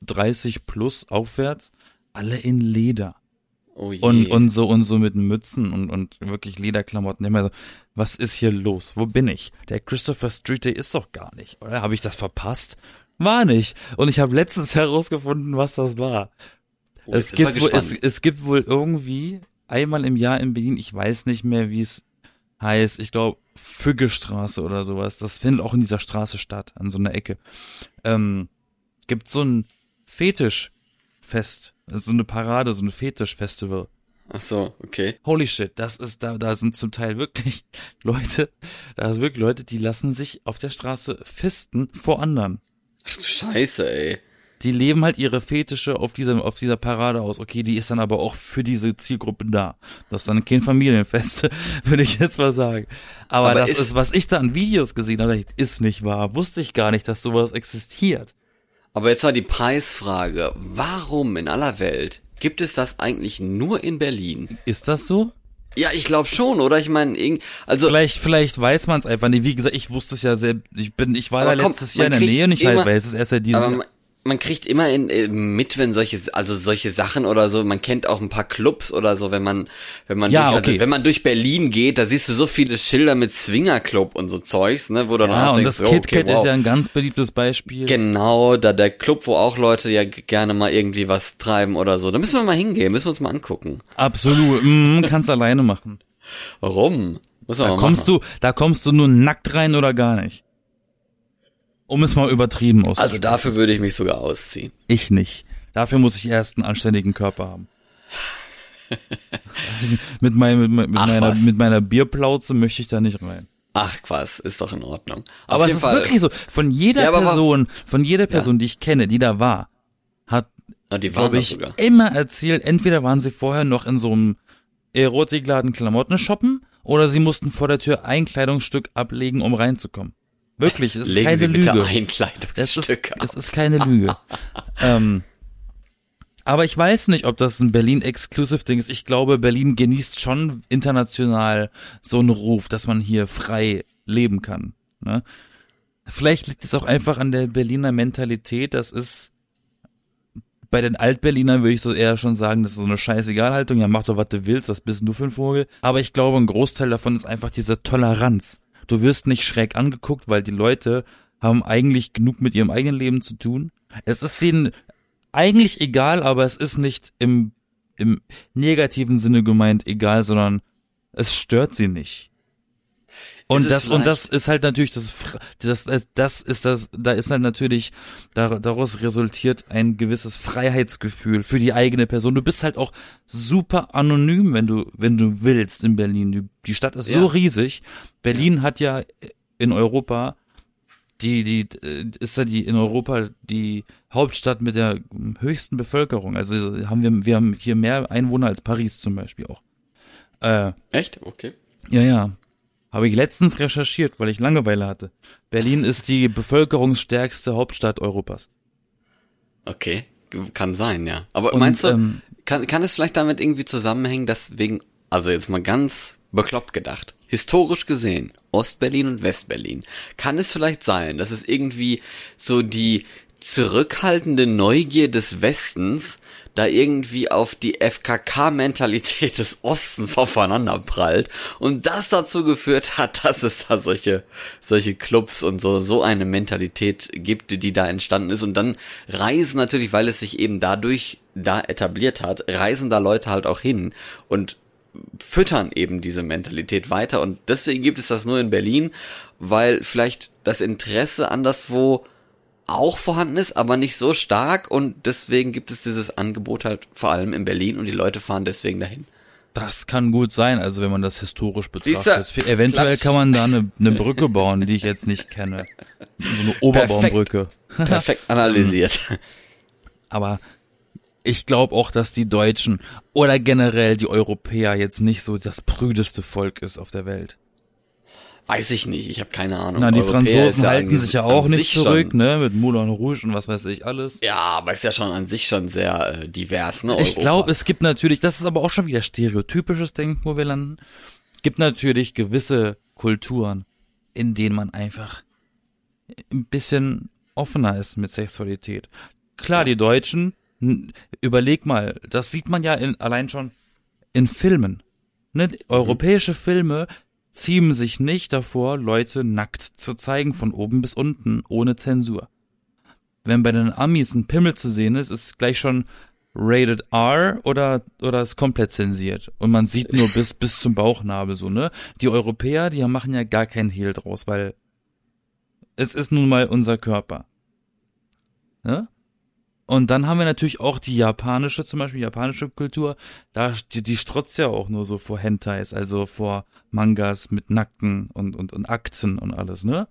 30 0.02 0.66
plus 0.66 1.08
aufwärts, 1.08 1.72
alle 2.12 2.36
in 2.36 2.60
Leder. 2.60 3.16
Oh 3.74 3.92
je. 3.92 4.00
Und, 4.00 4.28
und 4.30 4.48
so 4.48 4.66
und 4.66 4.82
so 4.82 4.98
mit 4.98 5.14
Mützen 5.14 5.72
und, 5.72 5.88
und 5.88 6.20
wirklich 6.20 6.58
Lederklamotten. 6.58 7.24
Immer 7.24 7.44
so, 7.44 7.50
was 7.94 8.16
ist 8.16 8.32
hier 8.32 8.50
los? 8.50 8.96
Wo 8.96 9.06
bin 9.06 9.28
ich? 9.28 9.52
Der 9.68 9.78
Christopher 9.78 10.30
Street 10.30 10.64
Day 10.64 10.72
ist 10.72 10.94
doch 10.96 11.12
gar 11.12 11.32
nicht, 11.36 11.62
oder? 11.62 11.80
Habe 11.80 11.94
ich 11.94 12.00
das 12.00 12.16
verpasst? 12.16 12.76
War 13.18 13.44
nicht. 13.44 13.76
Und 13.96 14.08
ich 14.08 14.20
habe 14.20 14.34
letztens 14.34 14.74
herausgefunden, 14.74 15.56
was 15.56 15.74
das 15.74 15.98
war. 15.98 16.30
Oh, 17.06 17.14
es 17.14 17.32
gibt 17.32 17.60
wohl, 17.60 17.70
es, 17.72 17.92
es 17.92 18.20
gibt 18.20 18.44
wohl 18.44 18.60
irgendwie 18.60 19.40
einmal 19.66 20.04
im 20.04 20.16
Jahr 20.16 20.40
in 20.40 20.54
Berlin, 20.54 20.76
ich 20.76 20.92
weiß 20.92 21.26
nicht 21.26 21.44
mehr, 21.44 21.70
wie 21.70 21.80
es 21.80 22.04
heißt, 22.60 22.98
ich 23.00 23.12
glaube 23.12 23.38
Függestraße 23.56 24.62
oder 24.62 24.84
sowas. 24.84 25.18
Das 25.18 25.38
findet 25.38 25.64
auch 25.64 25.74
in 25.74 25.80
dieser 25.80 25.98
Straße 25.98 26.38
statt, 26.38 26.72
an 26.76 26.90
so 26.90 26.98
einer 26.98 27.14
Ecke. 27.14 27.38
Ähm, 28.04 28.48
gibt 29.06 29.28
so 29.28 29.42
ein 29.42 29.66
Fetischfest, 30.06 31.74
also 31.90 31.98
so 31.98 32.12
eine 32.12 32.24
Parade, 32.24 32.72
so 32.74 32.84
ein 32.84 32.90
Fetischfestival. 32.90 33.88
Ach 34.30 34.40
so, 34.40 34.74
okay. 34.80 35.18
Holy 35.24 35.46
shit, 35.46 35.72
das 35.76 35.96
ist 35.96 36.22
da, 36.22 36.36
da 36.36 36.54
sind 36.54 36.76
zum 36.76 36.90
Teil 36.90 37.16
wirklich 37.16 37.64
Leute, 38.02 38.50
da 38.96 39.12
sind 39.12 39.22
wirklich 39.22 39.40
Leute, 39.40 39.64
die 39.64 39.78
lassen 39.78 40.14
sich 40.14 40.42
auf 40.44 40.58
der 40.58 40.68
Straße 40.68 41.20
fisten 41.24 41.88
vor 41.92 42.20
anderen. 42.20 42.60
Ach 43.10 43.16
du 43.16 43.22
Scheiße, 43.22 43.90
ey. 43.90 44.18
Die 44.62 44.72
leben 44.72 45.04
halt 45.04 45.18
ihre 45.18 45.40
Fetische 45.40 46.00
auf 46.00 46.14
dieser, 46.14 46.44
auf 46.44 46.58
dieser 46.58 46.76
Parade 46.76 47.20
aus. 47.20 47.38
Okay, 47.38 47.62
die 47.62 47.76
ist 47.78 47.92
dann 47.92 48.00
aber 48.00 48.18
auch 48.18 48.34
für 48.34 48.64
diese 48.64 48.96
Zielgruppe 48.96 49.44
da. 49.48 49.76
Das 50.10 50.22
ist 50.22 50.28
dann 50.28 50.44
kein 50.44 50.62
Familienfest, 50.62 51.48
würde 51.84 52.02
ich 52.02 52.18
jetzt 52.18 52.38
mal 52.38 52.52
sagen. 52.52 52.86
Aber, 53.28 53.50
Aber 53.50 53.60
das 53.60 53.70
ist- 53.70 53.78
ist, 53.78 53.94
was 53.94 54.12
ich 54.12 54.26
da 54.26 54.38
an 54.38 54.56
Videos 54.56 54.96
gesehen 54.96 55.20
habe, 55.22 55.44
ist 55.56 55.80
nicht 55.80 56.02
wahr. 56.02 56.34
Wusste 56.34 56.60
ich 56.60 56.72
gar 56.72 56.90
nicht, 56.90 57.06
dass 57.06 57.22
sowas 57.22 57.52
existiert. 57.52 58.34
Aber 58.94 59.10
jetzt 59.10 59.22
war 59.22 59.32
die 59.32 59.42
Preisfrage. 59.42 60.52
Warum 60.56 61.36
in 61.36 61.46
aller 61.46 61.78
Welt 61.78 62.20
gibt 62.40 62.60
es 62.60 62.72
das 62.72 62.98
eigentlich 62.98 63.38
nur 63.38 63.84
in 63.84 64.00
Berlin? 64.00 64.58
Ist 64.64 64.88
das 64.88 65.06
so? 65.06 65.32
Ja, 65.76 65.90
ich 65.92 66.04
glaube 66.04 66.28
schon, 66.28 66.60
oder? 66.60 66.78
Ich 66.78 66.88
meine, 66.88 67.38
also 67.66 67.86
Vielleicht, 67.88 68.18
vielleicht 68.18 68.60
weiß 68.60 68.86
man 68.86 68.98
es 68.98 69.06
einfach 69.06 69.28
nicht. 69.28 69.44
Wie 69.44 69.54
gesagt, 69.54 69.76
ich 69.76 69.90
wusste 69.90 70.14
es 70.14 70.22
ja 70.22 70.36
selbst. 70.36 70.66
Ich 70.74 70.94
bin, 70.94 71.14
ich 71.14 71.30
war 71.30 71.44
da 71.44 71.54
komm, 71.54 71.70
letztes 71.70 71.94
Jahr 71.94 72.06
in 72.06 72.12
der 72.12 72.20
Nähe 72.20 72.44
und 72.44 72.52
ich 72.52 72.66
halt 72.66 72.84
weiß 72.84 73.04
es 73.04 73.14
erst 73.14 73.30
seit 73.30 73.46
diesem 73.46 73.62
aber 73.62 73.76
man, 73.76 73.86
man 74.28 74.38
kriegt 74.38 74.66
immer 74.66 74.88
in, 74.88 75.08
äh, 75.10 75.26
mit, 75.28 75.78
wenn 75.78 75.94
solche, 75.94 76.20
also 76.32 76.54
solche 76.56 76.90
Sachen 76.90 77.26
oder 77.26 77.48
so, 77.48 77.64
man 77.64 77.82
kennt 77.82 78.08
auch 78.08 78.20
ein 78.20 78.28
paar 78.28 78.44
Clubs 78.44 78.92
oder 78.92 79.16
so, 79.16 79.30
wenn 79.30 79.42
man, 79.42 79.68
wenn 80.06 80.18
man, 80.18 80.30
Ja, 80.30 80.50
durch, 80.50 80.58
okay. 80.58 80.70
also 80.70 80.80
wenn 80.80 80.88
man 80.88 81.02
durch 81.02 81.22
Berlin 81.22 81.70
geht, 81.70 81.98
da 81.98 82.06
siehst 82.06 82.28
du 82.28 82.34
so 82.34 82.46
viele 82.46 82.78
Schilder 82.78 83.14
mit 83.14 83.32
Swingerclub 83.32 84.14
und 84.14 84.28
so 84.28 84.38
Zeugs, 84.38 84.90
ne, 84.90 85.08
wo 85.08 85.16
du 85.16 85.26
dann 85.26 85.30
Ja, 85.30 85.50
auch 85.50 85.56
und 85.56 85.64
denkst, 85.64 85.78
das 85.78 85.86
oh, 85.86 85.90
KitKat 85.90 86.22
okay, 86.22 86.32
wow. 86.32 86.38
ist 86.38 86.46
ja 86.46 86.52
ein 86.52 86.62
ganz 86.62 86.88
beliebtes 86.88 87.32
Beispiel. 87.32 87.86
Genau, 87.86 88.56
da 88.56 88.72
der 88.72 88.90
Club, 88.90 89.26
wo 89.26 89.34
auch 89.34 89.58
Leute 89.58 89.90
ja 89.90 90.04
gerne 90.04 90.54
mal 90.54 90.72
irgendwie 90.72 91.08
was 91.08 91.38
treiben 91.38 91.74
oder 91.76 91.98
so. 91.98 92.10
Da 92.10 92.18
müssen 92.18 92.38
wir 92.38 92.44
mal 92.44 92.56
hingehen, 92.56 92.92
müssen 92.92 93.06
wir 93.06 93.10
uns 93.10 93.20
mal 93.20 93.30
angucken. 93.30 93.80
Absolut. 93.96 94.62
Mm, 94.62 95.02
kannst 95.02 95.30
alleine 95.30 95.62
machen. 95.62 95.98
Warum? 96.60 97.18
Da 97.46 97.76
kommst 97.76 98.06
machen. 98.06 98.20
du, 98.20 98.26
da 98.40 98.52
kommst 98.52 98.84
du 98.84 98.92
nur 98.92 99.08
nackt 99.08 99.54
rein 99.54 99.74
oder 99.74 99.94
gar 99.94 100.20
nicht. 100.20 100.44
Um 101.88 102.02
es 102.04 102.14
mal 102.14 102.30
übertrieben 102.30 102.80
auszudrücken. 102.82 103.02
Also 103.02 103.18
dafür 103.18 103.54
würde 103.56 103.72
ich 103.74 103.80
mich 103.80 103.94
sogar 103.96 104.18
ausziehen. 104.18 104.70
ich 104.86 105.10
nicht. 105.10 105.44
Dafür 105.72 105.98
muss 105.98 106.16
ich 106.16 106.28
erst 106.28 106.56
einen 106.56 106.64
anständigen 106.66 107.14
Körper 107.14 107.48
haben. 107.48 107.66
mit, 110.20 110.34
mein, 110.34 110.58
mit, 110.58 110.70
mit, 110.70 110.90
Ach, 110.98 111.06
meiner, 111.06 111.20
was. 111.28 111.40
mit 111.40 111.56
meiner 111.56 111.80
Bierplauze 111.80 112.54
möchte 112.54 112.82
ich 112.82 112.88
da 112.88 113.00
nicht 113.00 113.20
rein. 113.22 113.48
Ach 113.74 113.94
was, 114.08 114.38
ist 114.40 114.60
doch 114.60 114.72
in 114.72 114.82
Ordnung. 114.82 115.22
Aber 115.46 115.56
Auf 115.56 115.62
es 115.62 115.66
jeden 115.68 115.76
ist 115.76 115.82
Fall. 115.82 115.94
wirklich 115.96 116.20
so. 116.20 116.28
Von 116.30 116.70
jeder 116.70 117.02
Ja, 117.02 117.08
aber 117.08 117.20
Person, 117.20 117.68
von 117.86 118.04
jeder 118.04 118.26
Person, 118.26 118.58
die 118.58 118.64
ich 118.66 118.80
kenne, 118.80 119.08
die 119.08 119.18
da 119.18 119.38
war, 119.38 119.68
hat, 120.26 120.48
Ah, 120.90 120.98
die 120.98 121.14
waren 121.14 121.24
glaube 121.24 121.38
ich, 121.38 121.48
sogar. 121.50 121.72
immer 121.78 122.06
erzählt, 122.12 122.64
entweder 122.64 123.02
waren 123.02 123.20
sie 123.20 123.30
vorher 123.30 123.64
noch 123.64 123.86
in 123.86 123.98
so 123.98 124.12
einem 124.12 124.36
Erotikladen 124.94 125.72
Klamotten 125.72 126.16
shoppen 126.18 126.64
oder 126.82 127.08
sie 127.08 127.20
mussten 127.20 127.50
vor 127.50 127.68
der 127.68 127.78
Tür 127.78 128.04
ein 128.04 128.24
Kleidungsstück 128.24 128.88
ablegen, 128.94 129.42
um 129.42 129.52
reinzukommen. 129.54 130.14
Wirklich, 130.58 130.96
es 130.96 131.08
ist 131.08 131.14
Legen 131.14 131.26
keine 131.26 131.38
Sie 131.38 131.48
bitte 131.48 131.70
Lüge. 131.70 131.84
ein 131.84 131.86
Es 132.56 132.76
ist, 132.76 132.98
es 133.22 133.34
ist 133.34 133.52
keine 133.52 133.78
Lüge. 133.78 134.16
ähm, 134.80 135.22
aber 136.44 136.64
ich 136.64 136.76
weiß 136.76 137.08
nicht, 137.08 137.26
ob 137.26 137.36
das 137.36 137.60
ein 137.60 137.72
Berlin-Exclusive-Ding 137.72 138.78
ist. 138.78 138.90
Ich 138.90 139.04
glaube, 139.04 139.38
Berlin 139.38 139.76
genießt 139.76 140.18
schon 140.18 140.62
international 140.68 141.70
so 142.02 142.18
einen 142.18 142.30
Ruf, 142.30 142.68
dass 142.68 142.86
man 142.86 143.00
hier 143.00 143.26
frei 143.26 143.84
leben 144.06 144.42
kann. 144.42 144.72
Ne? 145.00 145.22
Vielleicht 146.06 146.46
liegt 146.46 146.64
es 146.64 146.74
auch 146.74 146.84
einfach 146.84 147.18
an 147.18 147.32
der 147.32 147.46
Berliner 147.46 147.92
Mentalität. 147.92 148.74
Das 148.74 148.92
ist 148.92 149.32
bei 150.70 150.80
den 150.80 150.96
Altberlinern 150.96 151.62
würde 151.62 151.74
ich 151.74 151.80
so 151.80 151.92
eher 151.92 152.16
schon 152.16 152.36
sagen, 152.36 152.62
das 152.62 152.72
ist 152.72 152.78
so 152.78 152.84
eine 152.84 152.98
Scheißegalhaltung. 152.98 153.78
Ja, 153.78 153.88
mach 153.88 154.04
doch, 154.04 154.16
was 154.16 154.28
du 154.28 154.46
willst, 154.46 154.68
was 154.68 154.80
bist 154.80 155.00
denn 155.00 155.06
du 155.06 155.12
für 155.12 155.24
ein 155.24 155.30
Vogel? 155.30 155.66
Aber 155.80 156.00
ich 156.00 156.12
glaube, 156.12 156.38
ein 156.38 156.46
Großteil 156.46 156.90
davon 156.90 157.16
ist 157.16 157.26
einfach 157.26 157.50
diese 157.50 157.82
Toleranz. 157.82 158.60
Du 158.88 159.02
wirst 159.02 159.28
nicht 159.28 159.44
schräg 159.44 159.76
angeguckt, 159.76 160.26
weil 160.26 160.42
die 160.42 160.50
Leute 160.50 161.04
haben 161.40 161.62
eigentlich 161.62 162.12
genug 162.12 162.40
mit 162.40 162.56
ihrem 162.56 162.70
eigenen 162.70 162.96
Leben 162.96 163.20
zu 163.22 163.34
tun. 163.34 163.70
Es 164.04 164.22
ist 164.22 164.42
denen 164.42 164.72
eigentlich 165.30 165.80
egal, 165.80 166.22
aber 166.22 166.44
es 166.44 166.56
ist 166.56 166.78
nicht 166.78 167.12
im, 167.18 167.52
im 167.96 168.20
negativen 168.54 169.20
Sinne 169.20 169.44
gemeint 169.44 169.86
egal, 169.86 170.24
sondern 170.24 170.62
es 171.12 171.36
stört 171.36 171.74
sie 171.74 171.88
nicht. 171.88 172.30
Und 173.46 173.70
das, 173.70 173.88
und 173.88 174.06
das 174.06 174.26
ist 174.26 174.48
halt 174.48 174.62
natürlich 174.62 174.92
das, 174.92 175.12
das, 175.58 175.84
das 176.14 176.40
ist 176.42 176.64
das, 176.64 176.90
da 176.92 177.12
ist 177.12 177.30
halt 177.30 177.40
natürlich, 177.40 177.92
daraus 178.34 179.00
resultiert 179.00 179.64
ein 179.70 179.96
gewisses 179.96 180.36
Freiheitsgefühl 180.36 181.42
für 181.42 181.58
die 181.58 181.72
eigene 181.72 182.06
Person. 182.06 182.34
Du 182.34 182.42
bist 182.42 182.62
halt 182.62 182.76
auch 182.76 182.92
super 183.26 183.94
anonym, 183.94 184.52
wenn 184.52 184.66
du, 184.66 184.90
wenn 184.96 185.16
du 185.16 185.42
willst 185.42 185.84
in 185.84 185.96
Berlin. 185.96 186.50
Die, 186.66 186.74
Stadt 186.74 186.96
ist 186.96 187.10
ja. 187.10 187.20
so 187.20 187.26
riesig. 187.26 187.82
Berlin 188.22 188.56
ja. 188.56 188.62
hat 188.62 188.80
ja 188.80 189.02
in 189.56 189.72
Europa 189.72 190.36
die, 191.20 191.42
die, 191.42 191.68
ist 192.20 192.36
ja 192.36 192.44
die 192.44 192.64
in 192.64 192.76
Europa 192.76 193.30
die 193.42 193.84
Hauptstadt 194.12 194.62
mit 194.62 194.76
der 194.76 195.00
höchsten 195.40 195.76
Bevölkerung. 195.76 196.36
Also 196.36 196.88
haben 196.88 197.02
wir, 197.02 197.26
wir 197.26 197.36
haben 197.36 197.56
hier 197.58 197.74
mehr 197.74 198.10
Einwohner 198.10 198.46
als 198.46 198.60
Paris 198.60 199.00
zum 199.00 199.14
Beispiel 199.14 199.46
auch. 199.46 199.62
Äh, 200.40 200.72
Echt? 200.90 201.20
Okay. 201.22 201.54
Ja, 201.90 202.02
ja. 202.02 202.30
Habe 202.90 203.08
ich 203.08 203.14
letztens 203.14 203.58
recherchiert, 203.58 204.18
weil 204.18 204.28
ich 204.28 204.40
Langeweile 204.40 204.86
hatte. 204.86 205.10
Berlin 205.50 205.84
ist 205.84 206.08
die 206.08 206.28
bevölkerungsstärkste 206.28 207.54
Hauptstadt 207.54 208.00
Europas. 208.00 208.48
Okay, 209.66 210.04
kann 210.54 210.74
sein, 210.74 211.06
ja. 211.06 211.26
Aber 211.32 211.52
Und, 211.52 211.60
meinst 211.60 211.84
du, 211.84 211.88
ähm, 211.88 212.22
kann, 212.46 212.66
kann 212.66 212.82
es 212.82 212.94
vielleicht 212.94 213.16
damit 213.16 213.40
irgendwie 213.40 213.66
zusammenhängen, 213.66 214.26
dass 214.26 214.56
wegen, 214.56 214.80
also 215.10 215.30
jetzt 215.30 215.50
mal 215.50 215.62
ganz 215.62 216.18
bekloppt 216.32 216.72
gedacht, 216.72 217.14
historisch 217.26 217.84
gesehen, 217.84 218.32
Ostberlin 218.52 219.06
und 219.06 219.22
Westberlin, 219.22 219.84
kann 220.16 220.38
es 220.38 220.50
vielleicht 220.50 220.82
sein, 220.82 221.18
dass 221.18 221.30
es 221.30 221.44
irgendwie 221.44 222.00
so 222.38 222.62
die 222.62 223.04
zurückhaltende 223.40 224.46
Neugier 224.46 225.10
des 225.10 225.40
Westens 225.42 226.18
da 226.58 226.66
irgendwie 226.66 227.30
auf 227.30 227.54
die 227.54 227.78
FKK-Mentalität 227.80 229.38
des 229.38 229.60
Ostens 229.62 230.18
aufeinander 230.18 230.80
prallt 230.80 231.28
und 231.60 231.86
das 231.86 232.08
dazu 232.08 232.42
geführt 232.42 232.98
hat, 232.98 233.24
dass 233.24 233.44
es 233.44 233.68
da 233.68 233.78
solche, 233.78 234.24
solche 234.60 234.96
Clubs 234.96 235.44
und 235.44 235.60
so, 235.60 235.78
so 235.78 236.02
eine 236.02 236.24
Mentalität 236.24 237.10
gibt, 237.12 237.62
die 237.62 237.72
da 237.72 237.86
entstanden 237.86 238.30
ist. 238.30 238.42
Und 238.42 238.54
dann 238.54 238.76
reisen 239.08 239.56
natürlich, 239.56 239.92
weil 239.92 240.08
es 240.08 240.18
sich 240.18 240.40
eben 240.40 240.58
dadurch 240.58 241.18
da 241.36 241.60
etabliert 241.60 242.22
hat, 242.22 242.44
reisen 242.48 242.90
da 242.90 242.98
Leute 242.98 243.30
halt 243.30 243.46
auch 243.46 243.60
hin 243.60 243.94
und 244.26 244.56
füttern 245.20 245.70
eben 245.72 246.00
diese 246.00 246.24
Mentalität 246.24 246.90
weiter. 246.90 247.20
Und 247.20 247.38
deswegen 247.46 247.84
gibt 247.84 248.00
es 248.00 248.08
das 248.08 248.24
nur 248.24 248.40
in 248.40 248.50
Berlin, 248.50 248.90
weil 249.38 249.84
vielleicht 249.84 250.30
das 250.42 250.60
Interesse 250.60 251.30
anderswo 251.30 252.04
auch 252.68 252.98
vorhanden 252.98 253.36
ist, 253.36 253.56
aber 253.56 253.76
nicht 253.76 253.96
so 253.96 254.14
stark 254.14 254.70
und 254.70 255.06
deswegen 255.06 255.52
gibt 255.52 255.70
es 255.70 255.82
dieses 255.82 256.16
Angebot 256.16 256.64
halt 256.64 256.86
vor 256.94 257.10
allem 257.10 257.32
in 257.32 257.44
Berlin 257.44 257.78
und 257.78 257.86
die 257.86 257.92
Leute 257.92 258.20
fahren 258.20 258.44
deswegen 258.44 258.78
dahin. 258.78 259.06
Das 259.54 259.86
kann 259.86 260.12
gut 260.12 260.30
sein, 260.30 260.60
also 260.60 260.82
wenn 260.82 260.90
man 260.90 261.02
das 261.02 261.18
historisch 261.18 261.68
betrachtet. 261.68 262.36
Dieser 262.36 262.48
Eventuell 262.48 262.88
Klatsch. 262.88 263.02
kann 263.02 263.14
man 263.14 263.32
da 263.32 263.44
eine, 263.44 263.70
eine 263.80 263.92
Brücke 263.92 264.28
bauen, 264.28 264.66
die 264.66 264.76
ich 264.76 264.82
jetzt 264.82 265.06
nicht 265.06 265.30
kenne. 265.30 265.66
So 266.18 266.42
eine 266.42 266.54
Oberbaumbrücke. 266.60 267.48
Perfekt, 267.66 267.90
perfekt 267.90 268.24
analysiert. 268.28 269.18
Aber 270.10 270.38
ich 271.24 271.46
glaube 271.46 271.74
auch, 271.74 271.90
dass 271.90 272.12
die 272.12 272.28
Deutschen 272.28 272.80
oder 273.12 273.38
generell 273.38 273.96
die 273.96 274.06
Europäer 274.06 274.76
jetzt 274.76 275.00
nicht 275.00 275.22
so 275.22 275.38
das 275.38 275.60
prüdeste 275.60 276.22
Volk 276.22 276.62
ist 276.62 276.78
auf 276.78 276.90
der 276.90 277.04
Welt. 277.06 277.38
Weiß 278.48 278.70
ich 278.70 278.86
nicht, 278.86 279.10
ich 279.10 279.20
habe 279.20 279.28
keine 279.28 279.58
Ahnung. 279.58 279.82
Na, 279.82 279.90
die 279.90 280.00
Europäer 280.00 280.22
Franzosen 280.22 280.64
ja 280.64 280.70
halten 280.70 280.98
sich 280.98 281.12
ja 281.12 281.22
auch 281.22 281.48
nicht 281.48 281.70
zurück, 281.70 282.08
schon, 282.12 282.18
ne, 282.18 282.38
mit 282.38 282.54
Moulin 282.54 282.88
Rouge 282.88 283.20
und 283.24 283.34
was 283.34 283.46
weiß 283.46 283.66
ich 283.66 283.84
alles. 283.84 284.20
Ja, 284.22 284.36
aber 284.36 284.72
ist 284.72 284.84
ja 284.84 284.90
schon 284.90 285.12
an 285.12 285.26
sich 285.26 285.46
schon 285.46 285.68
sehr 285.68 286.22
äh, 286.22 286.28
divers, 286.28 286.82
ne? 286.82 286.98
Ich 286.98 287.14
glaube, 287.14 287.50
es 287.52 287.66
gibt 287.66 287.82
natürlich, 287.82 288.20
das 288.20 288.40
ist 288.40 288.46
aber 288.46 288.62
auch 288.62 288.70
schon 288.70 288.86
wieder 288.86 289.02
stereotypisches 289.02 289.92
Denken, 289.92 290.20
wo 290.24 290.38
wir 290.38 290.46
landen. 290.46 290.78
Gibt 291.42 291.58
natürlich 291.58 292.14
gewisse 292.14 292.78
Kulturen, 292.94 293.66
in 294.14 294.32
denen 294.32 294.56
man 294.56 294.70
einfach 294.70 295.22
ein 296.32 296.46
bisschen 296.46 297.10
offener 297.34 297.76
ist 297.76 297.98
mit 297.98 298.10
Sexualität. 298.10 298.88
Klar, 299.36 299.60
ja. 299.60 299.64
die 299.64 299.76
Deutschen, 299.76 300.32
überleg 301.20 301.66
mal, 301.66 302.00
das 302.08 302.30
sieht 302.30 302.48
man 302.48 302.62
ja 302.62 302.72
in, 302.72 302.98
allein 302.98 303.28
schon 303.28 303.50
in 304.14 304.26
Filmen. 304.26 304.82
Ne? 305.34 305.50
Europäische 305.68 306.32
Filme 306.32 306.86
ziehen 307.32 307.72
sich 307.72 308.00
nicht 308.00 308.32
davor, 308.32 308.78
Leute 308.78 309.24
nackt 309.24 309.62
zu 309.62 309.94
zeigen, 309.94 310.34
von 310.34 310.52
oben 310.52 310.82
bis 310.82 310.94
unten, 310.94 311.42
ohne 311.48 311.76
Zensur. 311.76 312.28
Wenn 313.24 313.42
bei 313.42 313.52
den 313.52 313.72
Amis 313.72 314.14
ein 314.14 314.26
Pimmel 314.26 314.54
zu 314.54 314.70
sehen 314.70 314.96
ist, 314.96 315.10
ist 315.10 315.26
es 315.26 315.38
gleich 315.38 315.58
schon 315.58 315.84
rated 316.34 316.84
R 316.92 317.40
oder, 317.44 317.82
oder 318.00 318.22
ist 318.22 318.36
komplett 318.36 318.72
zensiert. 318.72 319.32
Und 319.38 319.50
man 319.50 319.66
sieht 319.66 319.92
nur 319.92 320.08
bis, 320.14 320.34
bis 320.34 320.60
zum 320.60 320.74
Bauchnabel 320.74 321.36
so, 321.36 321.50
ne? 321.50 321.70
Die 322.00 322.08
Europäer, 322.08 322.70
die 322.70 322.82
machen 322.84 323.12
ja 323.12 323.24
gar 323.24 323.46
keinen 323.46 323.70
Hehl 323.70 323.92
draus, 323.92 324.26
weil 324.26 324.54
es 325.76 325.94
ist 325.94 326.12
nun 326.12 326.28
mal 326.28 326.46
unser 326.46 326.78
Körper. 326.78 327.26
Ne? 328.62 328.88
Und 329.70 329.90
dann 329.90 330.06
haben 330.06 330.16
wir 330.16 330.24
natürlich 330.24 330.60
auch 330.60 330.78
die 330.78 330.96
japanische, 330.96 331.62
zum 331.62 331.78
Beispiel 331.78 332.00
japanische 332.00 332.48
Kultur, 332.48 332.96
da, 333.34 333.52
die, 333.70 333.82
die 333.82 333.98
strotzt 333.98 334.38
ja 334.38 334.46
auch 334.46 334.70
nur 334.70 334.86
so 334.86 334.96
vor 334.96 335.18
Hentais, 335.18 335.74
also 335.74 336.06
vor 336.06 336.46
Mangas 336.70 337.30
mit 337.30 337.50
Nackten 337.50 338.08
und, 338.14 338.34
und, 338.34 338.54
und 338.54 338.64
Akten 338.70 339.18
und 339.18 339.34
alles, 339.34 339.64
ne? 339.64 339.86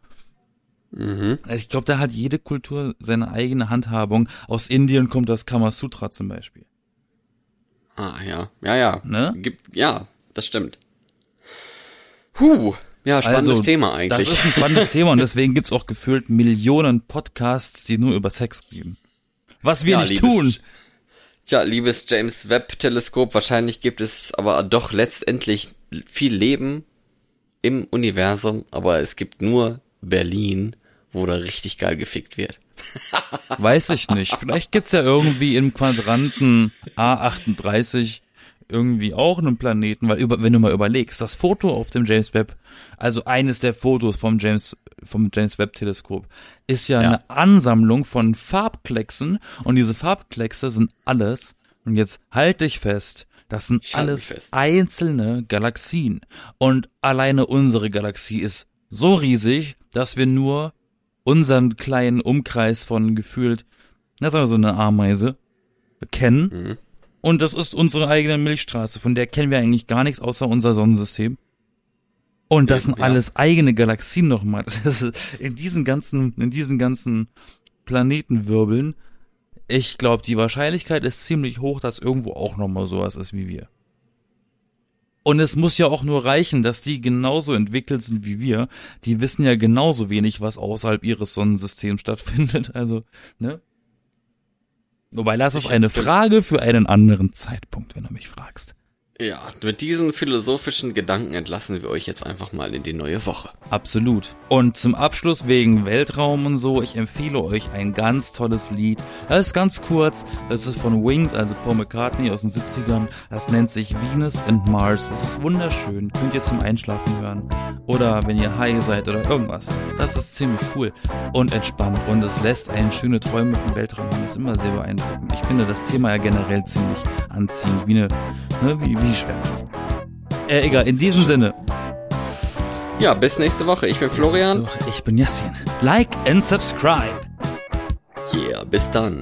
Mhm. 0.90 1.38
Ich 1.54 1.70
glaube, 1.70 1.86
da 1.86 2.00
hat 2.00 2.10
jede 2.12 2.40
Kultur 2.40 2.96
seine 2.98 3.30
eigene 3.30 3.70
Handhabung. 3.70 4.30
Aus 4.48 4.68
Indien 4.68 5.10
kommt 5.10 5.30
das 5.30 5.46
Kamasutra 5.46 6.10
zum 6.10 6.28
Beispiel. 6.28 6.66
Ah, 7.96 8.16
ja. 8.26 8.50
Ja, 8.62 8.76
ja. 8.76 9.02
Ne? 9.06 9.36
Gibt, 9.38 9.76
ja, 9.76 10.08
das 10.34 10.48
stimmt. 10.48 10.80
Huh. 12.40 12.74
Ja, 13.04 13.22
spannendes 13.22 13.50
also, 13.50 13.62
Thema 13.62 13.94
eigentlich. 13.94 14.28
Das 14.28 14.40
ist 14.40 14.44
ein 14.44 14.52
spannendes 14.54 14.90
Thema 14.90 15.12
und 15.12 15.20
deswegen 15.20 15.54
gibt's 15.54 15.72
auch 15.72 15.86
gefühlt 15.86 16.32
Millionen 16.32 17.02
Podcasts, 17.02 17.84
die 17.84 18.00
nur 18.00 18.16
über 18.16 18.32
Sex 18.32 18.68
gehen. 18.72 18.98
Was 19.68 19.84
wir 19.84 19.92
ja, 19.92 20.00
nicht 20.00 20.10
liebes, 20.10 20.22
tun. 20.22 20.56
Tja, 21.46 21.62
liebes 21.64 22.06
James 22.08 22.48
Webb 22.48 22.80
Teleskop, 22.80 23.34
wahrscheinlich 23.34 23.82
gibt 23.82 24.00
es 24.00 24.34
aber 24.34 24.64
doch 24.64 24.94
letztendlich 24.94 25.70
viel 26.06 26.34
Leben 26.34 26.86
im 27.62 27.84
Universum, 27.84 28.64
aber 28.72 29.00
es 29.00 29.18
gibt 29.18 29.42
nur 29.42 29.82
Berlin, 30.00 30.78
wo 31.12 31.26
da 31.26 31.34
richtig 31.34 31.78
geil 31.78 31.98
gefickt 31.98 32.38
wird. 32.38 32.60
Weiß 33.58 33.90
ich 33.90 34.08
nicht. 34.10 34.38
Vielleicht 34.38 34.72
gibt's 34.72 34.94
ja 34.94 35.02
irgendwie 35.02 35.58
im 35.58 35.74
Quadranten 35.74 36.72
A38 36.96 38.22
irgendwie 38.70 39.14
auch 39.14 39.40
einen 39.40 39.58
Planeten, 39.58 40.10
weil 40.10 40.20
über, 40.20 40.42
wenn 40.42 40.54
du 40.54 40.60
mal 40.60 40.72
überlegst, 40.72 41.22
das 41.22 41.36
Foto 41.36 41.74
auf 41.74 41.90
dem 41.90 42.06
James 42.06 42.34
Webb, 42.34 42.56
also 42.98 43.26
eines 43.26 43.60
der 43.60 43.74
Fotos 43.74 44.18
vom 44.18 44.40
James 44.40 44.76
vom 45.04 45.30
James 45.34 45.60
Webb 45.60 45.74
Teleskop 45.74 46.28
ist 46.66 46.88
ja, 46.88 47.02
ja. 47.02 47.08
eine 47.08 47.30
Ansammlung 47.30 48.04
von 48.04 48.34
Farbklecksen 48.36 49.40
und 49.64 49.76
diese 49.76 49.94
Farbkleckse 49.94 50.72
sind 50.72 50.92
alles 51.06 51.56
und 51.86 51.96
jetzt 51.96 52.20
halt 52.32 52.62
dich 52.62 52.80
fest, 52.80 53.28
das 53.48 53.68
sind 53.68 53.86
alles 53.94 54.34
einzelne 54.52 55.44
Galaxien 55.48 56.22
und 56.58 56.90
alleine 57.02 57.46
unsere 57.46 57.90
Galaxie 57.90 58.40
ist 58.40 58.68
so 58.90 59.14
riesig, 59.16 59.78
dass 59.92 60.18
wir 60.18 60.26
nur 60.26 60.74
unseren 61.24 61.76
kleinen 61.76 62.22
Umkreis 62.22 62.84
von 62.84 63.16
gefühlt, 63.16 63.66
na 64.20 64.30
sagen 64.30 64.44
wir 64.44 64.48
so 64.48 64.56
eine 64.56 64.76
Ameise 64.76 65.38
kennen. 66.12 66.50
Mhm. 66.52 66.78
Und 67.22 67.42
das 67.42 67.54
ist 67.54 67.74
unsere 67.74 68.08
eigene 68.08 68.38
Milchstraße, 68.38 69.00
von 69.00 69.16
der 69.16 69.28
kennen 69.28 69.52
wir 69.52 69.58
eigentlich 69.58 69.88
gar 69.88 70.04
nichts 70.04 70.20
außer 70.20 70.48
unser 70.48 70.74
Sonnensystem. 70.74 71.38
Und 72.48 72.72
das 72.72 72.84
sind 72.86 72.98
ja. 72.98 73.04
alles 73.04 73.36
eigene 73.36 73.74
Galaxien 73.74 74.28
nochmal. 74.28 74.66
In 75.40 75.56
diesen 75.56 75.84
ganzen, 75.84 76.34
in 76.38 76.50
diesen 76.50 76.80
ganzen 76.80 77.28
Planetenwirbeln, 77.86 78.96
ich 79.68 79.98
glaube, 79.98 80.24
die 80.24 80.38
Wahrscheinlichkeit 80.38 81.04
ist 81.04 81.26
ziemlich 81.26 81.60
hoch, 81.60 81.82
dass 81.82 82.00
irgendwo 82.00 82.32
auch 82.32 82.56
nochmal 82.56 82.88
sowas 82.88 83.18
ist 83.18 83.34
wie 83.34 83.50
wir. 83.50 83.68
Und 85.24 85.42
es 85.42 85.58
muss 85.58 85.78
ja 85.78 85.88
auch 85.88 86.04
nur 86.04 86.24
reichen, 86.24 86.64
dass 86.64 86.82
die 86.82 87.02
genauso 87.02 87.54
entwickelt 87.54 88.02
sind 88.02 88.26
wie 88.26 88.40
wir. 88.40 88.70
Die 89.04 89.20
wissen 89.20 89.44
ja 89.44 89.58
genauso 89.58 90.10
wenig, 90.10 90.40
was 90.40 90.58
außerhalb 90.58 91.04
ihres 91.04 91.34
Sonnensystems 91.34 92.00
stattfindet. 92.00 92.72
Also, 92.74 93.04
ne? 93.38 93.60
Wobei, 95.18 95.36
das 95.36 95.56
ist 95.56 95.68
eine 95.68 95.90
Frage 95.90 96.44
für 96.44 96.62
einen 96.62 96.86
anderen 96.86 97.34
Zeitpunkt, 97.34 97.96
wenn 97.96 98.04
du 98.04 98.14
mich 98.14 98.28
fragst. 98.28 98.77
Ja, 99.20 99.42
mit 99.64 99.82
diesen 99.82 100.14
philosophischen 100.14 100.94
Gedanken 100.94 101.34
entlassen 101.34 101.82
wir 101.82 101.90
euch 101.90 102.06
jetzt 102.06 102.24
einfach 102.24 102.54
mal 102.54 102.76
in 102.76 102.84
die 102.84 102.94
neue 102.94 103.26
Woche. 103.26 103.50
Absolut. 103.72 104.36
Und 104.48 104.78
zum 104.78 104.94
Abschluss 104.94 105.48
wegen 105.48 105.86
Weltraum 105.86 106.46
und 106.46 106.58
so, 106.58 106.84
ich 106.84 106.96
empfehle 106.96 107.42
euch 107.42 107.72
ein 107.72 107.94
ganz 107.94 108.32
tolles 108.32 108.70
Lied. 108.70 109.02
Das 109.28 109.48
ist 109.48 109.54
ganz 109.56 109.82
kurz, 109.82 110.28
das 110.50 110.68
ist 110.68 110.80
von 110.80 111.04
Wings, 111.04 111.34
also 111.34 111.56
Paul 111.64 111.74
McCartney 111.74 112.30
aus 112.30 112.42
den 112.42 112.52
70ern. 112.52 113.08
Das 113.32 113.50
nennt 113.50 113.72
sich 113.72 113.96
Venus 114.14 114.44
and 114.44 114.68
Mars. 114.68 115.10
Es 115.12 115.24
ist 115.24 115.42
wunderschön, 115.42 116.14
könnt 116.14 116.36
ihr 116.36 116.44
zum 116.44 116.60
Einschlafen 116.60 117.20
hören. 117.20 117.50
Oder 117.88 118.22
wenn 118.28 118.38
ihr 118.38 118.56
high 118.56 118.84
seid 118.84 119.08
oder 119.08 119.28
irgendwas. 119.28 119.68
Das 119.98 120.16
ist 120.16 120.36
ziemlich 120.36 120.62
cool 120.76 120.94
und 121.34 121.54
entspannt 121.54 122.00
und 122.08 122.24
es 122.24 122.44
lässt 122.44 122.70
einen 122.70 122.92
schöne 122.92 123.20
Träume 123.20 123.58
vom 123.58 123.76
Weltraum 123.76 124.06
haben. 124.06 124.22
Das 124.22 124.32
ist 124.32 124.38
immer 124.38 124.56
sehr 124.56 124.72
beeindruckend. 124.72 125.34
Ich 125.34 125.40
finde 125.40 125.66
das 125.66 125.82
Thema 125.82 126.12
ja 126.12 126.18
generell 126.18 126.64
ziemlich 126.66 127.00
anziehend, 127.30 127.88
wie 127.88 127.98
eine, 127.98 128.08
ne, 128.62 128.80
wie, 128.82 128.96
wie 129.02 129.07
Schwerkraft. 129.16 129.66
Äh, 130.48 130.62
egal, 130.62 130.88
in 130.88 130.98
diesem 130.98 131.24
Sinne. 131.24 131.54
Ja, 133.00 133.14
bis 133.14 133.38
nächste 133.38 133.66
Woche. 133.68 133.88
Ich 133.88 134.00
bin 134.00 134.10
Florian. 134.10 134.68
Ich 134.90 135.04
bin 135.04 135.18
Yassin. 135.18 135.52
Like 135.82 136.10
and 136.28 136.44
subscribe. 136.44 137.22
Yeah, 138.34 138.64
bis 138.64 138.90
dann. 138.90 139.20